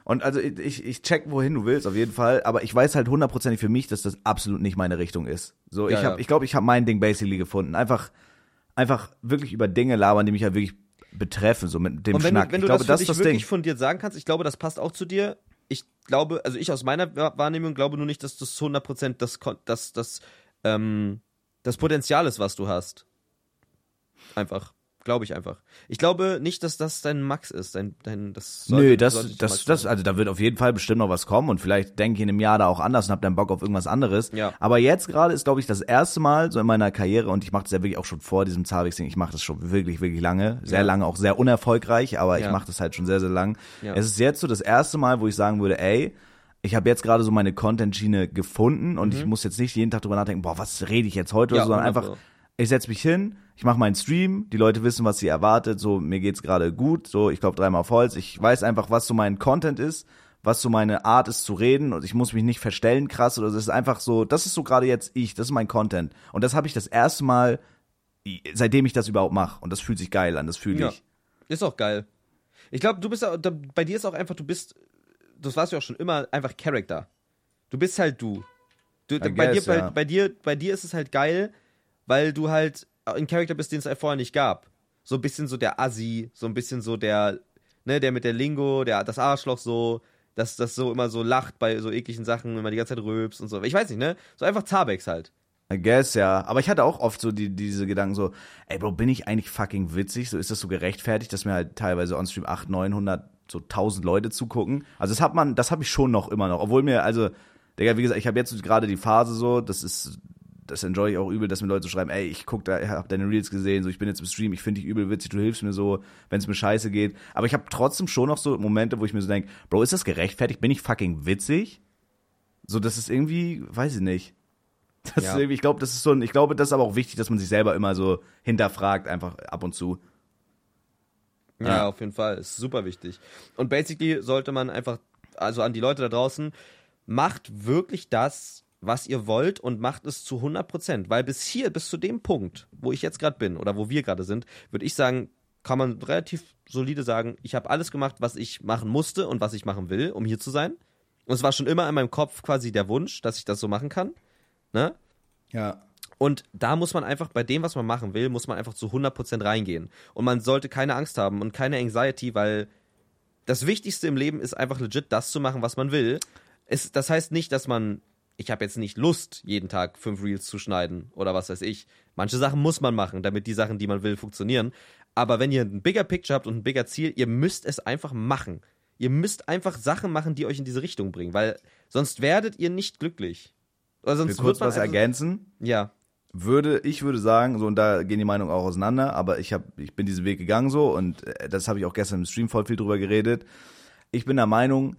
[0.09, 3.09] Und also ich, ich check, wohin du willst, auf jeden Fall, aber ich weiß halt
[3.09, 5.55] hundertprozentig für mich, dass das absolut nicht meine Richtung ist.
[5.71, 6.19] So, Ja, ich habe, ja.
[6.21, 7.75] ich glaube, ich habe mein Ding basically gefunden.
[7.75, 8.11] Einfach,
[8.75, 10.75] einfach wirklich über Dinge labern, die mich halt wirklich
[11.13, 12.49] betreffen, so mit dem Und wenn Schnack.
[12.49, 13.47] du, wenn ich du glaube, das das das wirklich Ding.
[13.49, 15.37] fundiert sagen kannst, ich glaube, das passt auch zu dir.
[15.69, 19.39] Ich glaube, also ich aus meiner Wahrnehmung glaube nur nicht, dass das zu 100% das,
[19.67, 20.21] das, das,
[20.65, 21.21] ähm,
[21.65, 23.05] das Potenzial ist, was du hast.
[24.35, 24.73] Einfach.
[25.09, 25.57] Glaube ich einfach.
[25.89, 27.75] Ich glaube nicht, dass das dein Max ist.
[27.75, 30.99] Dein, dein, das sollte- Nö, das, das, das, also da wird auf jeden Fall bestimmt
[30.99, 33.23] noch was kommen und vielleicht denke ich in einem Jahr da auch anders und hab
[33.23, 34.31] dann Bock auf irgendwas anderes.
[34.35, 34.53] Ja.
[34.61, 37.53] Aber jetzt gerade ist, glaube ich, das erste Mal so in meiner Karriere und ich
[37.53, 40.21] mache das ja wirklich auch schon vor diesem Zahlwegsding, ich mache das schon wirklich, wirklich
[40.21, 40.85] lange, sehr Ja.
[40.85, 42.53] lange, auch sehr unerfolgreich, aber ich Ja.
[42.53, 43.57] mache das halt schon sehr, sehr lang.
[43.81, 43.95] Ja.
[43.95, 46.15] Es ist jetzt so das erste Mal, wo ich sagen würde, ey,
[46.61, 50.03] ich habe jetzt gerade so meine Content-Schiene gefunden und ich muss jetzt nicht jeden Tag
[50.03, 51.59] drüber nachdenken, boah, was rede ich jetzt heute, Mhm.
[51.59, 52.19] Ja, oder so, sondern 100 einfach.
[52.59, 56.01] Ich setz mich hin, ich mache meinen Stream, die Leute wissen, was sie erwartet, so
[56.01, 59.15] mir geht's gerade gut, so ich glaube dreimal auf Holz, ich weiß einfach, was so
[59.15, 60.07] mein Content ist,
[60.43, 63.49] was so meine Art ist zu reden und ich muss mich nicht verstellen krass oder
[63.49, 66.43] es ist einfach so, das ist so gerade jetzt ich, das ist mein Content und
[66.45, 67.61] das habe ich das erste Mal
[68.53, 70.89] seitdem ich das überhaupt mache und das fühlt sich geil an, das fühle Ja.
[70.89, 71.03] ich.
[71.49, 72.07] Ist auch geil.
[72.71, 73.25] Ich glaube, du bist
[73.75, 74.75] bei dir ist auch einfach, du bist,
[75.41, 77.09] das warst du auch schon immer, einfach Charakter.
[77.71, 78.45] Du bist halt du.
[79.07, 79.91] du bei, guess, dir, bei, ja.
[79.91, 81.53] bei, dir, bei dir ist es halt geil,
[82.09, 84.67] weil du halt ein Charakter bist, den es halt vorher nicht gab.
[85.05, 87.39] So ein bisschen so der Assi, so ein bisschen so der,
[87.85, 90.01] ne, der mit der Lingo, der das Arschloch so,
[90.35, 93.05] dass das so immer so lacht bei so ekligen Sachen, wenn man die ganze Zeit
[93.05, 93.63] rülpst und so.
[93.63, 94.17] Ich weiß nicht, ne?
[94.37, 95.33] So einfach Zabex halt.
[95.71, 96.47] I guess, ja.
[96.47, 98.33] Aber ich hatte auch oft so die, diese Gedanken so,
[98.69, 100.31] ey Bro, bin ich eigentlich fucking witzig?
[100.31, 104.05] So ist das so gerechtfertigt, dass mir halt teilweise on Stream 800, 900, so 1000
[104.05, 104.87] Leute zugucken?
[104.99, 106.61] Also das hat man, das habe ich schon noch immer noch.
[106.61, 107.29] Obwohl mir, also,
[107.79, 110.19] Digga, wie gesagt, ich habe jetzt gerade die Phase so, das ist,
[110.69, 113.09] das enjoy ich auch übel, dass mir Leute so schreiben, ey, ich guck da, hab
[113.09, 115.39] deine Reels gesehen, so ich bin jetzt im Stream, ich finde dich übel witzig, du
[115.39, 117.17] hilfst mir so, wenn es mir scheiße geht.
[117.35, 119.93] Aber ich habe trotzdem schon noch so Momente, wo ich mir so denke, Bro, ist
[119.93, 120.61] das gerechtfertigt?
[120.61, 121.83] Bin ich fucking witzig?
[122.67, 124.35] So, das ist irgendwie, weiß ich nicht.
[125.15, 125.33] Das Ja.
[125.33, 127.17] ist irgendwie, ich glaube, das ist so ein, ich glaube, das ist aber auch wichtig,
[127.17, 129.99] dass man sich selber immer so hinterfragt, einfach ab und zu.
[131.61, 131.89] Ja, Ja.
[131.89, 132.37] auf jeden Fall.
[132.39, 133.19] Ist super wichtig.
[133.57, 134.99] Und basically sollte man einfach,
[135.37, 136.53] also an die Leute da draußen,
[137.07, 141.11] macht wirklich das, was ihr wollt und macht es zu 100 Prozent.
[141.11, 144.03] Weil bis hier, bis zu dem Punkt, wo ich jetzt gerade bin oder wo wir
[144.03, 145.31] gerade sind, würde ich sagen,
[145.63, 149.53] kann man relativ solide sagen, ich habe alles gemacht, was ich machen musste und was
[149.53, 150.77] ich machen will, um hier zu sein.
[151.27, 153.69] Und es war schon immer in meinem Kopf quasi der Wunsch, dass ich das so
[153.69, 154.15] machen kann.
[154.73, 154.95] Ne?
[155.51, 155.85] Ja.
[156.17, 158.87] Und da muss man einfach, bei dem, was man machen will, muss man einfach zu
[158.87, 159.91] 100% reingehen.
[160.15, 162.69] Und man sollte keine Angst haben und keine Anxiety, weil
[163.45, 166.19] das Wichtigste im Leben ist einfach legit das zu machen, was man will.
[166.67, 168.03] Es, das heißt nicht, dass man,
[168.41, 171.87] ich habe jetzt nicht Lust, jeden Tag fünf Reels zu schneiden oder was weiß ich.
[172.15, 174.73] Manche Sachen muss man machen, damit die Sachen, die man will, funktionieren.
[175.15, 178.13] Aber wenn ihr ein bigger Picture habt und ein bigger Ziel, ihr müsst es einfach
[178.13, 178.61] machen.
[178.97, 181.59] Ihr müsst einfach Sachen machen, die euch in diese Richtung bringen, weil
[181.89, 183.55] sonst werdet ihr nicht glücklich.
[184.03, 185.53] Oder Ich will sonst kurz was also- ergänzen.
[185.61, 185.93] Ja,
[186.33, 189.65] Würde, ich würde sagen, so und da gehen die Meinungen auch auseinander, aber ich habe,
[189.79, 192.49] ich bin diesen Weg gegangen so und äh, das habe ich auch gestern im Stream
[192.49, 193.45] voll viel drüber geredet.
[194.13, 194.97] Ich bin der Meinung,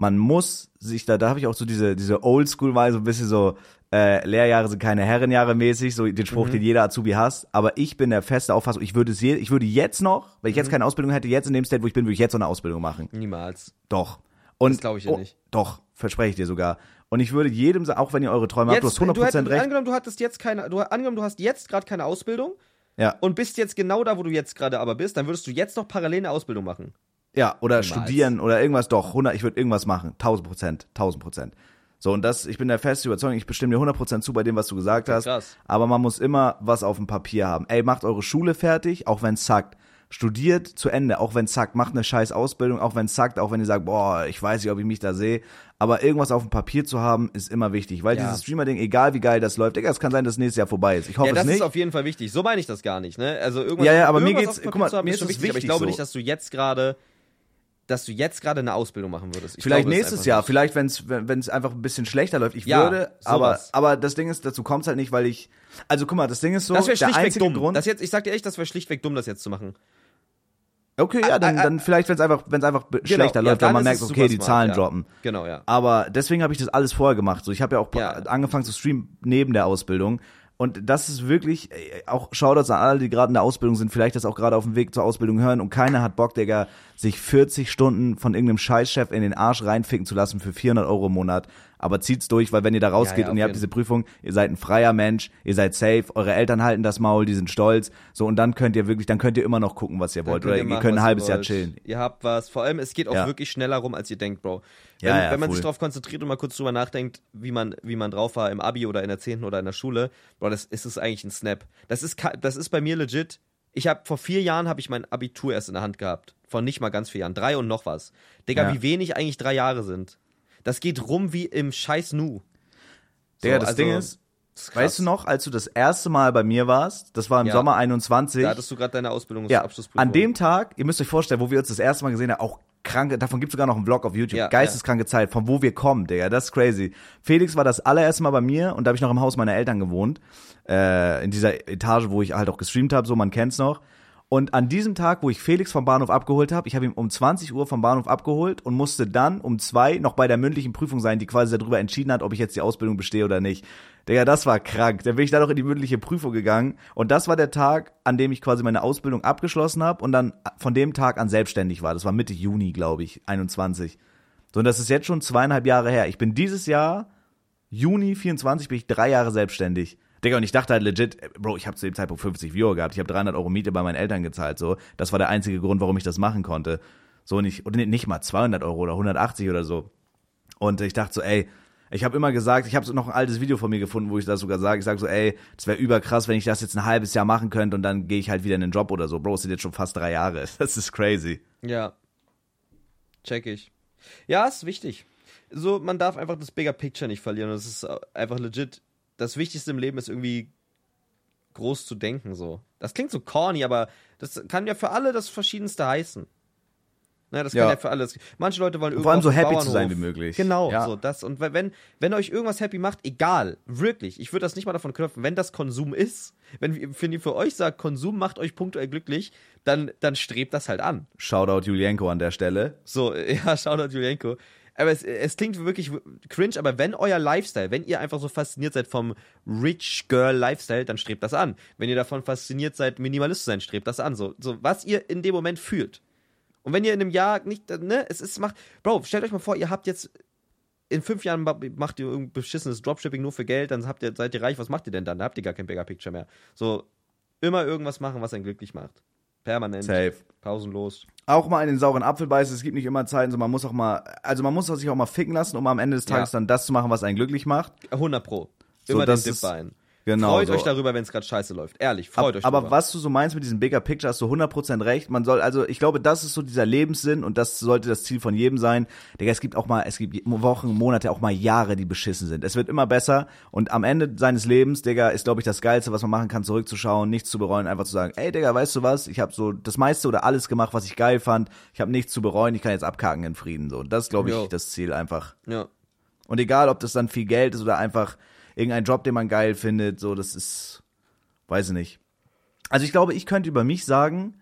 [0.00, 3.58] man muss sich da, da habe ich auch so diese, diese Oldschool-Weise, ein bisschen so,
[3.92, 7.46] äh, Lehrjahre sind keine Herrenjahre mäßig, so den Spruch, den jeder Azubi hasst.
[7.52, 10.52] Aber ich bin der feste Auffassung, ich würde es je, ich würde jetzt noch, wenn
[10.52, 12.32] ich jetzt keine Ausbildung hätte, jetzt in dem State, wo ich bin, würde ich jetzt
[12.32, 13.10] so eine Ausbildung machen.
[13.12, 13.74] niemals.
[13.90, 14.20] Doch.
[14.56, 15.36] Und, Das glaub ich dir oh, nicht.
[15.50, 16.78] Doch, verspreche ich dir sogar.
[17.10, 19.22] Und ich würde jedem sagen, auch wenn ihr eure Träume habt, du hast 100% du
[19.22, 19.62] hättest, recht.
[19.62, 22.54] Angenommen, du hattest jetzt keine, du, angenommen, du hast jetzt gerade keine Ausbildung
[22.96, 23.16] Ja.
[23.20, 25.76] und bist jetzt genau da, wo du jetzt gerade aber bist, dann würdest du jetzt
[25.76, 26.94] noch parallel eine Ausbildung machen.
[27.34, 27.86] Ja, oder Niemals.
[27.86, 31.54] studieren oder irgendwas, doch, 100, ich würde irgendwas machen, 1000 Prozent, 1000 Prozent.
[31.98, 34.42] So, und das, ich bin der festen Überzeugung, ich bestimme dir 100 Prozent zu bei
[34.42, 35.24] dem, was du gesagt hast.
[35.24, 35.56] krass.
[35.66, 37.66] Aber man muss immer was auf dem Papier haben.
[37.68, 39.76] Ey, macht eure Schule fertig, auch wenn es zackt.
[40.12, 41.76] Studiert zu Ende, auch wenn es zackt.
[41.76, 44.64] Macht eine scheiß Ausbildung, auch wenn es zackt, auch wenn ihr sagt, boah, ich weiß
[44.64, 45.40] nicht, ob ich mich da sehe.
[45.78, 48.02] Aber irgendwas auf dem Papier zu haben, ist immer wichtig.
[48.02, 48.24] Weil Ja.
[48.24, 50.96] dieses Streamer-Ding, egal wie geil das läuft, Digga, es kann sein, dass nächstes Jahr vorbei
[50.96, 51.08] ist.
[51.10, 51.56] Ich hoffe ja, das es nicht.
[51.56, 52.32] ist auf jeden Fall wichtig.
[52.32, 53.38] So meine ich das gar nicht, ne?
[53.40, 55.64] Also irgendwas, Ja, ja, aber mir geht's- guck mal, mir ist es wichtig, aber ich
[55.66, 55.84] glaube so.
[55.84, 56.96] nicht, dass du jetzt gerade
[57.90, 59.58] dass du jetzt gerade eine Ausbildung machen würdest.
[59.58, 60.46] Ich Vielleicht glaube es nächstes Jahr, nicht.
[60.46, 62.54] vielleicht wenn's wenn es einfach ein bisschen schlechter läuft.
[62.56, 63.74] Ich Ja, würde, aber sowas.
[63.74, 65.50] aber das Ding ist, dazu kommt's halt nicht, weil ich
[65.88, 67.54] also guck mal, das Ding ist so, Das wäre der schlichtweg einzige dumm.
[67.54, 67.76] Grund.
[67.76, 69.74] Das jetzt, ich sag dir echt, das wäre schlichtweg dumm, das jetzt zu machen.
[70.96, 73.62] okay, ja, dann, Ah, ah, dann vielleicht wenn's einfach wenn's einfach Genau, schlechter ja, läuft,
[73.62, 74.74] weil dann man merkt, es okay, die smart, Zahlen ja.
[74.76, 75.06] droppen.
[75.22, 75.62] Genau, ja.
[75.66, 77.44] Aber deswegen habe ich das alles vorher gemacht.
[77.44, 78.10] So, ich habe ja auch Ja.
[78.10, 80.20] angefangen zu streamen neben der Ausbildung.
[80.60, 83.90] Und das ist wirklich, ey, auch Shoutouts an alle, die gerade in der Ausbildung sind,
[83.90, 86.68] vielleicht das auch gerade auf dem Weg zur Ausbildung hören und keiner hat Bock, Digga,
[86.96, 91.06] sich 40 Stunden von irgendeinem Scheißchef in den Arsch reinficken zu lassen für 400 Euro
[91.06, 91.48] im Monat.
[91.82, 94.34] Aber zieht's durch, weil wenn ihr da rausgeht ja, und ihr habt diese Prüfung, ihr
[94.34, 97.90] seid ein freier Mensch, ihr seid safe, eure Eltern halten das Maul, die sind stolz.
[98.12, 100.44] So, und dann könnt ihr wirklich, dann könnt ihr immer noch gucken, was ihr wollt.
[100.44, 101.46] Dann Oder könnt ihr machen, könnt ein halbes Jahr wollt.
[101.46, 101.76] chillen.
[101.84, 102.50] Ihr habt was.
[102.50, 103.26] Vor allem, es geht auch Ja.
[103.26, 104.60] wirklich schneller rum, als ihr denkt, Bro.
[105.00, 105.62] Wenn, Ja, ja, wenn man sich voll.
[105.62, 108.86] darauf konzentriert und mal kurz drüber nachdenkt, wie man, wie man drauf war im Abi
[108.86, 109.42] oder in der 10.
[109.44, 111.64] oder in der Schule, Bro, das ist es eigentlich ein Snap.
[111.88, 113.40] Das ist, das ist bei mir legit.
[113.72, 116.34] Ich habe vor vier Jahren habe ich mein Abitur erst in der Hand gehabt.
[116.46, 117.34] Vor nicht mal ganz vier Jahren.
[117.34, 118.12] Drei und noch was.
[118.48, 118.74] Digga, Ja.
[118.74, 120.18] wie wenig eigentlich drei Jahre sind.
[120.64, 122.40] Das geht rum wie im scheiß Nu.
[123.42, 124.18] Digga, So, das also, Ding ist,
[124.54, 124.76] krass.
[124.76, 127.52] Weißt du noch, als du das erste Mal bei mir warst, das war im Ja.
[127.54, 128.42] Sommer 21.
[128.42, 130.00] Da hattest du gerade deine ja, Ausbildungsabschlussprüfung.
[130.00, 132.40] an dem Tag, ihr müsst euch vorstellen, wo wir uns das erste Mal gesehen haben,
[132.40, 135.46] auch kranke, davon gibt es sogar noch einen Vlog auf YouTube, Ja, geisteskranke Zeit, von
[135.48, 136.92] wo wir kommen, Digga, das ist crazy.
[137.22, 139.54] Felix war das allererste Mal bei mir und da habe ich noch im Haus meiner
[139.54, 140.20] Eltern gewohnt,
[140.68, 143.80] äh, in dieser Etage, wo ich halt auch gestreamt habe, so, man kennt's noch.
[144.32, 147.10] Und an diesem Tag, wo ich Felix vom Bahnhof abgeholt habe, ich habe ihn um
[147.10, 151.00] 20 Uhr vom Bahnhof abgeholt und musste dann um zwei noch bei der mündlichen Prüfung
[151.00, 153.66] sein, die quasi darüber entschieden hat, ob ich jetzt die Ausbildung bestehe oder nicht.
[154.08, 155.02] Digga, das war krank.
[155.02, 157.92] Dann bin ich da noch in die mündliche Prüfung gegangen und das war der Tag,
[158.04, 161.82] an dem ich quasi meine Ausbildung abgeschlossen habe und dann von dem Tag an selbstständig
[161.82, 161.92] war.
[161.92, 163.98] Das war Mitte Juni, glaube ich, 21.
[164.54, 166.06] So, und das ist jetzt schon zweieinhalb Jahre her.
[166.06, 167.10] Ich bin dieses Jahr,
[167.68, 169.98] Juni 24, bin ich drei Jahre selbstständig.
[170.24, 172.74] Digga, und ich dachte halt legit, äh, Bro, ich habe zu dem Zeitpunkt 50 Viewer
[172.74, 172.94] gehabt.
[172.94, 174.58] Ich habe 300 Euro Miete bei meinen Eltern gezahlt.
[174.58, 176.80] So, das war der einzige Grund, warum ich das machen konnte.
[177.24, 179.90] So nicht, oder nicht mal 200 Euro oder 180 oder so.
[180.58, 181.48] Und ich dachte so, ey,
[181.90, 184.18] ich habe immer gesagt, ich habe so noch ein altes Video von mir gefunden, wo
[184.18, 184.78] ich das sogar sage.
[184.78, 187.50] Ich sage so, ey, das wäre überkrass, wenn ich das jetzt ein halbes Jahr machen
[187.50, 189.18] könnte und dann gehe ich halt wieder in den Job oder so.
[189.18, 190.44] Bro, es sind jetzt schon fast drei Jahre.
[190.58, 191.40] Das ist crazy.
[191.62, 191.94] Ja.
[193.24, 193.72] Check ich.
[194.26, 195.04] Ja, ist wichtig.
[195.50, 197.50] So, man darf einfach das Bigger Picture nicht verlieren.
[197.50, 198.82] Es ist einfach legit.
[199.20, 200.50] Das Wichtigste im Leben ist irgendwie
[201.54, 202.60] groß zu denken, so.
[202.78, 206.26] Das klingt so corny, aber das kann ja für alle das Verschiedenste heißen.
[207.32, 207.76] Ne, das kann Ja.
[207.76, 208.18] für alles.
[208.38, 210.36] Manche Leute wollen Vor allem so happy zu Bauernhof- sein wie möglich.
[210.36, 210.84] Genau, Ja.
[210.86, 211.22] so das.
[211.22, 214.92] Und wenn, wenn euch irgendwas happy macht, egal, wirklich, ich würde das nicht mal davon
[214.92, 218.88] knöpfen, wenn das Konsum ist, wenn, wenn ihr für euch sagt, Konsum macht euch punktuell
[218.88, 221.06] glücklich, dann, dann strebt das halt an.
[221.18, 222.78] Shoutout Julienko an der Stelle.
[222.84, 223.14] So,
[223.46, 224.36] ja, Shoutout Julienko.
[224.80, 225.90] Aber es, es klingt wirklich
[226.30, 229.14] cringe, aber wenn euer Lifestyle, wenn ihr einfach so fasziniert seid vom
[229.46, 231.54] Rich Girl Lifestyle, dann strebt das an.
[231.76, 234.14] Wenn ihr davon fasziniert seid, Minimalist zu sein, strebt das an.
[234.14, 236.00] So, so was ihr in dem Moment fühlt.
[236.62, 239.38] Und wenn ihr in einem Jahr nicht, ne, es ist, macht, Bro, stellt euch mal
[239.38, 240.10] vor, ihr habt jetzt
[240.88, 244.14] in fünf Jahren ma- macht ihr irgendein beschissenes Dropshipping nur für Geld, dann habt ihr,
[244.16, 245.18] seid ihr reich, was macht ihr denn dann?
[245.18, 246.26] Da habt ihr gar kein Bigger Picture mehr.
[246.54, 246.84] So,
[247.40, 249.02] immer irgendwas machen, was einen glücklich macht.
[249.44, 249.84] Permanent.
[249.84, 250.14] Safe.
[250.40, 251.06] Pausenlos.
[251.26, 252.54] auch mal in den sauren Apfel beißen.
[252.56, 254.94] Es gibt nicht immer Zeiten, so man muss auch mal, also man muss sich auch
[254.94, 256.38] mal ficken lassen, um am Ende des Tages Ja.
[256.38, 257.72] dann das zu machen, was einen glücklich macht.
[257.92, 258.48] 100 Pro.
[258.84, 259.72] So, Immer den das Dip ist- ein.
[260.14, 260.32] Genau.
[260.32, 260.54] freut so.
[260.54, 261.76] euch darüber, wenn es gerade scheiße läuft.
[261.78, 262.76] Ehrlich, freut euch aber darüber.
[262.76, 265.08] was du so meinst mit diesem Bigger Picture, hast du 100% recht.
[265.10, 268.20] Man soll, also ich glaube, das ist so dieser Lebenssinn und das sollte das Ziel
[268.20, 268.86] von jedem sein.
[269.20, 272.44] Digga, es gibt auch mal, es gibt Wochen, Monate, auch mal Jahre, die beschissen sind.
[272.44, 275.92] Es wird immer besser und am Ende seines Lebens, Digga, ist, glaube ich, das Geilste,
[275.92, 278.82] was man machen kann, zurückzuschauen, nichts zu bereuen, einfach zu sagen, ey, Digga, weißt du
[278.82, 281.48] was, ich habe so das meiste oder alles gemacht, was ich geil fand.
[281.72, 283.70] Ich habe nichts zu bereuen, ich kann jetzt abkacken in Frieden.
[283.70, 284.46] So, das ist, glaube ich, Jo.
[284.48, 285.34] das Ziel einfach.
[285.46, 285.68] Ja.
[286.26, 288.16] Und egal, ob das dann viel Geld ist oder einfach
[288.60, 290.82] irgendein Job, den man geil findet, so, das ist,
[291.48, 292.00] weiß ich nicht.
[292.68, 294.34] Also ich glaube, ich könnte über mich sagen,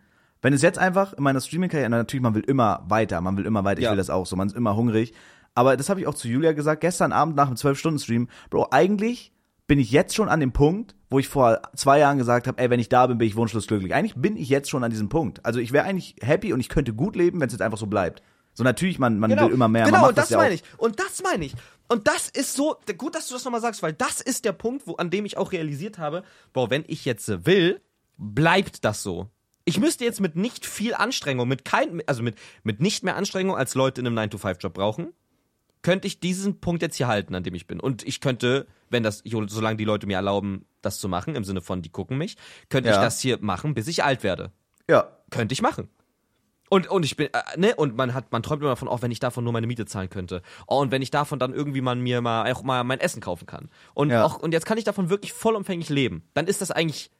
[0.42, 3.64] wenn es jetzt einfach in meiner Streaming-Karriere, natürlich, man will immer weiter, man will immer
[3.64, 3.90] weiter, ich Ja.
[3.90, 5.14] will das auch so, man ist immer hungrig.
[5.54, 9.32] Aber das habe ich auch zu Julia gesagt, gestern Abend nach dem 12-Stunden-Stream, Bro, eigentlich
[9.66, 12.70] bin ich jetzt schon an dem Punkt, wo ich vor zwei Jahren gesagt habe, ey,
[12.70, 13.94] wenn ich da bin, bin ich wunschlos glücklich.
[13.94, 15.44] Eigentlich bin ich jetzt schon an diesem Punkt.
[15.44, 17.86] Also ich wäre eigentlich happy und ich könnte gut leben, wenn es jetzt einfach so
[17.86, 18.22] bleibt.
[18.58, 19.84] So natürlich, man, man will immer mehr.
[19.84, 20.64] Genau, man und das, ja meine ich.
[20.78, 21.54] Und das meine ich.
[21.86, 24.88] Und das ist so, gut, dass du das nochmal sagst, weil das ist der Punkt,
[24.88, 27.80] wo, an dem ich auch realisiert habe, boah, wenn ich jetzt äh, will,
[28.16, 29.28] bleibt das so.
[29.64, 32.34] Ich müsste jetzt mit nicht viel Anstrengung, mit kein, also mit,
[32.64, 35.12] mit nicht mehr Anstrengung als Leute in einem 9-to-5-Job brauchen,
[35.82, 37.78] könnte ich diesen Punkt jetzt hier halten, an dem ich bin.
[37.78, 41.60] Und ich könnte, wenn das, solange die Leute mir erlauben, das zu machen, im Sinne
[41.60, 42.36] von, die gucken mich,
[42.70, 43.02] könnte ich Ja.
[43.02, 44.50] das hier machen, bis ich alt werde.
[44.90, 45.88] Ja, Könnte ich machen.
[46.70, 49.10] Und, und ich bin, äh, ne, und man hat, man träumt immer davon, auch wenn
[49.10, 50.42] ich davon nur meine Miete zahlen könnte.
[50.66, 53.46] Oh, und wenn ich davon dann irgendwie man mir mal auch mal mein Essen kaufen
[53.46, 53.68] kann.
[53.94, 54.24] Und Ja.
[54.24, 56.22] auch, und jetzt kann ich davon wirklich vollumfänglich leben.
[56.34, 57.10] Dann ist das eigentlich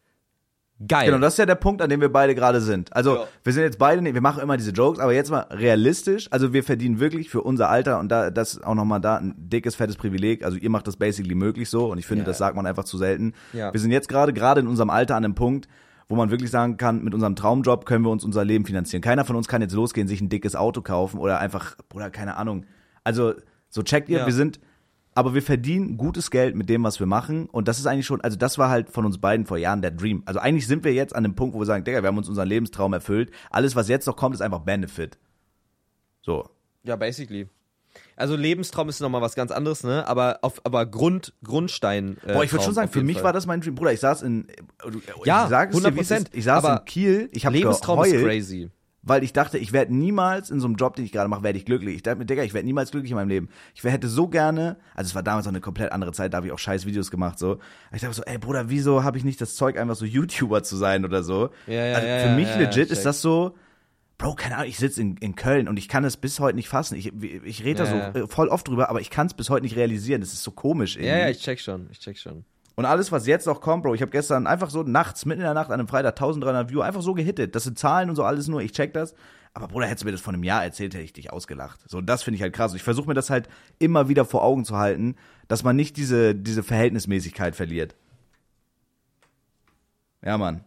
[0.87, 1.07] geil.
[1.07, 2.93] Genau, das ist ja der Punkt, an dem wir beide gerade sind.
[2.95, 3.25] Also, Ja.
[3.43, 6.29] wir sind jetzt beide, wir machen immer diese Jokes, aber jetzt mal realistisch.
[6.31, 9.35] Also, wir verdienen wirklich für unser Alter und da, das ist auch nochmal da ein
[9.37, 10.45] dickes, fettes Privileg.
[10.45, 12.27] Also, ihr macht das basically möglich so und ich finde, Ja.
[12.27, 13.35] das sagt man einfach zu selten.
[13.53, 15.69] Wir sind jetzt gerade, gerade in unserem Alter an einem Punkt,
[16.09, 19.03] wo man wirklich sagen kann, mit unserem Traumjob können wir uns unser Leben finanzieren.
[19.03, 22.37] Keiner von uns kann jetzt losgehen, sich ein dickes Auto kaufen oder einfach, oder keine
[22.37, 22.65] Ahnung.
[23.05, 23.35] Also,
[23.69, 24.27] so checkt ihr, Ja.
[24.27, 24.59] wir sind,
[25.15, 27.47] aber wir verdienen gutes Geld mit dem, was wir machen.
[27.47, 29.91] Und das ist eigentlich schon, also das war halt von uns beiden vor Jahren der
[29.91, 30.23] Dream.
[30.27, 32.29] Also eigentlich sind wir jetzt an dem Punkt, wo wir sagen, Digga, wir haben uns
[32.29, 33.31] unseren Lebenstraum erfüllt.
[33.51, 35.19] Alles, was jetzt noch kommt, ist einfach Benefit.
[36.23, 36.49] So.
[36.85, 37.49] ja, basically.
[38.19, 40.07] Also Lebenstraum ist nochmal was ganz anderes, ne?
[40.07, 42.17] Aber auf, aber Grund, Grundstein.
[42.27, 43.25] Äh, Boah, ich würde schon sagen, für mich Fall.
[43.25, 43.75] war das mein Dream.
[43.75, 44.49] Bruder, ich saß in,
[45.25, 46.17] Ja, ich sag wie es 100%.
[46.19, 46.29] ist.
[46.35, 48.71] Ich saß in Kiel, ich habe Lebenstraum geheult, ist crazy.
[49.03, 51.59] weil ich dachte, ich werde niemals in so einem Job, den ich gerade mache, werde
[51.59, 51.95] ich glücklich.
[51.97, 53.49] Ich dachte mir, Digga, ich werde niemals glücklich in meinem Leben.
[53.75, 56.39] Ich wär- hätte so gerne, also es war damals noch eine komplett andere Zeit, da
[56.39, 57.59] habe ich auch scheiß Videos gemacht, so.
[57.95, 60.77] Ich dachte so, ey Bruder, wieso habe ich nicht das Zeug, einfach so YouTuber zu
[60.77, 61.51] sein oder so?
[61.67, 63.55] Ja, ja, also ja, für ja, mich ja, legit ist das so,
[64.19, 66.69] Bro, keine Ahnung, ich sitze in, in Köln und ich kann es bis heute nicht
[66.69, 66.97] fassen.
[66.97, 69.49] Ich, ich rede da Ja, so äh, voll oft drüber, aber ich kann es bis
[69.49, 70.21] heute nicht realisieren.
[70.21, 71.11] Das ist so komisch irgendwie.
[71.11, 72.45] Ja, ja, ich check schon, ich check schon.
[72.75, 75.45] Und alles, was jetzt noch kommt, Bro, ich habe gestern einfach so nachts, mitten in
[75.45, 77.55] der Nacht an einem Freitag 1300 View einfach so gehittet.
[77.55, 79.15] Das sind Zahlen und so alles nur, ich check das.
[79.55, 81.81] Aber Bruder, hättest du mir das vor einem Jahr erzählt, hätte ich dich ausgelacht.
[81.89, 82.75] So, das finde ich halt krass.
[82.75, 85.17] Ich versuche mir das halt immer wieder vor Augen zu halten,
[85.49, 87.97] dass man nicht diese, diese Verhältnismäßigkeit verliert.
[90.23, 90.65] Ja, Mann.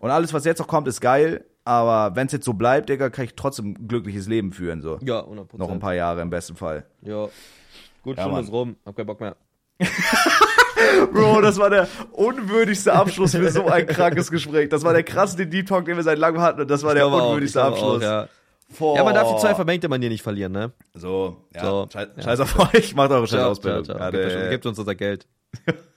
[0.00, 1.44] Und alles, was jetzt noch kommt, ist geil.
[1.66, 4.80] Aber wenn es jetzt so bleibt, Digga, kann ich trotzdem ein glückliches Leben führen.
[4.82, 4.98] So.
[5.02, 5.56] Ja, 100%.
[5.58, 6.86] Noch ein paar Jahre im besten Fall.
[7.02, 7.28] Ja.
[8.02, 8.76] Gut, Ja, Stunde ist rum.
[8.86, 9.34] Hab keinen Bock mehr.
[11.12, 14.68] Bro, das war der unwürdigste Abschluss für so ein krankes Gespräch.
[14.68, 16.60] Das war der krasseste Deep Talk, den wir seit langem hatten.
[16.60, 17.96] Und das war der auch, unwürdigste glaube Abschluss.
[17.98, 18.28] Auch, ja.
[18.96, 20.72] Ja, man darf die zwei vermengte Manier nicht verlieren, ne?
[20.94, 21.62] So, ja.
[21.64, 21.88] So.
[21.92, 22.22] Scheiß, Ja.
[22.22, 23.84] scheiß auf euch, macht eure scheiß Ausbildung.
[23.84, 24.04] ciao, ciao.
[24.06, 25.26] Ja, Gebt, der- uns- gebt uns unser Geld.